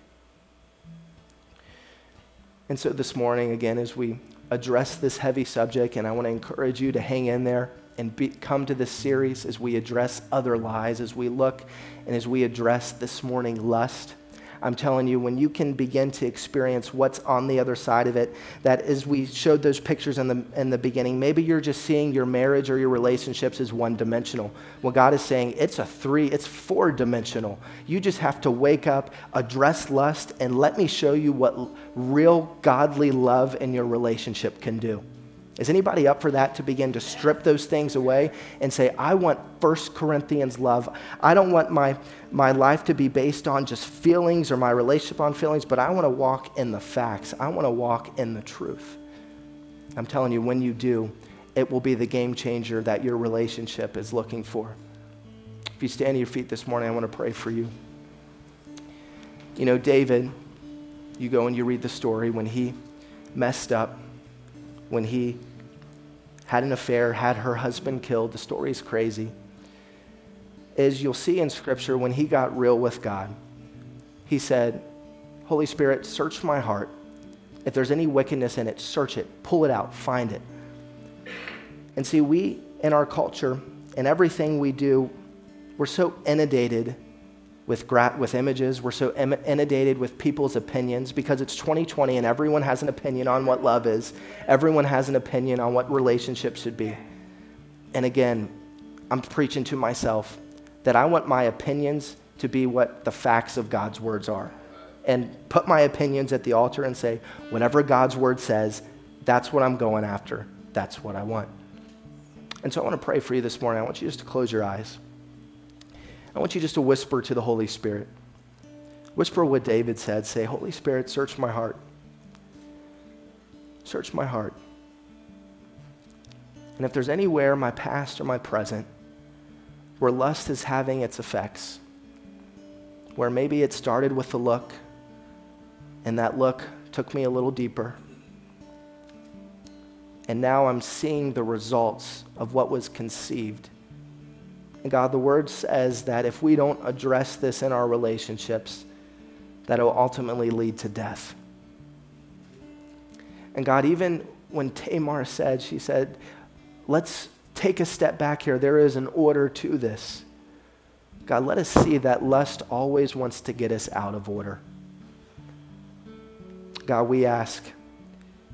And 2.69 2.79
so 2.79 2.91
this 2.91 3.17
morning, 3.17 3.53
again, 3.53 3.79
as 3.79 3.97
we 3.97 4.19
address 4.51 4.97
this 4.97 5.17
heavy 5.17 5.45
subject, 5.45 5.97
and 5.97 6.07
I 6.07 6.13
want 6.13 6.27
to 6.27 6.31
encourage 6.31 6.81
you 6.81 6.93
to 6.93 7.01
hang 7.01 7.27
in 7.27 7.45
there 7.45 7.71
and 7.97 8.15
be, 8.15 8.29
come 8.29 8.67
to 8.67 8.75
this 8.75 8.91
series 8.91 9.47
as 9.47 9.59
we 9.59 9.77
address 9.77 10.21
other 10.31 10.59
lies, 10.59 11.01
as 11.01 11.17
we 11.17 11.31
look 11.31 11.65
and 12.07 12.15
as 12.15 12.27
we 12.27 12.45
address 12.45 12.93
this 12.93 13.23
morning 13.23 13.67
lust 13.67 14.15
I'm 14.63 14.75
telling 14.75 15.09
you, 15.09 15.19
when 15.19 15.37
you 15.37 15.51
can 15.51 15.73
begin 15.73 16.11
to 16.13 16.27
experience 16.27 16.95
what's 16.95 17.19
on 17.21 17.47
the 17.47 17.59
other 17.59 17.75
side 17.75 18.07
of 18.07 18.17
it, 18.17 18.35
that 18.63 18.83
as 18.83 19.07
we 19.07 19.27
showed 19.27 19.61
those 19.61 19.81
pictures 19.81 20.19
in 20.19 20.29
the, 20.29 20.45
in 20.57 20.71
the 20.71 20.79
beginning, 20.79 21.19
maybe 21.19 21.43
you're 21.43 21.61
just 21.61 21.83
seeing 21.83 22.13
your 22.13 22.27
marriage 22.27 22.71
or 22.71 22.79
your 22.79 22.89
relationships 22.89 23.61
as 23.61 23.73
one 23.73 23.97
dimensional. 23.97 24.53
Well, 24.81 24.93
God 24.93 25.15
is 25.15 25.23
saying 25.23 25.55
it's 25.59 25.79
a 25.79 25.85
three, 25.85 26.29
it's 26.29 26.47
four 26.47 26.93
dimensional. 26.93 27.59
You 27.87 28.01
just 28.01 28.19
have 28.19 28.41
to 28.43 28.51
wake 28.51 28.87
up, 28.87 29.13
address 29.33 29.91
lust, 29.91 30.33
and 30.41 30.59
let 30.59 30.79
me 30.79 30.87
show 30.87 31.13
you 31.13 31.33
what 31.33 31.59
real 31.95 32.57
godly 32.63 33.11
love 33.11 33.57
in 33.61 33.75
your 33.75 33.87
relationship 33.87 34.61
can 34.61 34.79
do. 34.79 35.03
Is 35.59 35.69
anybody 35.69 36.09
up 36.09 36.23
for 36.23 36.31
that 36.31 36.55
to 36.55 36.63
begin 36.63 36.95
to 36.95 37.01
strip 37.01 37.43
those 37.43 37.67
things 37.67 37.95
away 37.95 38.31
and 38.63 38.73
say, 38.73 38.95
I 38.97 39.15
want 39.15 39.39
1 39.61 39.77
Corinthians 39.95 40.59
love. 40.59 40.89
I 41.21 41.35
don't 41.35 41.53
want 41.53 41.71
my, 41.71 41.97
my 42.31 42.53
life 42.53 42.85
to 42.85 42.95
be 42.95 43.09
based 43.09 43.47
on 43.47 43.67
just 43.67 43.87
feelings 43.87 44.51
or 44.51 44.57
my 44.57 44.71
relationship 44.71 45.21
on 45.21 45.35
feelings, 45.35 45.67
but 45.67 45.79
I 45.79 45.91
want 45.91 46.07
to 46.07 46.11
walk 46.11 46.59
in 46.59 46.73
the 46.73 46.81
facts. 46.81 47.35
I 47.39 47.49
want 47.49 47.67
to 47.67 47.71
walk 47.71 48.19
in 48.19 48.33
the 48.33 48.41
truth. 48.41 48.97
I'm 49.95 50.07
telling 50.07 50.33
you, 50.33 50.41
when 50.41 50.63
you 50.63 50.73
do, 50.73 51.13
it 51.55 51.71
will 51.71 51.81
be 51.81 51.95
the 51.95 52.07
game 52.07 52.35
changer 52.35 52.81
that 52.83 53.05
your 53.05 53.19
relationship 53.19 53.99
is 53.99 54.15
looking 54.15 54.43
for. 54.43 54.75
If 55.77 55.83
you 55.83 55.89
stand 55.89 56.11
on 56.11 56.17
your 56.17 56.27
feet 56.27 56.49
this 56.49 56.67
morning, 56.67 56.89
I 56.89 56.93
want 56.93 57.11
to 57.11 57.15
pray 57.15 57.31
for 57.31 57.51
you. 57.51 57.69
You 59.57 59.67
know, 59.67 59.77
David, 59.77 60.31
you 61.19 61.29
go 61.29 61.47
and 61.47 61.55
you 61.55 61.67
read 61.67 61.83
the 61.83 61.91
story 61.91 62.31
when 62.31 62.47
he 62.47 62.73
messed 63.35 63.71
up 63.71 63.99
when 64.93 65.05
he 65.05 65.39
had 66.45 66.63
an 66.65 66.73
affair, 66.73 67.15
had 67.15 67.37
her 67.37 67.55
husband 67.55 68.03
killed. 68.03 68.31
The 68.33 68.39
story 68.39 68.71
is 68.71 68.83
crazy. 68.83 69.33
Is 70.77 71.03
you'll 71.03 71.15
see 71.15 71.41
in 71.41 71.49
Scripture 71.49 71.97
when 71.97 72.13
he 72.13 72.25
got 72.25 72.57
real 72.57 72.79
with 72.79 73.01
God, 73.01 73.35
he 74.27 74.39
said, 74.39 74.83
Holy 75.47 75.65
Spirit, 75.65 76.05
search 76.05 76.45
my 76.45 76.61
heart. 76.61 76.91
If 77.65 77.73
there's 77.73 77.91
any 77.91 78.07
wickedness 78.07 78.59
in 78.59 78.69
it, 78.69 78.81
search 78.83 79.17
it, 79.17 79.43
pull 79.43 79.65
it 79.65 79.71
out, 79.71 79.95
find 79.95 80.31
it. 80.31 80.43
And 81.97 82.07
see, 82.07 82.21
we 82.21 82.61
in 82.83 82.93
our 82.93 83.07
culture 83.07 83.59
and 83.97 84.07
everything 84.07 84.59
we 84.59 84.73
do, 84.73 85.09
we're 85.79 85.87
so 85.87 86.15
inundated 86.27 86.95
with, 87.67 87.87
gra- 87.87 88.15
with 88.19 88.35
images. 88.35 88.83
We're 88.83 88.91
so 88.91 89.15
inundated 89.15 89.99
with 89.99 90.19
people's 90.19 90.57
opinions 90.57 91.13
because 91.13 91.41
it's 91.41 91.55
2020 91.57 92.17
and 92.17 92.27
everyone 92.27 92.63
has 92.63 92.83
an 92.83 92.89
opinion 92.89 93.29
on 93.29 93.47
what 93.47 93.63
love 93.63 93.87
is. 93.87 94.13
Everyone 94.49 94.85
has 94.85 95.09
an 95.09 95.17
opinion 95.17 95.61
on 95.61 95.75
what 95.75 95.91
relationships 95.91 96.63
should 96.63 96.77
be. 96.77 96.97
And 97.95 98.05
again, 98.05 98.51
I'm 99.11 99.21
preaching 99.21 99.65
to 99.65 99.77
myself 99.77 100.39
that 100.85 100.97
I 100.97 101.05
want 101.05 101.29
my 101.29 101.45
opinions 101.45 102.17
to 102.39 102.49
be 102.49 102.67
what 102.67 103.05
the 103.05 103.13
facts 103.13 103.57
of 103.57 103.71
God's 103.71 104.01
words 104.01 104.29
are. 104.29 104.51
And 105.05 105.37
put 105.49 105.69
my 105.69 105.81
opinions 105.81 106.33
at 106.33 106.45
the 106.45 106.55
altar 106.55 106.85
and 106.85 106.97
say, 106.97 107.21
whatever 107.51 107.83
God's 107.83 108.17
word 108.17 108.41
says, 108.41 108.83
that's 109.25 109.53
what 109.53 109.63
I'm 109.63 109.77
going 109.77 110.05
after. 110.05 110.47
That's 110.73 111.03
what 111.03 111.17
I 111.17 111.23
want. 111.23 111.49
And 112.65 112.73
so 112.73 112.81
I 112.81 112.85
want 112.85 113.01
to 113.01 113.05
pray 113.05 113.21
for 113.21 113.35
you 113.35 113.41
this 113.41 113.61
morning. 113.61 113.81
I 113.81 113.85
want 113.85 114.01
you 114.01 114.09
just 114.09 114.21
to 114.21 114.25
close 114.25 114.51
your 114.51 114.65
eyes. 114.65 114.99
I 116.35 116.39
want 116.39 116.55
you 116.55 116.61
just 116.61 116.75
to 116.75 116.81
whisper 116.81 117.21
to 117.23 117.35
the 117.35 117.41
Holy 117.41 117.67
Spirit. 117.67 118.09
Whisper 119.15 119.45
what 119.45 119.65
David 119.65 119.99
said. 119.99 120.27
Say, 120.27 120.45
Holy 120.45 120.71
Spirit, 120.71 121.11
search 121.11 121.37
my 121.39 121.51
heart. 121.51 121.77
Search 123.85 124.15
my 124.15 124.25
heart. 124.25 124.55
And 126.77 126.87
if 126.87 126.93
there's 126.93 127.11
anywhere, 127.11 127.55
my 127.55 127.71
past 127.71 128.21
or 128.21 128.25
my 128.25 128.39
present, 128.39 128.87
where 129.99 130.11
lust 130.11 130.49
is 130.49 130.65
having 130.65 131.03
its 131.03 131.19
effects, 131.19 131.79
where 133.15 133.31
maybe 133.31 133.63
it 133.63 133.73
started 133.73 134.13
with 134.13 134.33
a 134.33 134.39
look, 134.39 134.73
and 136.05 136.19
that 136.19 136.39
look 136.39 136.63
took 136.91 137.15
me 137.15 137.25
a 137.25 137.31
little 137.31 137.51
deeper, 137.51 137.95
and 140.29 140.41
now 140.41 140.67
I'm 140.67 140.81
seeing 140.81 141.35
the 141.35 141.43
results 141.43 142.25
of 142.37 142.55
what 142.55 142.71
was 142.71 142.89
conceived 142.89 143.69
and 144.83 144.91
God, 144.91 145.13
the 145.13 145.19
word 145.19 145.49
says 145.49 146.03
that 146.03 146.25
if 146.25 146.43
we 146.43 146.57
don't 146.57 146.81
address 146.85 147.37
this 147.37 147.63
in 147.63 147.73
our 147.73 147.87
relationships, 147.87 148.85
that 149.67 149.79
it 149.79 149.83
will 149.83 149.97
ultimately 149.97 150.51
lead 150.51 150.79
to 150.79 150.89
death. 150.89 151.35
And 153.55 153.65
God, 153.65 153.85
even 153.85 154.27
when 154.51 154.71
Tamar 154.71 155.25
said, 155.25 155.63
she 155.63 155.79
said, 155.79 156.19
let's 156.89 157.29
take 157.55 157.81
a 157.81 157.85
step 157.85 158.19
back 158.19 158.43
here. 158.43 158.59
There 158.59 158.79
is 158.79 158.97
an 158.97 159.07
order 159.09 159.49
to 159.49 159.79
this. 159.79 160.25
God, 161.27 161.47
let 161.47 161.59
us 161.59 161.69
see 161.69 161.99
that 161.99 162.25
lust 162.25 162.63
always 162.69 163.15
wants 163.15 163.41
to 163.43 163.53
get 163.53 163.71
us 163.71 163.89
out 163.93 164.15
of 164.15 164.29
order. 164.29 164.61
God, 166.87 167.05
we 167.05 167.25
ask, 167.25 167.63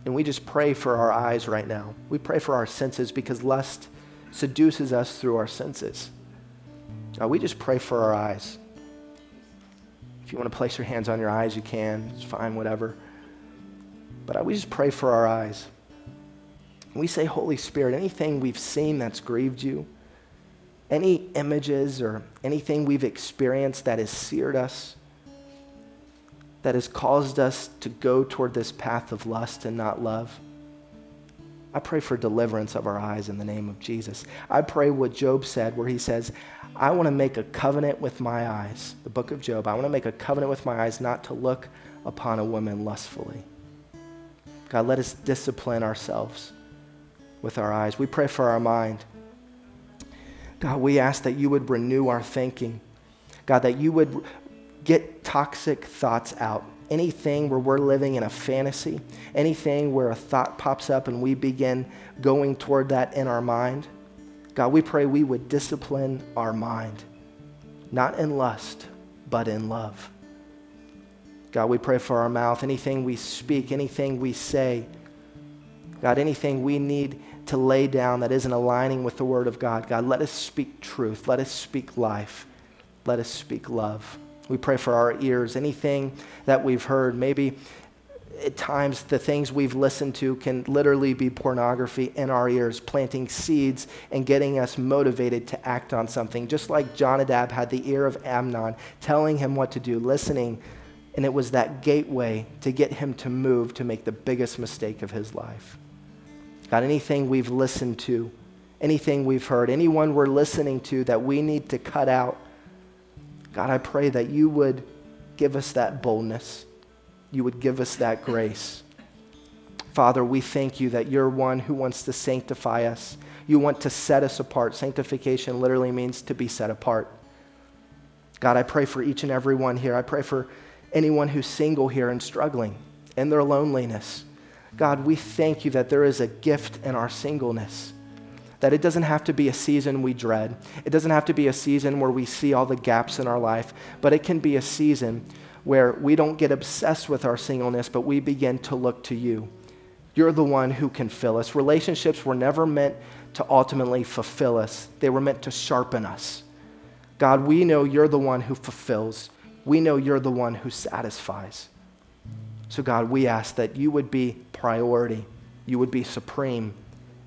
and 0.04 0.14
we 0.14 0.22
just 0.22 0.44
pray 0.44 0.74
for 0.74 0.96
our 0.96 1.10
eyes 1.10 1.48
right 1.48 1.66
now. 1.66 1.94
We 2.10 2.18
pray 2.18 2.38
for 2.38 2.54
our 2.54 2.66
senses 2.66 3.10
because 3.10 3.42
lust 3.42 3.88
seduces 4.30 4.92
us 4.92 5.18
through 5.18 5.36
our 5.36 5.46
senses. 5.46 6.10
God, 7.18 7.30
we 7.30 7.38
just 7.38 7.58
pray 7.58 7.78
for 7.78 8.02
our 8.04 8.14
eyes. 8.14 8.58
If 10.24 10.32
you 10.32 10.38
want 10.38 10.50
to 10.50 10.56
place 10.56 10.78
your 10.78 10.84
hands 10.84 11.08
on 11.08 11.18
your 11.18 11.30
eyes, 11.30 11.56
you 11.56 11.62
can. 11.62 12.12
It's 12.14 12.22
fine, 12.22 12.54
whatever. 12.54 12.96
But 14.24 14.36
uh, 14.36 14.44
we 14.44 14.54
just 14.54 14.70
pray 14.70 14.90
for 14.90 15.10
our 15.10 15.26
eyes. 15.26 15.66
We 16.94 17.06
say, 17.06 17.24
Holy 17.24 17.56
Spirit, 17.56 17.94
anything 17.94 18.40
we've 18.40 18.58
seen 18.58 18.98
that's 18.98 19.20
grieved 19.20 19.62
you, 19.62 19.86
any 20.90 21.28
images 21.34 22.00
or 22.00 22.22
anything 22.44 22.84
we've 22.84 23.04
experienced 23.04 23.86
that 23.86 23.98
has 23.98 24.10
seared 24.10 24.54
us, 24.54 24.96
that 26.62 26.74
has 26.74 26.88
caused 26.88 27.38
us 27.38 27.70
to 27.80 27.88
go 27.88 28.22
toward 28.22 28.54
this 28.54 28.70
path 28.70 29.12
of 29.12 29.26
lust 29.26 29.64
and 29.64 29.76
not 29.76 30.02
love. 30.02 30.38
I 31.74 31.80
pray 31.80 32.00
for 32.00 32.16
deliverance 32.16 32.74
of 32.74 32.86
our 32.86 32.98
eyes 32.98 33.28
in 33.28 33.38
the 33.38 33.44
name 33.44 33.68
of 33.68 33.78
Jesus. 33.78 34.24
I 34.50 34.62
pray 34.62 34.90
what 34.90 35.14
Job 35.14 35.44
said, 35.44 35.76
where 35.76 35.88
he 35.88 35.98
says, 35.98 36.32
I 36.78 36.92
want 36.92 37.08
to 37.08 37.10
make 37.10 37.36
a 37.36 37.42
covenant 37.42 38.00
with 38.00 38.20
my 38.20 38.48
eyes, 38.48 38.94
the 39.02 39.10
book 39.10 39.32
of 39.32 39.40
Job. 39.40 39.66
I 39.66 39.74
want 39.74 39.84
to 39.84 39.90
make 39.90 40.06
a 40.06 40.12
covenant 40.12 40.48
with 40.48 40.64
my 40.64 40.80
eyes 40.80 41.00
not 41.00 41.24
to 41.24 41.34
look 41.34 41.68
upon 42.06 42.38
a 42.38 42.44
woman 42.44 42.84
lustfully. 42.84 43.42
God, 44.68 44.86
let 44.86 45.00
us 45.00 45.12
discipline 45.12 45.82
ourselves 45.82 46.52
with 47.42 47.58
our 47.58 47.72
eyes. 47.72 47.98
We 47.98 48.06
pray 48.06 48.28
for 48.28 48.50
our 48.50 48.60
mind. 48.60 49.04
God, 50.60 50.80
we 50.80 51.00
ask 51.00 51.24
that 51.24 51.32
you 51.32 51.50
would 51.50 51.68
renew 51.68 52.08
our 52.08 52.22
thinking. 52.22 52.80
God, 53.44 53.60
that 53.60 53.78
you 53.78 53.90
would 53.90 54.24
get 54.84 55.24
toxic 55.24 55.84
thoughts 55.84 56.34
out. 56.38 56.64
Anything 56.90 57.50
where 57.50 57.58
we're 57.58 57.78
living 57.78 58.14
in 58.14 58.22
a 58.22 58.30
fantasy, 58.30 59.00
anything 59.34 59.92
where 59.92 60.10
a 60.10 60.14
thought 60.14 60.58
pops 60.58 60.90
up 60.90 61.08
and 61.08 61.20
we 61.20 61.34
begin 61.34 61.90
going 62.20 62.54
toward 62.54 62.90
that 62.90 63.14
in 63.14 63.26
our 63.26 63.42
mind. 63.42 63.88
God, 64.58 64.72
we 64.72 64.82
pray 64.82 65.06
we 65.06 65.22
would 65.22 65.48
discipline 65.48 66.20
our 66.36 66.52
mind, 66.52 67.04
not 67.92 68.18
in 68.18 68.36
lust, 68.36 68.88
but 69.30 69.46
in 69.46 69.68
love. 69.68 70.10
God, 71.52 71.66
we 71.66 71.78
pray 71.78 71.98
for 71.98 72.18
our 72.18 72.28
mouth, 72.28 72.64
anything 72.64 73.04
we 73.04 73.14
speak, 73.14 73.70
anything 73.70 74.18
we 74.18 74.32
say. 74.32 74.84
God, 76.02 76.18
anything 76.18 76.64
we 76.64 76.80
need 76.80 77.22
to 77.46 77.56
lay 77.56 77.86
down 77.86 78.18
that 78.18 78.32
isn't 78.32 78.50
aligning 78.50 79.04
with 79.04 79.16
the 79.16 79.24
Word 79.24 79.46
of 79.46 79.60
God. 79.60 79.86
God, 79.86 80.04
let 80.06 80.20
us 80.22 80.32
speak 80.32 80.80
truth. 80.80 81.28
Let 81.28 81.38
us 81.38 81.52
speak 81.52 81.96
life. 81.96 82.44
Let 83.06 83.20
us 83.20 83.28
speak 83.28 83.70
love. 83.70 84.18
We 84.48 84.56
pray 84.56 84.76
for 84.76 84.92
our 84.92 85.20
ears. 85.20 85.54
Anything 85.54 86.10
that 86.46 86.64
we've 86.64 86.82
heard, 86.82 87.14
maybe 87.14 87.56
at 88.44 88.56
times 88.56 89.02
the 89.04 89.18
things 89.18 89.52
we've 89.52 89.74
listened 89.74 90.14
to 90.16 90.36
can 90.36 90.64
literally 90.66 91.14
be 91.14 91.30
pornography 91.30 92.12
in 92.14 92.30
our 92.30 92.48
ears, 92.48 92.80
planting 92.80 93.28
seeds 93.28 93.86
and 94.10 94.24
getting 94.26 94.58
us 94.58 94.78
motivated 94.78 95.46
to 95.48 95.68
act 95.68 95.92
on 95.92 96.08
something. 96.08 96.48
Just 96.48 96.70
like 96.70 96.94
Jonadab 96.94 97.50
had 97.52 97.70
the 97.70 97.88
ear 97.90 98.06
of 98.06 98.24
Amnon 98.24 98.76
telling 99.00 99.38
him 99.38 99.54
what 99.54 99.72
to 99.72 99.80
do, 99.80 99.98
listening, 99.98 100.62
and 101.14 101.24
it 101.24 101.32
was 101.32 101.50
that 101.50 101.82
gateway 101.82 102.46
to 102.60 102.70
get 102.70 102.92
him 102.92 103.14
to 103.14 103.28
move 103.28 103.74
to 103.74 103.84
make 103.84 104.04
the 104.04 104.12
biggest 104.12 104.58
mistake 104.58 105.02
of 105.02 105.10
his 105.10 105.34
life. 105.34 105.78
God, 106.70 106.84
anything 106.84 107.28
we've 107.28 107.50
listened 107.50 107.98
to, 108.00 108.30
anything 108.80 109.24
we've 109.24 109.46
heard, 109.46 109.70
anyone 109.70 110.14
we're 110.14 110.26
listening 110.26 110.80
to 110.80 111.04
that 111.04 111.22
we 111.22 111.42
need 111.42 111.68
to 111.70 111.78
cut 111.78 112.08
out, 112.08 112.38
God, 113.52 113.70
I 113.70 113.78
pray 113.78 114.10
that 114.10 114.28
you 114.30 114.48
would 114.48 114.84
give 115.36 115.56
us 115.56 115.72
that 115.72 116.02
boldness. 116.02 116.66
You 117.30 117.44
would 117.44 117.60
give 117.60 117.80
us 117.80 117.96
that 117.96 118.24
grace. 118.24 118.82
Father, 119.92 120.24
we 120.24 120.40
thank 120.40 120.80
you 120.80 120.90
that 120.90 121.08
you're 121.08 121.28
one 121.28 121.58
who 121.58 121.74
wants 121.74 122.04
to 122.04 122.12
sanctify 122.12 122.84
us. 122.84 123.16
You 123.46 123.58
want 123.58 123.80
to 123.80 123.90
set 123.90 124.22
us 124.22 124.38
apart. 124.40 124.74
Sanctification 124.74 125.60
literally 125.60 125.90
means 125.90 126.22
to 126.22 126.34
be 126.34 126.48
set 126.48 126.70
apart. 126.70 127.12
God, 128.40 128.56
I 128.56 128.62
pray 128.62 128.84
for 128.84 129.02
each 129.02 129.22
and 129.22 129.32
every 129.32 129.54
one 129.54 129.76
here. 129.76 129.94
I 129.94 130.02
pray 130.02 130.22
for 130.22 130.46
anyone 130.92 131.28
who's 131.28 131.46
single 131.46 131.88
here 131.88 132.10
and 132.10 132.22
struggling 132.22 132.76
in 133.16 133.30
their 133.30 133.42
loneliness. 133.42 134.24
God, 134.76 135.04
we 135.04 135.16
thank 135.16 135.64
you 135.64 135.70
that 135.72 135.88
there 135.88 136.04
is 136.04 136.20
a 136.20 136.28
gift 136.28 136.84
in 136.84 136.94
our 136.94 137.08
singleness. 137.08 137.92
That 138.60 138.72
it 138.72 138.82
doesn't 138.82 139.02
have 139.02 139.24
to 139.24 139.32
be 139.32 139.48
a 139.48 139.52
season 139.52 140.02
we 140.02 140.14
dread. 140.14 140.56
It 140.84 140.90
doesn't 140.90 141.10
have 141.10 141.24
to 141.26 141.34
be 141.34 141.48
a 141.48 141.52
season 141.52 142.00
where 142.00 142.10
we 142.10 142.24
see 142.24 142.54
all 142.54 142.66
the 142.66 142.76
gaps 142.76 143.18
in 143.18 143.26
our 143.26 143.38
life, 143.38 143.72
but 144.00 144.12
it 144.12 144.22
can 144.22 144.38
be 144.38 144.56
a 144.56 144.62
season 144.62 145.24
where 145.68 145.92
we 145.92 146.16
don't 146.16 146.38
get 146.38 146.50
obsessed 146.50 147.10
with 147.10 147.26
our 147.26 147.36
singleness, 147.36 147.90
but 147.90 148.00
we 148.00 148.20
begin 148.20 148.58
to 148.58 148.74
look 148.74 149.04
to 149.04 149.14
you. 149.14 149.46
You're 150.14 150.32
the 150.32 150.42
one 150.42 150.70
who 150.70 150.88
can 150.88 151.10
fill 151.10 151.36
us. 151.36 151.54
Relationships 151.54 152.24
were 152.24 152.34
never 152.34 152.64
meant 152.64 152.96
to 153.34 153.44
ultimately 153.50 154.02
fulfill 154.02 154.56
us, 154.56 154.88
they 155.00 155.10
were 155.10 155.20
meant 155.20 155.42
to 155.42 155.50
sharpen 155.50 156.06
us. 156.06 156.42
God, 157.18 157.42
we 157.42 157.66
know 157.66 157.84
you're 157.84 158.08
the 158.08 158.18
one 158.18 158.40
who 158.40 158.54
fulfills, 158.54 159.28
we 159.66 159.78
know 159.78 159.98
you're 159.98 160.20
the 160.20 160.30
one 160.30 160.54
who 160.54 160.70
satisfies. 160.70 161.68
So, 162.70 162.82
God, 162.82 163.10
we 163.10 163.26
ask 163.26 163.56
that 163.56 163.76
you 163.76 163.90
would 163.90 164.10
be 164.10 164.38
priority, 164.54 165.26
you 165.66 165.78
would 165.78 165.90
be 165.90 166.02
supreme 166.02 166.72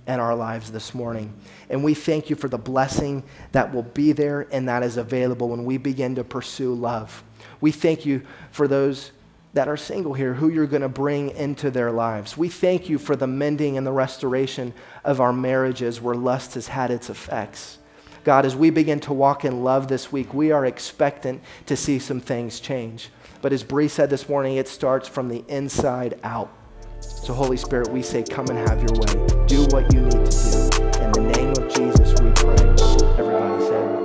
in 0.07 0.19
our 0.19 0.35
lives 0.35 0.71
this 0.71 0.95
morning. 0.95 1.31
And 1.69 1.83
we 1.83 1.93
thank 1.93 2.31
you 2.31 2.35
for 2.35 2.49
the 2.49 2.57
blessing 2.57 3.21
that 3.51 3.71
will 3.71 3.83
be 3.83 4.13
there 4.13 4.47
and 4.51 4.67
that 4.67 4.81
is 4.81 4.97
available 4.97 5.49
when 5.49 5.63
we 5.63 5.77
begin 5.77 6.15
to 6.15 6.23
pursue 6.23 6.73
love. 6.73 7.23
We 7.61 7.71
thank 7.71 8.05
you 8.05 8.23
for 8.51 8.67
those 8.67 9.11
that 9.53 9.67
are 9.67 9.77
single 9.77 10.13
here, 10.13 10.33
who 10.33 10.49
you're 10.49 10.65
going 10.65 10.81
to 10.81 10.89
bring 10.89 11.29
into 11.31 11.69
their 11.69 11.91
lives. 11.91 12.37
We 12.37 12.49
thank 12.49 12.89
you 12.89 12.97
for 12.97 13.15
the 13.15 13.27
mending 13.27 13.77
and 13.77 13.85
the 13.85 13.91
restoration 13.91 14.73
of 15.03 15.19
our 15.19 15.33
marriages 15.33 16.01
where 16.01 16.15
lust 16.15 16.53
has 16.53 16.67
had 16.67 16.89
its 16.89 17.09
effects. 17.09 17.77
God, 18.23 18.45
as 18.45 18.55
we 18.55 18.69
begin 18.69 18.99
to 19.01 19.13
walk 19.13 19.45
in 19.45 19.63
love 19.63 19.87
this 19.87 20.11
week, 20.11 20.33
we 20.33 20.51
are 20.51 20.65
expectant 20.65 21.41
to 21.65 21.75
see 21.75 21.99
some 21.99 22.21
things 22.21 22.59
change. 22.59 23.09
But 23.41 23.51
as 23.51 23.63
Bree 23.63 23.87
said 23.87 24.09
this 24.09 24.29
morning, 24.29 24.57
it 24.57 24.67
starts 24.67 25.07
from 25.07 25.27
the 25.27 25.43
inside 25.47 26.19
out. 26.23 26.51
So, 26.99 27.33
Holy 27.33 27.57
Spirit, 27.57 27.89
we 27.89 28.03
say, 28.03 28.23
come 28.23 28.47
and 28.47 28.59
have 28.69 28.79
your 28.79 28.93
way. 28.93 29.45
Do 29.47 29.65
what 29.71 29.91
you 29.91 30.01
need 30.01 30.11
to 30.11 30.69
do. 30.69 30.87
In 31.01 31.11
the 31.11 31.31
name 31.35 31.49
of 31.49 31.73
Jesus, 31.73 32.21
we 32.21 32.31
pray. 32.31 33.17
Everybody 33.17 33.65
said. 33.65 34.00